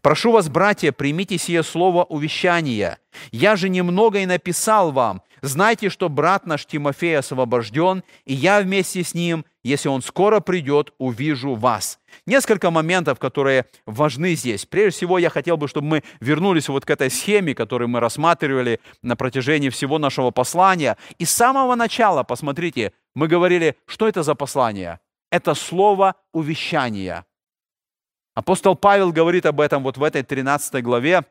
Прошу 0.02 0.32
вас, 0.32 0.48
братья, 0.48 0.92
примите 0.92 1.38
сие 1.38 1.64
слово 1.64 2.04
увещания. 2.04 3.00
Я 3.32 3.56
же 3.56 3.68
немного 3.68 4.20
и 4.20 4.26
написал 4.26 4.92
вам. 4.92 5.22
Знайте, 5.42 5.90
что 5.90 6.08
брат 6.08 6.46
наш 6.46 6.66
Тимофей 6.66 7.18
освобожден, 7.18 8.04
и 8.26 8.34
я 8.34 8.62
вместе 8.62 9.04
с 9.04 9.16
ним, 9.16 9.46
если 9.64 9.90
он 9.90 10.02
скоро 10.02 10.40
придет, 10.40 10.94
увижу 11.00 11.56
вас. 11.56 12.00
Несколько 12.28 12.70
моментов, 12.70 13.18
которые 13.18 13.66
важны 13.86 14.36
здесь. 14.36 14.66
Прежде 14.66 14.98
всего, 14.98 15.18
я 15.18 15.30
хотел 15.30 15.58
бы, 15.58 15.68
чтобы 15.68 15.88
мы 15.88 16.04
вернулись 16.20 16.70
вот 16.70 16.86
к 16.86 16.90
этой 16.90 17.10
схеме, 17.10 17.56
которую 17.56 17.90
мы 17.90 18.00
рассматривали 18.00 18.80
на 19.02 19.16
протяжении 19.16 19.70
всего 19.70 19.98
нашего 19.98 20.30
послания. 20.30 20.98
И 21.18 21.26
с 21.26 21.32
самого 21.32 21.76
начала, 21.76 22.24
посмотрите, 22.24 22.94
мы 23.16 23.28
говорили, 23.28 23.78
что 23.88 24.08
это 24.08 24.22
за 24.22 24.36
послание? 24.36 25.00
Это 25.32 25.56
слово 25.56 26.16
увещания– 26.34 27.26
Апостол 28.34 28.76
Павел 28.78 29.12
говорит 29.12 29.46
об 29.46 29.60
этом 29.60 29.84
вот 29.84 29.98
в 29.98 30.04
этой 30.04 30.24
13 30.24 30.82
главе, 30.82 31.26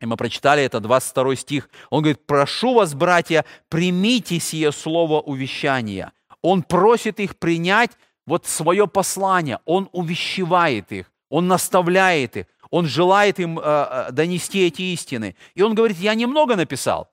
и 0.00 0.06
мы 0.06 0.16
прочитали 0.16 0.62
это 0.62 0.80
22 0.80 1.36
стих. 1.36 1.70
Он 1.90 2.02
говорит, 2.02 2.26
прошу 2.26 2.74
вас, 2.74 2.94
братья, 2.94 3.44
примите 3.68 4.38
сие 4.38 4.72
слово 4.72 5.20
увещания. 5.20 6.12
Он 6.42 6.62
просит 6.62 7.18
их 7.20 7.36
принять 7.36 7.92
вот 8.26 8.46
свое 8.46 8.86
послание, 8.86 9.60
он 9.64 9.88
увещевает 9.92 10.92
их, 10.92 11.12
он 11.30 11.48
наставляет 11.48 12.36
их, 12.36 12.46
он 12.70 12.86
желает 12.86 13.38
им 13.38 13.58
э, 13.58 13.62
э 13.64 14.12
донести 14.12 14.66
эти 14.66 14.82
истины. 14.82 15.36
И 15.54 15.62
он 15.62 15.74
говорит, 15.74 15.98
я 15.98 16.14
немного 16.14 16.56
написал. 16.56 17.08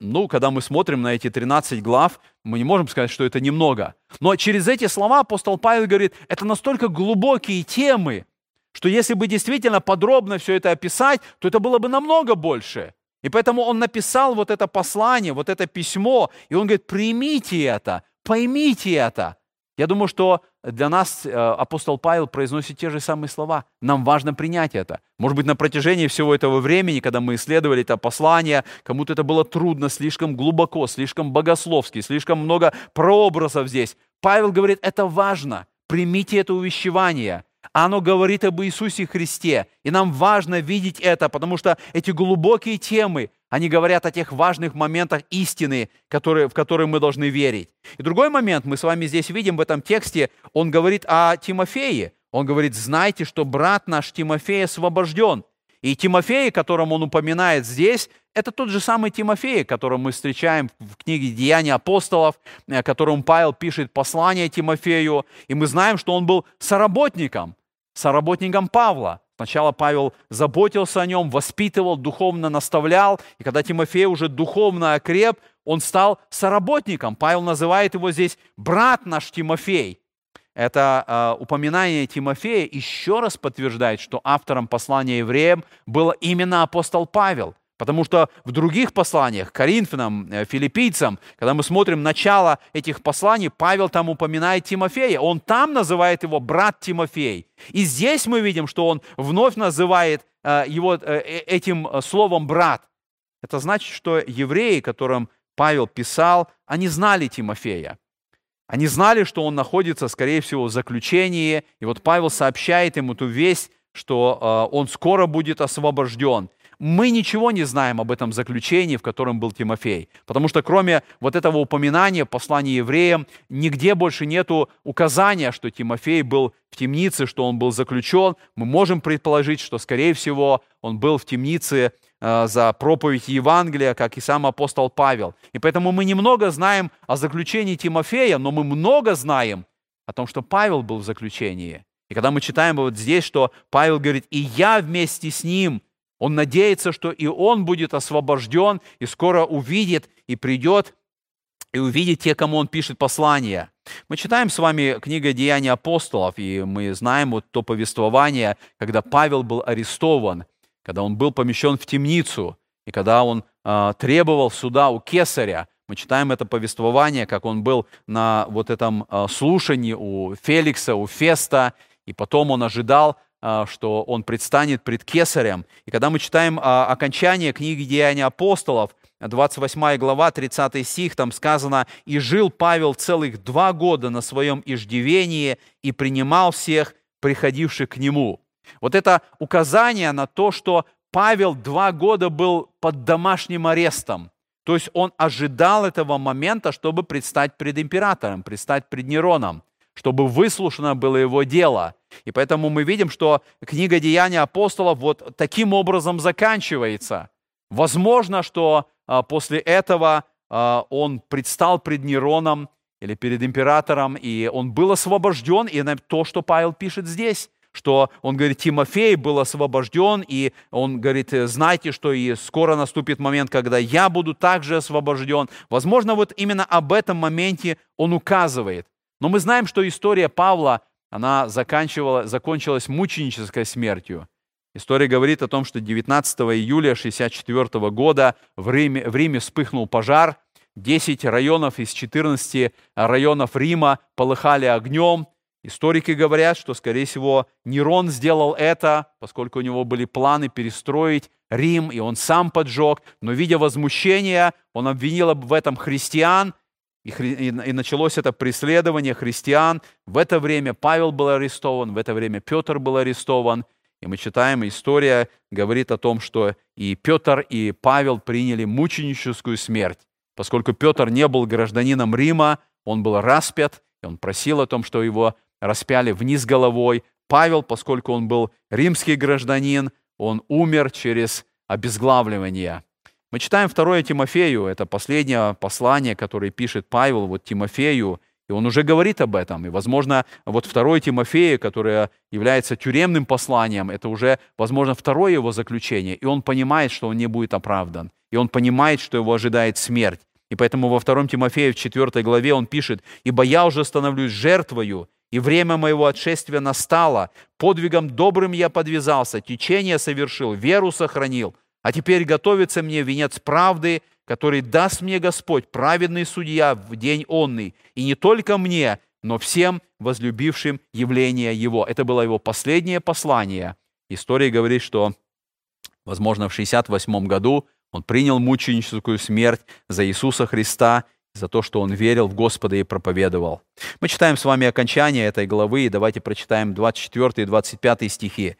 Ну, 0.00 0.26
когда 0.26 0.50
мы 0.50 0.62
смотрим 0.62 1.02
на 1.02 1.14
эти 1.14 1.30
13 1.30 1.80
глав, 1.82 2.18
мы 2.44 2.58
не 2.58 2.64
можем 2.64 2.88
сказать, 2.88 3.10
что 3.10 3.24
это 3.24 3.40
немного. 3.40 3.94
Но 4.20 4.34
через 4.36 4.66
эти 4.66 4.88
слова 4.88 5.20
апостол 5.20 5.58
Павел 5.58 5.86
говорит, 5.86 6.14
это 6.28 6.44
настолько 6.44 6.88
глубокие 6.88 7.62
темы, 7.62 8.26
что 8.72 8.88
если 8.88 9.14
бы 9.14 9.26
действительно 9.26 9.80
подробно 9.80 10.38
все 10.38 10.54
это 10.54 10.70
описать, 10.70 11.20
то 11.38 11.48
это 11.48 11.60
было 11.60 11.78
бы 11.78 11.88
намного 11.88 12.34
больше. 12.34 12.94
И 13.22 13.28
поэтому 13.28 13.62
он 13.62 13.78
написал 13.78 14.34
вот 14.34 14.50
это 14.50 14.66
послание, 14.66 15.32
вот 15.32 15.48
это 15.48 15.66
письмо, 15.66 16.30
и 16.48 16.54
он 16.54 16.66
говорит, 16.66 16.86
примите 16.86 17.62
это, 17.62 18.02
поймите 18.24 18.92
это. 18.94 19.36
Я 19.78 19.86
думаю, 19.86 20.06
что 20.06 20.42
для 20.62 20.88
нас 20.88 21.24
э, 21.24 21.32
апостол 21.32 21.98
Павел 21.98 22.26
произносит 22.26 22.78
те 22.78 22.90
же 22.90 23.00
самые 23.00 23.28
слова. 23.28 23.64
Нам 23.80 24.04
важно 24.04 24.34
принять 24.34 24.74
это. 24.74 25.00
Может 25.18 25.36
быть, 25.36 25.46
на 25.46 25.56
протяжении 25.56 26.08
всего 26.08 26.34
этого 26.34 26.60
времени, 26.60 27.00
когда 27.00 27.20
мы 27.20 27.36
исследовали 27.36 27.82
это 27.82 27.96
послание, 27.96 28.64
кому-то 28.82 29.14
это 29.14 29.22
было 29.22 29.44
трудно, 29.44 29.88
слишком 29.88 30.36
глубоко, 30.36 30.86
слишком 30.86 31.32
богословски, 31.32 32.00
слишком 32.00 32.38
много 32.38 32.74
прообразов 32.92 33.68
здесь. 33.68 33.96
Павел 34.20 34.52
говорит, 34.52 34.78
это 34.82 35.06
важно. 35.06 35.66
Примите 35.88 36.38
это 36.38 36.52
увещевание. 36.54 37.44
Оно 37.72 38.00
говорит 38.02 38.44
об 38.44 38.60
Иисусе 38.62 39.06
Христе. 39.06 39.66
И 39.82 39.90
нам 39.90 40.12
важно 40.12 40.60
видеть 40.60 41.00
это, 41.00 41.28
потому 41.28 41.56
что 41.56 41.78
эти 41.92 42.10
глубокие 42.10 42.78
темы, 42.78 43.30
Они 43.48 43.68
говорят 43.68 44.06
о 44.06 44.10
тех 44.10 44.32
важных 44.32 44.74
моментах 44.74 45.22
истины, 45.28 45.90
которые, 46.08 46.48
в 46.48 46.54
которые 46.54 46.86
мы 46.86 47.00
должны 47.00 47.28
верить. 47.28 47.68
И 47.98 48.02
другой 48.02 48.30
момент, 48.30 48.64
мы 48.64 48.78
с 48.78 48.82
вами 48.82 49.06
здесь 49.06 49.28
видим 49.28 49.58
в 49.58 49.60
этом 49.60 49.82
тексте, 49.82 50.30
он 50.54 50.70
говорит 50.70 51.04
о 51.06 51.36
Тимофее. 51.36 52.12
Он 52.30 52.46
говорит, 52.46 52.74
знайте, 52.74 53.24
что 53.24 53.44
брат 53.44 53.88
наш 53.88 54.10
Тимофей 54.10 54.64
освобожден. 54.64 55.44
И 55.82 55.94
Тимофей, 55.94 56.50
которым 56.50 56.92
он 56.92 57.02
упоминает 57.02 57.66
здесь, 57.66 58.08
это 58.34 58.52
тот 58.52 58.70
же 58.70 58.80
самый 58.80 59.10
Тимофей, 59.10 59.64
которого 59.64 59.98
мы 59.98 60.12
встречаем 60.12 60.70
в 60.78 60.96
книге 60.96 61.32
«Деяния 61.32 61.74
апостолов», 61.74 62.36
э, 62.68 62.82
которому 62.82 63.22
Павел 63.22 63.52
пишет 63.52 63.92
послание 63.92 64.48
Тимофею. 64.48 65.26
И 65.48 65.54
мы 65.54 65.66
знаем, 65.66 65.98
что 65.98 66.14
он 66.14 66.24
был 66.24 66.46
соработником, 66.58 67.54
соработником 67.94 68.68
Павла. 68.68 69.20
Сначала 69.36 69.72
Павел 69.72 70.12
заботился 70.30 71.00
о 71.00 71.06
нем, 71.06 71.30
воспитывал, 71.30 71.96
духовно 71.96 72.48
наставлял. 72.48 73.20
И 73.38 73.44
когда 73.44 73.62
Тимофей 73.62 74.06
уже 74.06 74.28
духовно 74.28 74.94
окреп, 74.94 75.38
он 75.64 75.80
стал 75.80 76.20
соработником. 76.30 77.16
Павел 77.16 77.42
называет 77.42 77.94
его 77.94 78.10
здесь 78.12 78.38
«брат 78.56 79.06
наш 79.06 79.30
Тимофей». 79.30 80.00
Это 80.54 81.04
э, 81.06 81.42
упоминание 81.42 82.06
Тимофея 82.06 82.68
еще 82.70 83.20
раз 83.20 83.38
подтверждает, 83.38 84.00
что 84.00 84.20
автором 84.22 84.68
послания 84.68 85.18
евреям 85.18 85.64
был 85.86 86.10
именно 86.20 86.62
апостол 86.62 87.06
Павел. 87.06 87.54
Потому 87.82 88.04
что 88.04 88.28
в 88.44 88.52
других 88.52 88.92
посланиях, 88.92 89.52
Коринфянам, 89.52 90.28
э, 90.30 90.44
филиппийцам, 90.44 91.18
когда 91.36 91.52
мы 91.52 91.64
смотрим 91.64 92.04
начало 92.04 92.60
этих 92.72 93.02
посланий, 93.02 93.50
Павел 93.50 93.88
там 93.88 94.08
упоминает 94.08 94.62
Тимофея. 94.62 95.18
Он 95.18 95.40
там 95.40 95.72
называет 95.72 96.22
его 96.22 96.38
брат 96.38 96.78
Тимофей. 96.78 97.48
И 97.70 97.82
здесь 97.82 98.26
мы 98.28 98.38
видим, 98.38 98.68
что 98.68 98.86
он 98.86 99.02
вновь 99.16 99.56
называет 99.56 100.24
э, 100.44 100.62
его 100.68 100.94
э, 100.94 101.22
этим 101.48 101.88
словом 102.02 102.46
брат. 102.46 102.82
Это 103.42 103.58
значит, 103.58 103.92
что 103.92 104.22
евреи, 104.24 104.78
которым 104.78 105.28
Павел 105.56 105.88
писал, 105.88 106.52
они 106.66 106.86
знали 106.86 107.26
Тимофея. 107.26 107.98
Они 108.68 108.86
знали, 108.86 109.24
что 109.24 109.44
он 109.44 109.56
находится, 109.56 110.06
скорее 110.06 110.40
всего, 110.40 110.66
в 110.66 110.70
заключении. 110.70 111.64
И 111.80 111.84
вот 111.84 112.00
Павел 112.00 112.30
сообщает 112.30 112.96
им 112.96 113.10
эту 113.10 113.26
весть, 113.26 113.72
что 113.92 114.68
он 114.70 114.86
скоро 114.86 115.26
будет 115.26 115.60
освобожден 115.60 116.48
мы 116.82 117.10
ничего 117.10 117.52
не 117.52 117.62
знаем 117.62 118.00
об 118.00 118.10
этом 118.10 118.32
заключении, 118.32 118.96
в 118.96 119.02
котором 119.02 119.38
был 119.38 119.52
Тимофей. 119.52 120.08
Потому 120.26 120.48
что 120.48 120.64
кроме 120.64 121.04
вот 121.20 121.36
этого 121.36 121.58
упоминания 121.58 122.24
в 122.24 122.28
послании 122.28 122.74
евреям, 122.74 123.28
нигде 123.48 123.94
больше 123.94 124.26
нету 124.26 124.68
указания, 124.82 125.52
что 125.52 125.70
Тимофей 125.70 126.22
был 126.22 126.54
в 126.72 126.76
темнице, 126.76 127.26
что 127.26 127.48
он 127.48 127.56
был 127.56 127.70
заключен. 127.70 128.34
Мы 128.56 128.66
можем 128.66 129.00
предположить, 129.00 129.60
что, 129.60 129.78
скорее 129.78 130.12
всего, 130.12 130.64
он 130.80 130.98
был 130.98 131.18
в 131.18 131.24
темнице 131.24 131.92
э, 132.20 132.46
за 132.48 132.72
проповедь 132.72 133.28
Евангелия, 133.28 133.94
как 133.94 134.16
и 134.16 134.20
сам 134.20 134.44
апостол 134.44 134.90
Павел. 134.90 135.36
И 135.52 135.60
поэтому 135.60 135.92
мы 135.92 136.04
немного 136.04 136.50
знаем 136.50 136.90
о 137.06 137.14
заключении 137.14 137.76
Тимофея, 137.76 138.38
но 138.38 138.50
мы 138.50 138.64
много 138.64 139.14
знаем 139.14 139.66
о 140.06 140.12
том, 140.12 140.26
что 140.26 140.42
Павел 140.42 140.82
был 140.82 140.98
в 140.98 141.04
заключении. 141.04 141.84
И 142.10 142.14
когда 142.14 142.32
мы 142.32 142.40
читаем 142.40 142.74
вот 142.74 142.96
здесь, 142.96 143.22
что 143.22 143.52
Павел 143.70 144.00
говорит, 144.00 144.26
и 144.30 144.38
я 144.38 144.80
вместе 144.80 145.30
с 145.30 145.44
ним– 145.44 145.80
он 146.22 146.36
надеется, 146.36 146.92
что 146.92 147.10
и 147.10 147.26
он 147.26 147.64
будет 147.64 147.94
освобожден, 147.94 148.80
и 149.00 149.06
скоро 149.06 149.44
увидит, 149.44 150.08
и 150.28 150.36
придет, 150.36 150.94
и 151.72 151.80
увидит 151.80 152.20
те, 152.20 152.36
кому 152.36 152.58
он 152.58 152.68
пишет 152.68 152.96
послание. 152.96 153.70
Мы 154.08 154.16
читаем 154.16 154.48
с 154.48 154.56
вами 154.60 155.00
книгу 155.00 155.32
«Деяния 155.32 155.72
апостолов», 155.72 156.34
и 156.36 156.62
мы 156.62 156.94
знаем 156.94 157.32
вот 157.32 157.46
то 157.50 157.62
повествование, 157.62 158.56
когда 158.78 159.02
Павел 159.02 159.42
был 159.42 159.64
арестован, 159.66 160.44
когда 160.84 161.02
он 161.02 161.16
был 161.16 161.32
помещен 161.32 161.76
в 161.76 161.86
темницу, 161.86 162.56
и 162.86 162.92
когда 162.92 163.24
он 163.24 163.42
э, 163.64 163.92
требовал 163.98 164.52
суда 164.52 164.90
у 164.90 165.00
кесаря. 165.00 165.66
Мы 165.88 165.96
читаем 165.96 166.30
это 166.30 166.46
повествование, 166.46 167.26
как 167.26 167.44
он 167.44 167.64
был 167.64 167.88
на 168.06 168.46
вот 168.48 168.70
этом 168.70 169.06
э, 169.10 169.26
слушании 169.28 169.94
у 169.98 170.36
Феликса, 170.40 170.94
у 170.94 171.08
Феста, 171.08 171.72
и 172.06 172.12
потом 172.12 172.52
он 172.52 172.62
ожидал 172.62 173.16
что 173.66 174.04
он 174.04 174.22
предстанет 174.22 174.84
пред 174.84 175.04
Кесарем. 175.04 175.66
И 175.84 175.90
когда 175.90 176.10
мы 176.10 176.18
читаем 176.18 176.60
а, 176.62 176.86
окончание 176.86 177.52
книги 177.52 177.82
«Деяния 177.82 178.26
апостолов», 178.26 178.94
28 179.20 179.96
глава, 179.98 180.30
30 180.30 180.86
стих, 180.86 181.16
там 181.16 181.32
сказано, 181.32 181.86
«И 182.04 182.18
жил 182.18 182.50
Павел 182.50 182.94
целых 182.94 183.42
два 183.42 183.72
года 183.72 184.10
на 184.10 184.20
своем 184.20 184.62
иждивении 184.64 185.58
и 185.82 185.92
принимал 185.92 186.52
всех, 186.52 186.94
приходивших 187.20 187.88
к 187.88 187.96
нему». 187.96 188.40
Вот 188.80 188.94
это 188.94 189.22
указание 189.38 190.12
на 190.12 190.26
то, 190.26 190.50
что 190.50 190.86
Павел 191.10 191.54
два 191.54 191.92
года 191.92 192.30
был 192.30 192.70
под 192.80 193.04
домашним 193.04 193.66
арестом. 193.66 194.30
То 194.64 194.74
есть 194.74 194.88
он 194.92 195.12
ожидал 195.16 195.84
этого 195.84 196.18
момента, 196.18 196.70
чтобы 196.70 197.02
предстать 197.02 197.56
пред 197.56 197.78
императором, 197.78 198.42
предстать 198.44 198.88
пред 198.88 199.08
Нероном 199.08 199.62
чтобы 199.94 200.26
выслушано 200.26 200.94
было 200.94 201.16
его 201.16 201.42
дело. 201.42 201.94
И 202.24 202.30
поэтому 202.30 202.70
мы 202.70 202.84
видим, 202.84 203.10
что 203.10 203.42
книга 203.64 204.00
Деяния 204.00 204.40
апостолов 204.40 204.98
вот 204.98 205.36
таким 205.36 205.72
образом 205.72 206.20
заканчивается. 206.20 207.30
Возможно, 207.70 208.42
что 208.42 208.86
а, 209.06 209.22
после 209.22 209.58
этого 209.58 210.24
а, 210.50 210.84
он 210.90 211.20
предстал 211.20 211.78
пред 211.78 212.04
Нероном 212.04 212.68
или 213.00 213.14
перед 213.14 213.42
императором, 213.42 214.14
и 214.14 214.48
он 214.52 214.72
был 214.72 214.92
освобожден, 214.92 215.66
и 215.66 215.82
то, 216.06 216.24
что 216.24 216.42
Павел 216.42 216.72
пишет 216.72 217.06
здесь, 217.06 217.50
что 217.72 218.10
он 218.20 218.36
говорит, 218.36 218.58
Тимофей 218.58 219.16
был 219.16 219.38
освобожден, 219.40 220.24
и 220.26 220.52
он 220.70 221.00
говорит, 221.00 221.30
знайте, 221.32 221.90
что 221.90 222.12
и 222.12 222.34
скоро 222.34 222.76
наступит 222.76 223.18
момент, 223.18 223.50
когда 223.50 223.78
я 223.78 224.08
буду 224.08 224.34
также 224.34 224.76
освобожден. 224.76 225.48
Возможно, 225.70 226.14
вот 226.14 226.32
именно 226.36 226.64
об 226.64 226.92
этом 226.92 227.16
моменте 227.16 227.78
он 227.96 228.12
указывает. 228.12 228.86
Но 229.20 229.28
мы 229.28 229.40
знаем, 229.40 229.66
что 229.66 229.86
история 229.86 230.28
Павла, 230.28 230.82
она 231.12 231.46
заканчивала, 231.48 232.26
закончилась 232.26 232.88
мученической 232.88 233.66
смертью. 233.66 234.26
История 234.74 235.06
говорит 235.06 235.42
о 235.42 235.48
том, 235.48 235.66
что 235.66 235.78
19 235.78 236.40
июля 236.40 236.92
1964 236.92 237.90
года 237.90 238.34
в 238.56 238.70
Риме, 238.70 239.08
в 239.08 239.14
Риме 239.14 239.38
вспыхнул 239.38 239.86
пожар, 239.86 240.38
10 240.74 241.26
районов 241.26 241.78
из 241.78 241.92
14 241.92 242.72
районов 242.96 243.54
Рима 243.54 243.98
полыхали 244.16 244.64
огнем. 244.64 245.26
Историки 245.62 246.12
говорят, 246.12 246.56
что, 246.56 246.72
скорее 246.72 247.04
всего, 247.04 247.46
Нерон 247.66 248.08
сделал 248.08 248.54
это, 248.54 249.08
поскольку 249.20 249.58
у 249.58 249.62
него 249.62 249.84
были 249.84 250.06
планы 250.06 250.48
перестроить 250.48 251.30
Рим, 251.50 251.90
и 251.90 251.98
он 251.98 252.16
сам 252.16 252.50
поджег. 252.50 253.02
Но, 253.20 253.32
видя 253.32 253.58
возмущение, 253.58 254.54
он 254.72 254.88
обвинил 254.88 255.34
в 255.34 255.52
этом 255.52 255.76
христиан, 255.76 256.54
и, 257.04 257.50
началось 257.50 258.18
это 258.18 258.32
преследование 258.32 259.14
христиан. 259.14 259.82
В 260.06 260.18
это 260.18 260.38
время 260.38 260.74
Павел 260.74 261.12
был 261.12 261.28
арестован, 261.28 261.92
в 261.92 261.98
это 261.98 262.14
время 262.14 262.40
Петр 262.40 262.78
был 262.78 262.96
арестован. 262.96 263.64
И 264.00 264.06
мы 264.06 264.16
читаем, 264.16 264.66
история 264.66 265.28
говорит 265.50 265.92
о 265.92 265.98
том, 265.98 266.20
что 266.20 266.56
и 266.76 266.94
Петр, 266.96 267.40
и 267.40 267.72
Павел 267.72 268.18
приняли 268.18 268.64
мученическую 268.64 269.56
смерть. 269.56 270.00
Поскольку 270.34 270.72
Петр 270.72 271.08
не 271.08 271.28
был 271.28 271.46
гражданином 271.46 272.14
Рима, 272.14 272.58
он 272.84 273.02
был 273.02 273.20
распят, 273.20 273.82
и 274.02 274.06
он 274.06 274.18
просил 274.18 274.60
о 274.60 274.66
том, 274.66 274.82
что 274.82 275.02
его 275.02 275.36
распяли 275.60 276.10
вниз 276.12 276.46
головой. 276.46 277.04
Павел, 277.28 277.62
поскольку 277.62 278.12
он 278.12 278.28
был 278.28 278.50
римский 278.70 279.14
гражданин, 279.14 279.90
он 280.18 280.42
умер 280.48 280.90
через 280.90 281.44
обезглавливание. 281.68 282.82
Мы 283.32 283.38
читаем 283.38 283.70
2 283.70 284.02
Тимофею, 284.02 284.66
это 284.66 284.84
последнее 284.84 285.54
послание, 285.54 286.14
которое 286.14 286.50
пишет 286.50 286.86
Павел 286.90 287.26
вот 287.26 287.42
Тимофею, 287.42 288.20
и 288.46 288.52
он 288.52 288.66
уже 288.66 288.82
говорит 288.82 289.22
об 289.22 289.36
этом. 289.36 289.64
И, 289.64 289.70
возможно, 289.70 290.26
вот 290.44 290.68
2 290.70 291.00
Тимофея, 291.00 291.56
которое 291.56 292.10
является 292.30 292.76
тюремным 292.76 293.24
посланием, 293.24 293.88
это 293.88 294.10
уже, 294.10 294.38
возможно, 294.58 294.94
второе 294.94 295.32
его 295.32 295.50
заключение. 295.50 296.14
И 296.14 296.26
он 296.26 296.42
понимает, 296.42 296.92
что 296.92 297.08
он 297.08 297.16
не 297.16 297.26
будет 297.26 297.54
оправдан. 297.54 298.12
И 298.30 298.36
он 298.36 298.50
понимает, 298.50 299.00
что 299.00 299.16
его 299.16 299.32
ожидает 299.32 299.78
смерть. 299.78 300.20
И 300.50 300.54
поэтому 300.54 300.88
во 300.88 301.00
2 301.00 301.26
Тимофея 301.28 301.72
в 301.72 301.76
4 301.76 302.22
главе 302.22 302.52
он 302.52 302.66
пишет, 302.66 303.02
«Ибо 303.24 303.44
я 303.44 303.64
уже 303.64 303.82
становлюсь 303.86 304.32
жертвою, 304.32 305.08
и 305.30 305.38
время 305.38 305.78
моего 305.78 306.04
отшествия 306.04 306.60
настало. 306.60 307.30
Подвигом 307.56 308.10
добрым 308.10 308.52
я 308.52 308.68
подвязался, 308.68 309.40
течение 309.40 309.98
совершил, 309.98 310.52
веру 310.52 310.92
сохранил. 310.92 311.54
А 311.82 311.92
теперь 311.92 312.24
готовится 312.24 312.82
мне 312.82 313.02
венец 313.02 313.38
правды, 313.40 314.02
который 314.24 314.60
даст 314.60 315.02
мне 315.02 315.18
Господь, 315.18 315.68
праведный 315.70 316.24
судья, 316.24 316.74
в 316.74 316.96
день 316.96 317.24
онный, 317.28 317.74
и 317.94 318.04
не 318.04 318.14
только 318.14 318.56
мне, 318.56 319.00
но 319.22 319.38
всем 319.38 319.82
возлюбившим 319.98 320.80
явление 320.92 321.54
Его. 321.54 321.84
Это 321.84 322.04
было 322.04 322.22
Его 322.22 322.38
последнее 322.38 323.00
послание. 323.00 323.76
История 324.08 324.50
говорит, 324.50 324.82
что, 324.82 325.12
возможно, 326.04 326.48
в 326.48 326.54
68 326.54 327.26
году 327.26 327.68
он 327.92 328.02
принял 328.02 328.38
мученическую 328.38 329.18
смерть 329.18 329.60
за 329.88 330.06
Иисуса 330.06 330.46
Христа, 330.46 331.04
за 331.34 331.48
то, 331.48 331.62
что 331.62 331.80
он 331.80 331.92
верил 331.92 332.26
в 332.28 332.34
Господа 332.34 332.76
и 332.76 332.82
проповедовал. 332.82 333.62
Мы 334.00 334.08
читаем 334.08 334.36
с 334.36 334.44
вами 334.44 334.66
окончание 334.66 335.26
этой 335.26 335.46
главы, 335.46 335.86
и 335.86 335.88
давайте 335.88 336.20
прочитаем 336.20 336.74
24 336.74 337.42
и 337.42 337.46
25 337.46 338.12
стихи. 338.12 338.56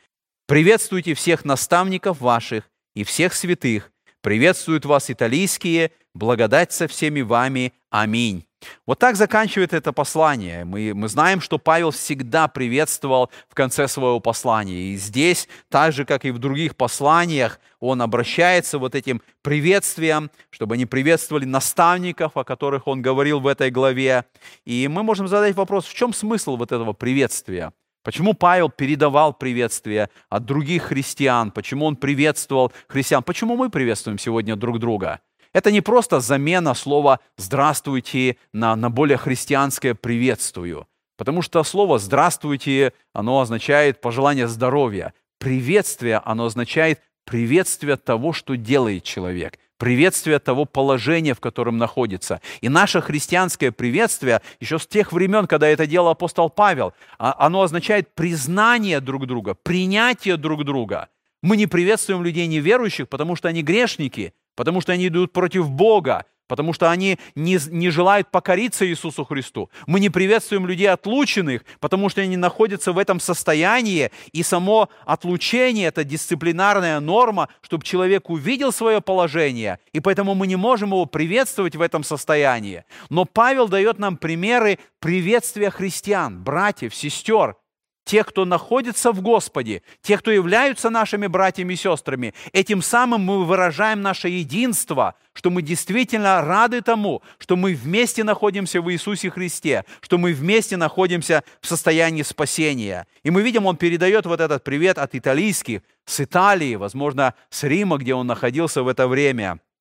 «Приветствуйте 0.47 1.15
всех 1.15 1.45
наставников 1.45 2.21
ваших, 2.21 2.71
и 2.95 3.05
всех 3.05 3.35
святых, 3.35 3.93
Приветствуют 4.23 4.85
вас 4.85 5.11
италийские, 5.11 5.91
благодать 6.15 6.73
со 6.73 6.87
всеми 6.87 7.23
вами. 7.23 7.73
Аминь. 7.91 8.47
Вот 8.87 9.01
так 9.01 9.17
заканчивает 9.17 9.73
это 9.73 9.93
послание. 9.93 10.65
Мы, 10.65 10.95
мы 10.95 11.09
знаем, 11.09 11.41
что 11.41 11.59
Павел 11.59 11.91
всегда 11.91 12.47
приветствовал 12.47 13.33
в 13.49 13.55
конце 13.57 13.89
своего 13.89 14.21
послания. 14.21 14.93
И 14.93 14.97
здесь, 14.97 15.49
так 15.69 15.93
же, 15.93 16.05
как 16.05 16.25
и 16.25 16.31
в 16.31 16.39
других 16.39 16.77
посланиях, 16.77 17.59
он 17.81 18.01
обращается 18.01 18.79
вот 18.79 18.95
этим 18.95 19.21
приветствием, 19.43 20.31
чтобы 20.51 20.77
они 20.77 20.87
приветствовали 20.87 21.45
наставников, 21.45 22.37
о 22.37 22.45
которых 22.45 22.87
он 22.87 23.03
говорил 23.03 23.41
в 23.41 23.49
этой 23.49 23.73
главе. 23.73 24.25
И 24.65 24.87
мы 24.87 25.03
можем 25.03 25.27
задать 25.27 25.57
вопрос, 25.57 25.85
в 25.87 25.95
чем 25.95 26.15
смысл 26.15 26.57
вот 26.57 26.71
этого 26.71 26.93
приветствия? 26.93 27.73
Почему 28.03 28.35
Павел 28.35 28.69
передавал 28.69 29.33
приветствие 29.33 30.11
от 30.29 30.45
других 30.45 30.85
христиан? 30.85 31.53
Почему 31.53 31.87
он 31.87 31.97
приветствовал 31.97 32.73
христиан? 32.89 33.23
Почему 33.23 33.57
мы 33.57 33.71
приветствуем 33.71 34.19
сегодня 34.19 34.57
друг 34.57 34.81
друга? 34.81 35.21
Это 35.53 35.71
не 35.71 35.83
просто 35.83 36.21
замена 36.21 36.75
слова 36.75 37.21
«здравствуйте» 37.37 38.39
на, 38.53 38.75
на 38.75 38.91
более 38.91 39.19
христианское 39.19 39.95
«приветствую». 39.95 40.89
Потому 41.17 41.43
что 41.43 41.63
слово 41.63 41.99
«здравствуйте» 41.99 42.93
оно 43.13 43.41
означает 43.41 44.01
пожелание 44.01 44.49
здоровья. 44.49 45.13
Приветствие, 45.39 46.23
оно 46.25 46.47
означает 46.47 47.01
приветствие 47.25 47.97
того, 47.97 48.33
что 48.33 48.57
делает 48.57 49.05
человек, 49.05 49.59
приветствие 49.83 50.39
того 50.39 50.65
положения, 50.65 51.35
в 51.35 51.41
котором 51.41 51.77
находится. 51.77 52.41
И 52.61 52.69
наше 52.69 53.01
христианское 53.01 53.73
приветствие, 53.73 54.41
еще 54.61 54.79
с 54.79 54.87
тех 54.87 55.13
времен, 55.13 55.49
когда 55.49 55.67
это 55.67 55.89
делал 55.89 56.11
апостол 56.11 56.51
Павел, 56.51 56.93
а, 57.19 57.35
оно 57.37 57.63
означает 57.63 58.15
признание 58.15 59.01
друг 59.01 59.27
друга, 59.27 59.57
принятие 59.61 60.37
друг 60.37 60.65
друга. 60.65 61.09
Мы 61.43 61.57
не 61.57 61.67
приветствуем 61.67 62.23
людей 62.23 62.47
неверующих, 62.47 63.09
потому 63.09 63.35
что 63.35 63.49
они 63.49 63.65
грешники, 63.65 64.35
потому 64.55 64.81
что 64.81 64.93
они 64.93 65.09
идут 65.09 65.33
против 65.33 65.69
Бога, 65.69 66.27
потому 66.49 66.73
что 66.73 66.91
они 66.91 67.19
не, 67.35 67.59
не 67.71 67.91
желают 67.91 68.31
покориться 68.31 68.87
Иисусу 68.87 69.25
Христу. 69.25 69.71
Мы 69.87 70.01
не 70.01 70.11
приветствуем 70.11 70.67
людей 70.67 70.89
отлученных, 70.91 71.65
потому 71.81 72.09
что 72.09 72.21
они 72.21 72.37
находятся 72.37 72.93
в 72.93 72.99
этом 72.99 73.21
состоянии, 73.21 74.11
и 74.33 74.43
само 74.43 74.89
отлучение– 75.05 75.89
это 75.89 76.05
дисциплинарная 76.05 77.01
норма, 77.01 77.49
чтобы 77.63 77.85
человек 77.85 78.31
увидел 78.31 78.73
свое 78.73 79.01
положение, 79.01 79.79
и 79.93 80.01
поэтому 80.01 80.35
мы 80.35 80.47
не 80.47 80.57
можем 80.57 80.91
его 80.91 81.07
приветствовать 81.07 81.77
в 81.77 81.81
этом 81.81 82.05
состоянии. 82.05 82.85
Но 83.11 83.25
Павел 83.25 83.69
дает 83.69 83.99
нам 83.99 84.17
примеры 84.17 84.79
приветствия 85.01 85.71
христиан, 85.71 86.43
братьев, 86.43 86.95
сестер, 86.95 87.57
те, 88.05 88.25
кто 88.25 88.45
находится 88.45 89.13
в 89.13 89.21
Господе, 89.21 89.83
те, 90.01 90.19
кто 90.19 90.31
являются 90.31 90.91
нашими 90.91 91.27
братьями 91.27 91.75
и 91.75 91.77
сестрами, 91.77 92.35
этим 92.53 92.83
самым 92.83 93.23
мы 93.23 93.45
выражаем 93.45 94.03
наше 94.03 94.29
единство, 94.29 95.15
что 95.33 95.51
мы 95.51 95.63
действительно 95.63 96.43
рады 96.43 96.83
тому, 96.83 97.23
что 97.39 97.57
мы 97.57 97.75
вместе 97.75 98.25
находимся 98.25 98.81
в 98.83 98.93
Иисусе 98.93 99.31
Христе, 99.31 99.85
что 100.01 100.19
мы 100.19 100.33
вместе 100.33 100.77
находимся 100.77 101.43
в 101.61 101.67
состоянии 101.67 102.23
спасения. 102.23 103.07
И 103.23 103.31
мы 103.31 103.43
видим, 103.43 103.67
он 103.67 103.77
передает 103.77 104.27
вот 104.27 104.41
этот 104.41 104.65
привет 104.65 104.99
от 104.99 105.15
италийских, 105.15 105.83
с 106.05 106.21
Италии, 106.21 106.75
возможно, 106.75 107.35
с 107.49 107.63
Рима, 107.63 107.97
где 107.97 108.15
он 108.15 108.27
находился 108.27 108.83
в 108.83 108.89
это 108.89 109.07
время– 109.07 109.61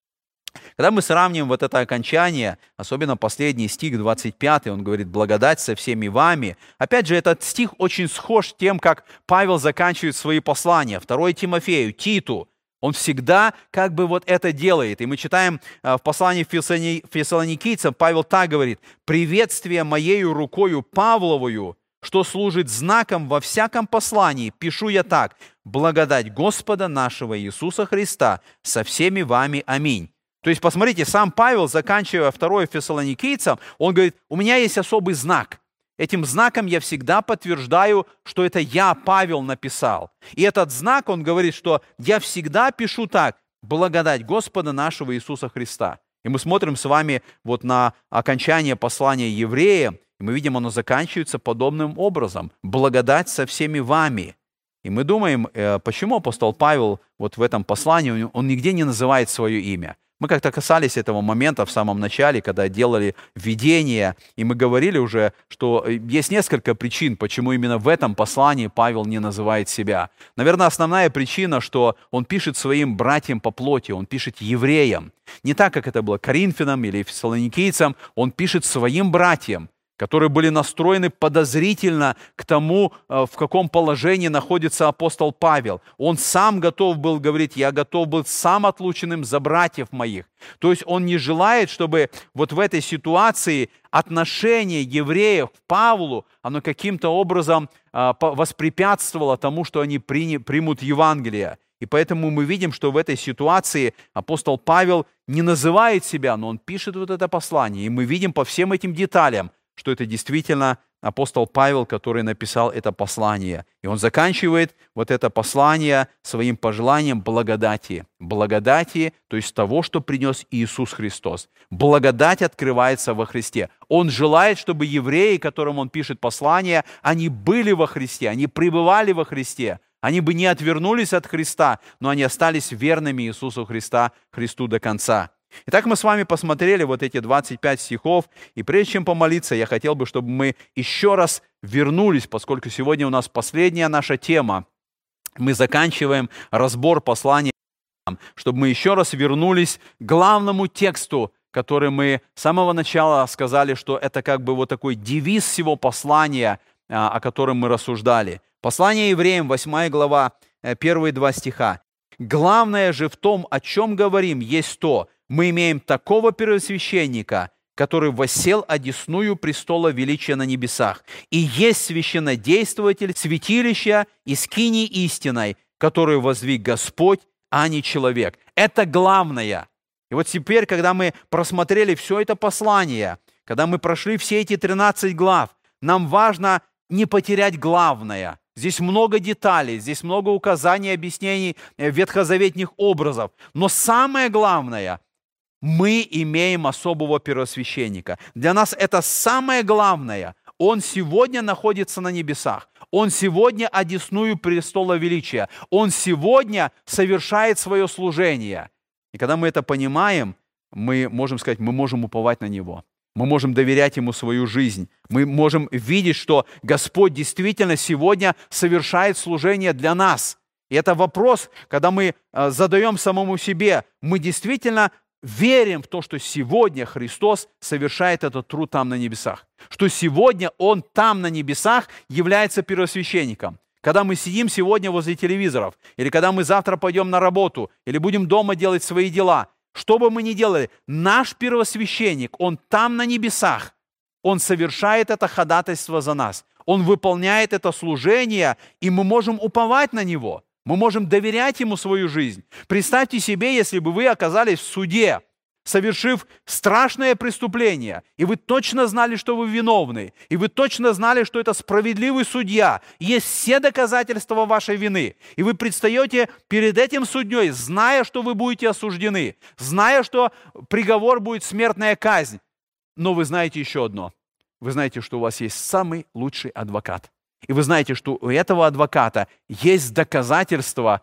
когда 0.75 0.91
мы 0.91 1.01
сравним 1.01 1.47
вот 1.47 1.63
это 1.63 1.79
окончание, 1.79 2.57
особенно 2.77 3.17
последний 3.17 3.67
стих 3.67 3.97
25, 3.97 4.67
он 4.67 4.83
говорит 4.83 5.07
«благодать 5.07 5.59
со 5.59 5.75
всеми 5.75 6.07
вами». 6.07 6.57
Опять 6.77 7.07
же, 7.07 7.15
этот 7.15 7.43
стих 7.43 7.73
очень 7.77 8.07
схож 8.07 8.49
с 8.49 8.53
тем, 8.53 8.79
как 8.79 9.05
Павел 9.25 9.59
заканчивает 9.59 10.15
свои 10.15 10.39
послания. 10.39 10.99
2 10.99 11.33
Тимофею, 11.33 11.93
Титу. 11.93 12.47
Он 12.81 12.93
всегда 12.93 13.53
как 13.69 13.93
бы 13.93 14.07
вот 14.07 14.23
это 14.25 14.51
делает. 14.51 15.01
И 15.01 15.05
мы 15.05 15.15
читаем 15.15 15.61
э, 15.83 15.97
в 15.97 15.99
послании 15.99 16.43
фессалоникийцам, 16.43 17.93
Павел 17.93 18.23
так 18.23 18.49
говорит, 18.49 18.79
«Приветствие 19.05 19.83
моею 19.83 20.33
рукою 20.33 20.81
Павловую, 20.81 21.77
что 22.01 22.23
служит 22.23 22.69
знаком 22.69 23.29
во 23.29 23.39
всяком 23.39 23.85
послании, 23.85 24.51
пишу 24.57 24.89
я 24.89 25.03
так, 25.03 25.35
благодать 25.63 26.33
Господа 26.33 26.87
нашего 26.87 27.39
Иисуса 27.39 27.85
Христа 27.85 28.41
со 28.63 28.83
всеми 28.83 29.21
вами. 29.21 29.63
Аминь». 29.67 30.10
То 30.41 30.49
есть, 30.49 30.61
посмотрите, 30.61 31.05
сам 31.05 31.31
Павел, 31.31 31.67
заканчивая 31.67 32.31
второе 32.31 32.67
фессалоникийцам, 32.67 33.59
он 33.77 33.93
говорит, 33.93 34.15
у 34.29 34.35
меня 34.35 34.55
есть 34.55 34.77
особый 34.77 35.13
знак. 35.13 35.59
Этим 35.97 36.25
знаком 36.25 36.65
я 36.65 36.79
всегда 36.79 37.21
подтверждаю, 37.21 38.07
что 38.23 38.43
это 38.43 38.59
я, 38.59 38.95
Павел, 38.95 39.41
написал. 39.41 40.09
И 40.33 40.41
этот 40.41 40.71
знак, 40.71 41.09
он 41.09 41.21
говорит, 41.21 41.53
что 41.53 41.83
я 41.99 42.19
всегда 42.19 42.71
пишу 42.71 43.05
так, 43.05 43.37
благодать 43.61 44.25
Господа 44.25 44.71
нашего 44.71 45.13
Иисуса 45.13 45.47
Христа. 45.47 45.99
И 46.23 46.29
мы 46.29 46.39
смотрим 46.39 46.75
с 46.75 46.85
вами 46.85 47.21
вот 47.43 47.63
на 47.63 47.93
окончание 48.09 48.75
послания 48.75 49.29
евреям, 49.29 49.99
и 50.19 50.23
мы 50.23 50.33
видим, 50.33 50.57
оно 50.57 50.69
заканчивается 50.69 51.39
подобным 51.39 51.97
образом. 51.97 52.51
Благодать 52.63 53.29
со 53.29 53.45
всеми 53.45 53.79
вами. 53.79 54.35
И 54.83 54.89
мы 54.89 55.03
думаем, 55.03 55.47
э, 55.53 55.79
почему 55.79 56.17
апостол 56.17 56.53
Павел 56.53 56.99
вот 57.19 57.37
в 57.37 57.41
этом 57.41 57.63
послании, 57.63 58.27
он 58.33 58.47
нигде 58.47 58.73
не 58.73 58.83
называет 58.83 59.29
свое 59.29 59.61
имя. 59.61 59.97
Мы 60.21 60.27
как-то 60.27 60.51
касались 60.51 60.97
этого 60.97 61.21
момента 61.21 61.65
в 61.65 61.71
самом 61.71 61.99
начале, 61.99 62.43
когда 62.43 62.69
делали 62.69 63.15
введение, 63.35 64.15
и 64.35 64.43
мы 64.43 64.53
говорили 64.53 64.99
уже, 64.99 65.33
что 65.47 65.83
э, 65.83 65.93
есть 65.93 66.29
несколько 66.29 66.75
причин, 66.75 67.17
почему 67.17 67.53
именно 67.53 67.79
в 67.79 67.87
этом 67.87 68.13
послании 68.13 68.67
Павел 68.67 69.05
не 69.05 69.17
называет 69.17 69.67
себя. 69.67 70.11
Наверное, 70.35 70.67
основная 70.67 71.09
причина, 71.09 71.59
что 71.59 71.95
он 72.11 72.25
пишет 72.25 72.55
своим 72.55 72.97
братьям 72.97 73.39
по 73.39 73.49
плоти, 73.49 73.93
он 73.93 74.05
пишет 74.05 74.41
евреям. 74.41 75.11
Не 75.43 75.55
так, 75.55 75.73
как 75.73 75.87
это 75.87 76.03
было 76.03 76.19
Коринфянам 76.19 76.85
или 76.85 77.01
Фессалоникийцам, 77.01 77.95
он 78.13 78.29
пишет 78.29 78.63
своим 78.63 79.11
братьям 79.11 79.69
которые 80.01 80.29
были 80.29 80.49
настроены 80.49 81.11
подозрительно 81.11 82.15
к 82.35 82.43
тому, 82.43 82.91
э, 83.07 83.25
в 83.31 83.35
каком 83.35 83.69
положении 83.69 84.29
находится 84.29 84.87
апостол 84.87 85.31
Павел. 85.31 85.79
Он 85.99 86.17
сам 86.17 86.59
готов 86.59 86.97
был 86.97 87.19
говорить, 87.19 87.55
я 87.55 87.71
готов 87.71 88.07
был 88.07 88.25
сам 88.25 88.65
отлученным 88.65 89.23
за 89.23 89.39
братьев 89.39 89.91
моих. 89.91 90.25
То 90.57 90.71
есть 90.71 90.81
он 90.87 91.05
не 91.05 91.19
желает, 91.19 91.69
чтобы 91.69 92.09
вот 92.33 92.51
в 92.51 92.59
этой 92.59 92.81
ситуации 92.81 93.69
отношение 93.91 94.81
евреев 94.81 95.49
к 95.49 95.53
Павлу, 95.67 96.25
оно 96.41 96.61
каким-то 96.61 97.09
образом 97.09 97.69
э, 97.93 98.13
воспрепятствовало 98.21 99.37
тому, 99.37 99.65
что 99.65 99.81
они 99.81 99.99
примут 99.99 100.81
Евангелие. 100.81 101.59
И 101.79 101.85
поэтому 101.85 102.31
мы 102.31 102.45
видим, 102.45 102.73
что 102.73 102.91
в 102.91 102.97
этой 102.97 103.17
ситуации 103.17 103.93
апостол 104.15 104.57
Павел 104.57 105.05
не 105.27 105.43
называет 105.43 106.03
себя, 106.05 106.37
но 106.37 106.47
он 106.47 106.57
пишет 106.57 106.95
вот 106.95 107.11
это 107.11 107.27
послание. 107.27 107.85
И 107.85 107.89
мы 107.89 108.05
видим 108.05 108.33
по 108.33 108.43
всем 108.43 108.71
этим 108.71 108.95
деталям, 108.95 109.51
что 109.81 109.91
это 109.91 110.05
действительно 110.05 110.77
апостол 111.01 111.47
Павел, 111.47 111.87
который 111.87 112.21
написал 112.21 112.69
это 112.69 112.91
послание. 112.91 113.65
И 113.81 113.87
он 113.87 113.97
заканчивает 113.97 114.75
вот 114.93 115.09
это 115.09 115.31
послание 115.31 116.07
своим 116.21 116.55
пожеланием 116.55 117.19
благодати. 117.19 118.05
Благодати, 118.19 119.11
то 119.27 119.37
есть 119.37 119.55
того, 119.55 119.81
что 119.81 119.99
принес 119.99 120.45
Иисус 120.51 120.93
Христос. 120.93 121.49
Благодать 121.71 122.43
открывается 122.43 123.15
во 123.15 123.25
Христе. 123.25 123.69
Он 123.87 124.11
желает, 124.11 124.59
чтобы 124.59 124.85
евреи, 124.85 125.37
которым 125.37 125.79
он 125.79 125.89
пишет 125.89 126.19
послание, 126.19 126.85
они 127.01 127.29
были 127.29 127.71
во 127.71 127.87
Христе, 127.87 128.29
они 128.29 128.45
пребывали 128.45 129.13
во 129.13 129.25
Христе. 129.25 129.79
Они 129.99 130.21
бы 130.21 130.35
не 130.35 130.45
отвернулись 130.45 131.13
от 131.13 131.25
Христа, 131.25 131.79
но 131.99 132.09
они 132.09 132.21
остались 132.21 132.71
верными 132.71 133.23
Иисусу 133.23 133.65
Христа, 133.65 134.11
Христу 134.31 134.67
до 134.67 134.79
конца. 134.79 135.31
Итак, 135.65 135.85
мы 135.85 135.95
с 135.95 136.03
вами 136.03 136.23
посмотрели 136.23 136.83
вот 136.83 137.03
эти 137.03 137.19
25 137.19 137.79
стихов, 137.79 138.29
и 138.55 138.63
прежде 138.63 138.93
чем 138.93 139.05
помолиться, 139.05 139.55
я 139.55 139.65
хотел 139.65 139.95
бы, 139.95 140.05
чтобы 140.05 140.29
мы 140.29 140.55
еще 140.75 141.15
раз 141.15 141.41
вернулись, 141.61 142.27
поскольку 142.27 142.69
сегодня 142.69 143.07
у 143.07 143.09
нас 143.09 143.27
последняя 143.27 143.87
наша 143.87 144.17
тема. 144.17 144.65
Мы 145.37 145.53
заканчиваем 145.53 146.29
разбор 146.49 147.01
послания, 147.01 147.51
чтобы 148.35 148.59
мы 148.59 148.69
еще 148.69 148.95
раз 148.95 149.13
вернулись 149.13 149.79
к 149.99 150.03
главному 150.03 150.67
тексту, 150.67 151.33
который 151.51 151.89
мы 151.89 152.21
с 152.33 152.41
самого 152.41 152.73
начала 152.73 153.25
сказали, 153.27 153.73
что 153.75 153.97
это 153.97 154.21
как 154.21 154.43
бы 154.43 154.55
вот 154.55 154.69
такой 154.69 154.95
девиз 154.95 155.45
всего 155.45 155.75
послания, 155.75 156.59
а, 156.89 157.09
о 157.09 157.19
котором 157.19 157.57
мы 157.57 157.67
рассуждали. 157.67 158.41
Послание 158.61 159.09
евреям, 159.09 159.47
8 159.47 159.89
глава, 159.89 160.33
э, 160.61 160.75
первые 160.75 161.11
два 161.11 161.31
стиха. 161.31 161.81
«Главное 162.19 162.93
же 162.93 163.09
в 163.09 163.15
том, 163.17 163.47
о 163.49 163.59
чем 163.59 163.95
говорим, 163.95 164.39
есть 164.39 164.79
то, 164.79 165.07
мы 165.31 165.49
имеем 165.51 165.79
такого 165.79 166.33
первосвященника, 166.33 167.51
который 167.75 168.11
воссел 168.11 168.65
одесную 168.67 169.37
престола 169.37 169.87
величия 169.87 170.35
на 170.35 170.43
небесах, 170.43 171.05
и 171.29 171.37
есть 171.37 171.85
священнодействователь 171.85 173.15
святилища 173.15 174.07
и 174.25 174.35
скини 174.35 174.85
истиной, 174.85 175.55
который 175.77 176.17
воздвиг 176.17 176.63
Господь, 176.63 177.21
а 177.49 177.69
не 177.69 177.81
человек. 177.81 178.37
Это 178.55 178.85
главное. 178.85 179.69
И 180.09 180.15
вот 180.15 180.27
теперь, 180.27 180.65
когда 180.65 180.93
мы 180.93 181.13
просмотрели 181.29 181.95
все 181.95 182.19
это 182.19 182.35
послание, 182.35 183.17
когда 183.45 183.67
мы 183.67 183.79
прошли 183.79 184.17
все 184.17 184.41
эти 184.41 184.57
13 184.57 185.15
глав, 185.15 185.51
нам 185.81 186.09
важно 186.09 186.61
не 186.89 187.05
потерять 187.05 187.57
главное– 187.57 188.37
здесь 188.57 188.81
много 188.81 189.17
деталей, 189.19 189.79
здесь 189.79 190.03
много 190.03 190.27
указаний, 190.27 190.91
объяснений 190.91 191.55
э, 191.77 191.89
ветхозаветных 191.89 192.73
образов. 192.75 193.31
Но 193.53 193.69
самое 193.69 194.27
главное, 194.27 194.99
мы 195.61 196.07
имеем 196.09 196.67
особого 196.67 197.19
первосвященника. 197.19 198.17
Для 198.35 198.53
нас 198.53 198.75
это 198.77 199.01
самое 199.01 199.63
главное. 199.63 200.35
Он 200.57 200.81
сегодня 200.81 201.41
находится 201.41 202.01
на 202.01 202.09
небесах. 202.09 202.69
Он 202.91 203.09
сегодня 203.09 203.67
одесную 203.67 204.37
престола 204.37 204.97
величия. 204.97 205.49
Он 205.69 205.91
сегодня 205.91 206.71
совершает 206.85 207.57
свое 207.57 207.87
служение. 207.87 208.69
И 209.13 209.17
когда 209.17 209.37
мы 209.37 209.47
это 209.47 209.63
понимаем, 209.63 210.35
мы 210.71 211.09
можем 211.09 211.37
сказать, 211.37 211.59
мы 211.59 211.71
можем 211.71 212.05
уповать 212.05 212.41
на 212.41 212.45
Него. 212.45 212.83
Мы 213.15 213.25
можем 213.25 213.53
доверять 213.53 213.97
Ему 213.97 214.13
свою 214.13 214.47
жизнь. 214.47 214.89
Мы 215.09 215.25
можем 215.25 215.67
видеть, 215.71 216.15
что 216.15 216.45
Господь 216.63 217.13
действительно 217.13 217.75
сегодня 217.75 218.35
совершает 218.49 219.17
служение 219.17 219.73
для 219.73 219.95
нас. 219.95 220.37
И 220.69 220.75
это 220.75 220.95
вопрос, 220.95 221.49
когда 221.67 221.91
мы 221.91 222.15
э, 222.31 222.49
задаем 222.51 222.97
самому 222.97 223.37
себе, 223.37 223.83
мы 224.01 224.19
действительно 224.19 224.91
верим 225.21 225.83
в 225.83 225.87
то, 225.87 226.01
что 226.01 226.19
сегодня 226.19 226.85
Христос 226.85 227.47
совершает 227.59 228.23
этот 228.23 228.47
труд 228.47 228.71
там 228.71 228.89
на 228.89 228.97
небесах. 228.97 229.45
Что 229.69 229.87
сегодня 229.87 230.51
Он 230.57 230.83
там 230.93 231.21
на 231.21 231.29
небесах 231.29 231.89
является 232.09 232.61
первосвященником. 232.61 233.59
Когда 233.81 234.03
мы 234.03 234.15
сидим 234.15 234.47
сегодня 234.49 234.91
возле 234.91 235.15
телевизоров, 235.15 235.73
или 235.97 236.09
когда 236.09 236.31
мы 236.31 236.43
завтра 236.43 236.77
пойдем 236.77 237.09
на 237.09 237.19
работу, 237.19 237.71
или 237.85 237.97
будем 237.97 238.27
дома 238.27 238.55
делать 238.55 238.83
свои 238.83 239.09
дела– 239.09 239.47
что 239.73 239.97
бы 239.97 240.09
мы 240.09 240.21
ни 240.21 240.33
делали, 240.33 240.69
наш 240.87 241.35
первосвященник, 241.35 242.39
он 242.39 242.59
там 242.69 242.97
на 242.97 243.05
небесах, 243.05 243.73
он 244.21 244.39
совершает 244.39 245.09
это 245.09 245.27
ходатайство 245.27 246.01
за 246.01 246.13
нас. 246.13 246.45
Он 246.65 246.83
выполняет 246.83 247.53
это 247.53 247.71
служение, 247.71 248.57
и 248.81 248.89
мы 248.89 249.03
можем 249.03 249.39
уповать 249.41 249.93
на 249.93 250.03
него. 250.03 250.43
Мы 250.65 250.77
можем 250.77 251.07
доверять 251.07 251.59
ему 251.59 251.75
свою 251.75 252.07
жизнь. 252.07 252.43
Представьте 252.67 253.19
себе, 253.19 253.55
если 253.55 253.79
бы 253.79 253.91
вы 253.91 254.07
оказались 254.07 254.59
в 254.59 254.65
суде, 254.65 255.21
совершив 255.63 256.25
страшное 256.45 257.15
преступление, 257.15 258.03
и 258.17 258.25
вы 258.25 258.35
точно 258.35 258.87
знали, 258.87 259.15
что 259.15 259.35
вы 259.35 259.47
виновны, 259.49 260.13
и 260.29 260.37
вы 260.37 260.47
точно 260.47 260.93
знали, 260.93 261.23
что 261.23 261.39
это 261.39 261.53
справедливый 261.53 262.25
судья, 262.25 262.81
есть 262.99 263.25
все 263.25 263.59
доказательства 263.59 264.45
вашей 264.45 264.75
вины, 264.75 265.15
и 265.35 265.43
вы 265.43 265.53
предстаете 265.53 266.29
перед 266.47 266.77
этим 266.77 267.05
судьей, 267.05 267.49
зная, 267.49 268.03
что 268.03 268.21
вы 268.21 268.33
будете 268.33 268.69
осуждены, 268.69 269.35
зная, 269.57 270.03
что 270.03 270.31
приговор 270.69 271.19
будет 271.19 271.43
смертная 271.43 271.95
казнь, 271.95 272.39
но 272.95 273.13
вы 273.13 273.25
знаете 273.25 273.59
еще 273.59 273.85
одно. 273.85 274.13
Вы 274.59 274.71
знаете, 274.71 275.01
что 275.01 275.17
у 275.17 275.21
вас 275.21 275.41
есть 275.41 275.57
самый 275.57 276.05
лучший 276.13 276.51
адвокат. 276.51 277.11
И 277.47 277.53
вы 277.53 277.63
знаете, 277.63 277.95
что 277.95 278.17
у 278.21 278.29
этого 278.29 278.67
адвоката 278.67 279.27
есть 279.47 279.93
доказательства 279.93 281.01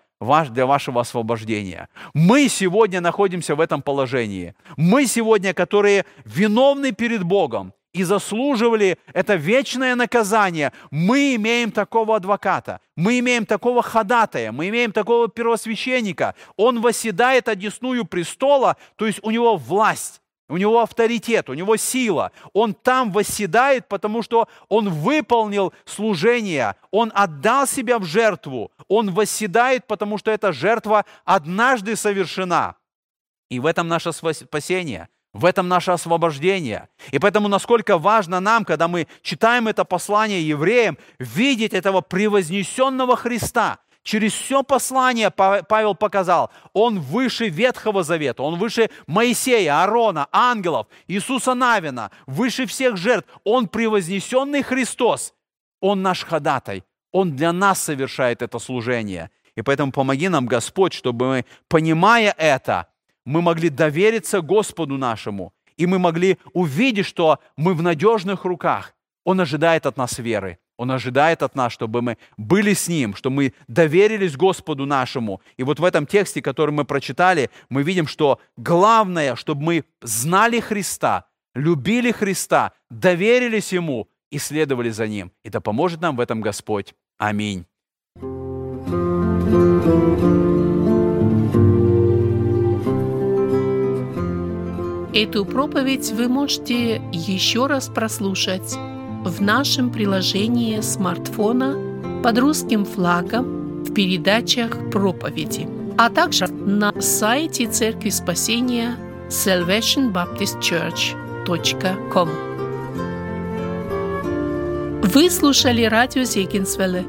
для 0.50 0.66
вашего 0.66 1.00
освобождения. 1.00 1.88
Мы 2.12 2.48
сегодня 2.48 3.00
находимся 3.00 3.54
в 3.54 3.60
этом 3.60 3.82
положении. 3.82 4.54
Мы 4.76 5.06
сегодня, 5.06 5.54
которые 5.54 6.06
виновны 6.24 6.92
перед 6.92 7.22
Богом 7.22 7.72
и 7.92 8.02
заслуживали 8.02 8.98
это 9.12 9.36
вечное 9.36 9.94
наказание, 9.94 10.72
мы 10.90 11.36
имеем 11.36 11.70
такого 11.70 12.16
адвоката, 12.16 12.80
мы 12.96 13.18
имеем 13.20 13.46
такого 13.46 13.82
ходатая, 13.82 14.52
мы 14.52 14.68
имеем 14.68 14.92
такого 14.92 15.28
первосвященника. 15.28 16.34
Он 16.56 16.80
восседает 16.80 17.48
одесную 17.48 18.04
престола, 18.04 18.76
то 18.96 19.06
есть 19.06 19.20
у 19.22 19.30
него 19.30 19.56
власть. 19.56 20.17
У 20.48 20.56
него 20.56 20.80
авторитет, 20.80 21.50
у 21.50 21.54
него 21.54 21.76
сила. 21.76 22.32
Он 22.54 22.72
там 22.72 23.12
восседает, 23.12 23.86
потому 23.86 24.22
что 24.22 24.48
он 24.68 24.88
выполнил 24.88 25.74
служение, 25.84 26.74
он 26.90 27.12
отдал 27.14 27.66
себя 27.66 27.98
в 27.98 28.04
жертву. 28.04 28.72
Он 28.88 29.12
восседает, 29.12 29.86
потому 29.86 30.16
что 30.16 30.30
эта 30.30 30.52
жертва 30.52 31.04
однажды 31.24 31.96
совершена. 31.96 32.76
И 33.50 33.60
в 33.60 33.66
этом 33.66 33.88
наше 33.88 34.12
спасение, 34.12 35.08
в 35.34 35.44
этом 35.44 35.68
наше 35.68 35.90
освобождение. 35.90 36.88
И 37.10 37.18
поэтому 37.18 37.48
насколько 37.48 37.98
важно 37.98 38.40
нам, 38.40 38.64
когда 38.64 38.88
мы 38.88 39.06
читаем 39.20 39.68
это 39.68 39.84
послание 39.84 40.46
евреям, 40.46 40.96
видеть 41.18 41.74
этого 41.74 42.00
превознесенного 42.00 43.16
Христа– 43.16 43.78
Через 44.08 44.32
все 44.32 44.62
послание 44.62 45.30
Павел 45.30 45.94
показал, 45.94 46.50
он 46.72 46.98
выше 46.98 47.50
Ветхого 47.50 48.02
Завета, 48.02 48.42
он 48.42 48.58
выше 48.58 48.88
Моисея, 49.06 49.82
Аарона, 49.82 50.28
ангелов, 50.32 50.86
Иисуса 51.08 51.52
Навина, 51.52 52.10
выше 52.26 52.64
всех 52.64 52.96
жертв. 52.96 53.28
Он 53.44 53.68
превознесенный 53.68 54.62
Христос, 54.62 55.34
он 55.82 56.00
наш 56.00 56.24
ходатай, 56.24 56.84
он 57.12 57.36
для 57.36 57.52
нас 57.52 57.82
совершает 57.82 58.40
это 58.40 58.58
служение. 58.58 59.30
И 59.56 59.60
поэтому 59.60 59.92
помоги 59.92 60.30
нам, 60.30 60.46
Господь, 60.46 60.94
чтобы 60.94 61.26
мы, 61.26 61.44
понимая 61.68 62.34
это, 62.38 62.86
мы 63.26 63.42
могли 63.42 63.68
довериться 63.68 64.40
Господу 64.40 64.96
нашему, 64.96 65.52
и 65.76 65.86
мы 65.86 65.98
могли 65.98 66.38
увидеть, 66.54 67.04
что 67.04 67.40
мы 67.58 67.74
в 67.74 67.82
надежных 67.82 68.46
руках. 68.46 68.94
Он 69.24 69.38
ожидает 69.38 69.84
от 69.84 69.98
нас 69.98 70.18
веры. 70.18 70.58
Он 70.78 70.92
ожидает 70.92 71.42
от 71.42 71.56
нас, 71.56 71.72
чтобы 71.72 72.00
мы 72.02 72.16
были 72.36 72.72
с 72.72 72.88
Ним, 72.88 73.14
что 73.16 73.30
мы 73.30 73.52
доверились 73.66 74.36
Господу 74.36 74.86
нашему. 74.86 75.42
И 75.56 75.64
вот 75.64 75.80
в 75.80 75.84
этом 75.84 76.06
тексте, 76.06 76.40
который 76.40 76.70
мы 76.70 76.84
прочитали, 76.84 77.50
мы 77.68 77.82
видим, 77.82 78.06
что 78.06 78.40
главное, 78.56 79.34
чтобы 79.34 79.62
мы 79.62 79.84
знали 80.00 80.60
Христа, 80.60 81.26
любили 81.54 82.12
Христа, 82.12 82.72
доверились 82.90 83.72
Ему 83.72 84.08
и 84.30 84.38
следовали 84.38 84.90
за 84.90 85.08
Ним. 85.08 85.32
И 85.44 85.50
да 85.50 85.60
поможет 85.60 86.00
нам 86.00 86.16
в 86.16 86.20
этом 86.20 86.40
Господь. 86.40 86.94
Аминь. 87.18 87.66
Эту 95.12 95.44
проповедь 95.44 96.12
вы 96.12 96.28
можете 96.28 97.02
еще 97.12 97.66
раз 97.66 97.88
прослушать 97.88 98.78
в 99.28 99.40
нашем 99.42 99.90
приложении 99.90 100.80
смартфона 100.80 101.76
под 102.22 102.38
русским 102.38 102.84
флагом 102.84 103.82
в 103.84 103.92
передачах 103.92 104.90
проповеди, 104.90 105.68
а 105.96 106.10
также 106.10 106.46
на 106.46 106.92
сайте 107.00 107.66
Церкви 107.66 108.10
Спасения 108.10 108.96
salvationbaptistchurch.com. 109.28 112.28
Вы 115.02 115.30
слушали 115.30 115.84
радио 115.84 116.24
Зегенсвелле 116.24 117.04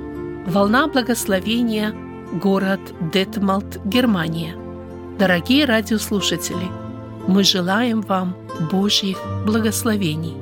«Волна 0.45 0.87
благословения», 0.87 1.93
город 2.33 2.79
Детмалт, 3.13 3.79
Германия. 3.85 4.55
Дорогие 5.17 5.65
радиослушатели, 5.65 6.67
мы 7.27 7.43
желаем 7.43 8.01
вам 8.01 8.35
Божьих 8.71 9.17
благословений. 9.45 10.38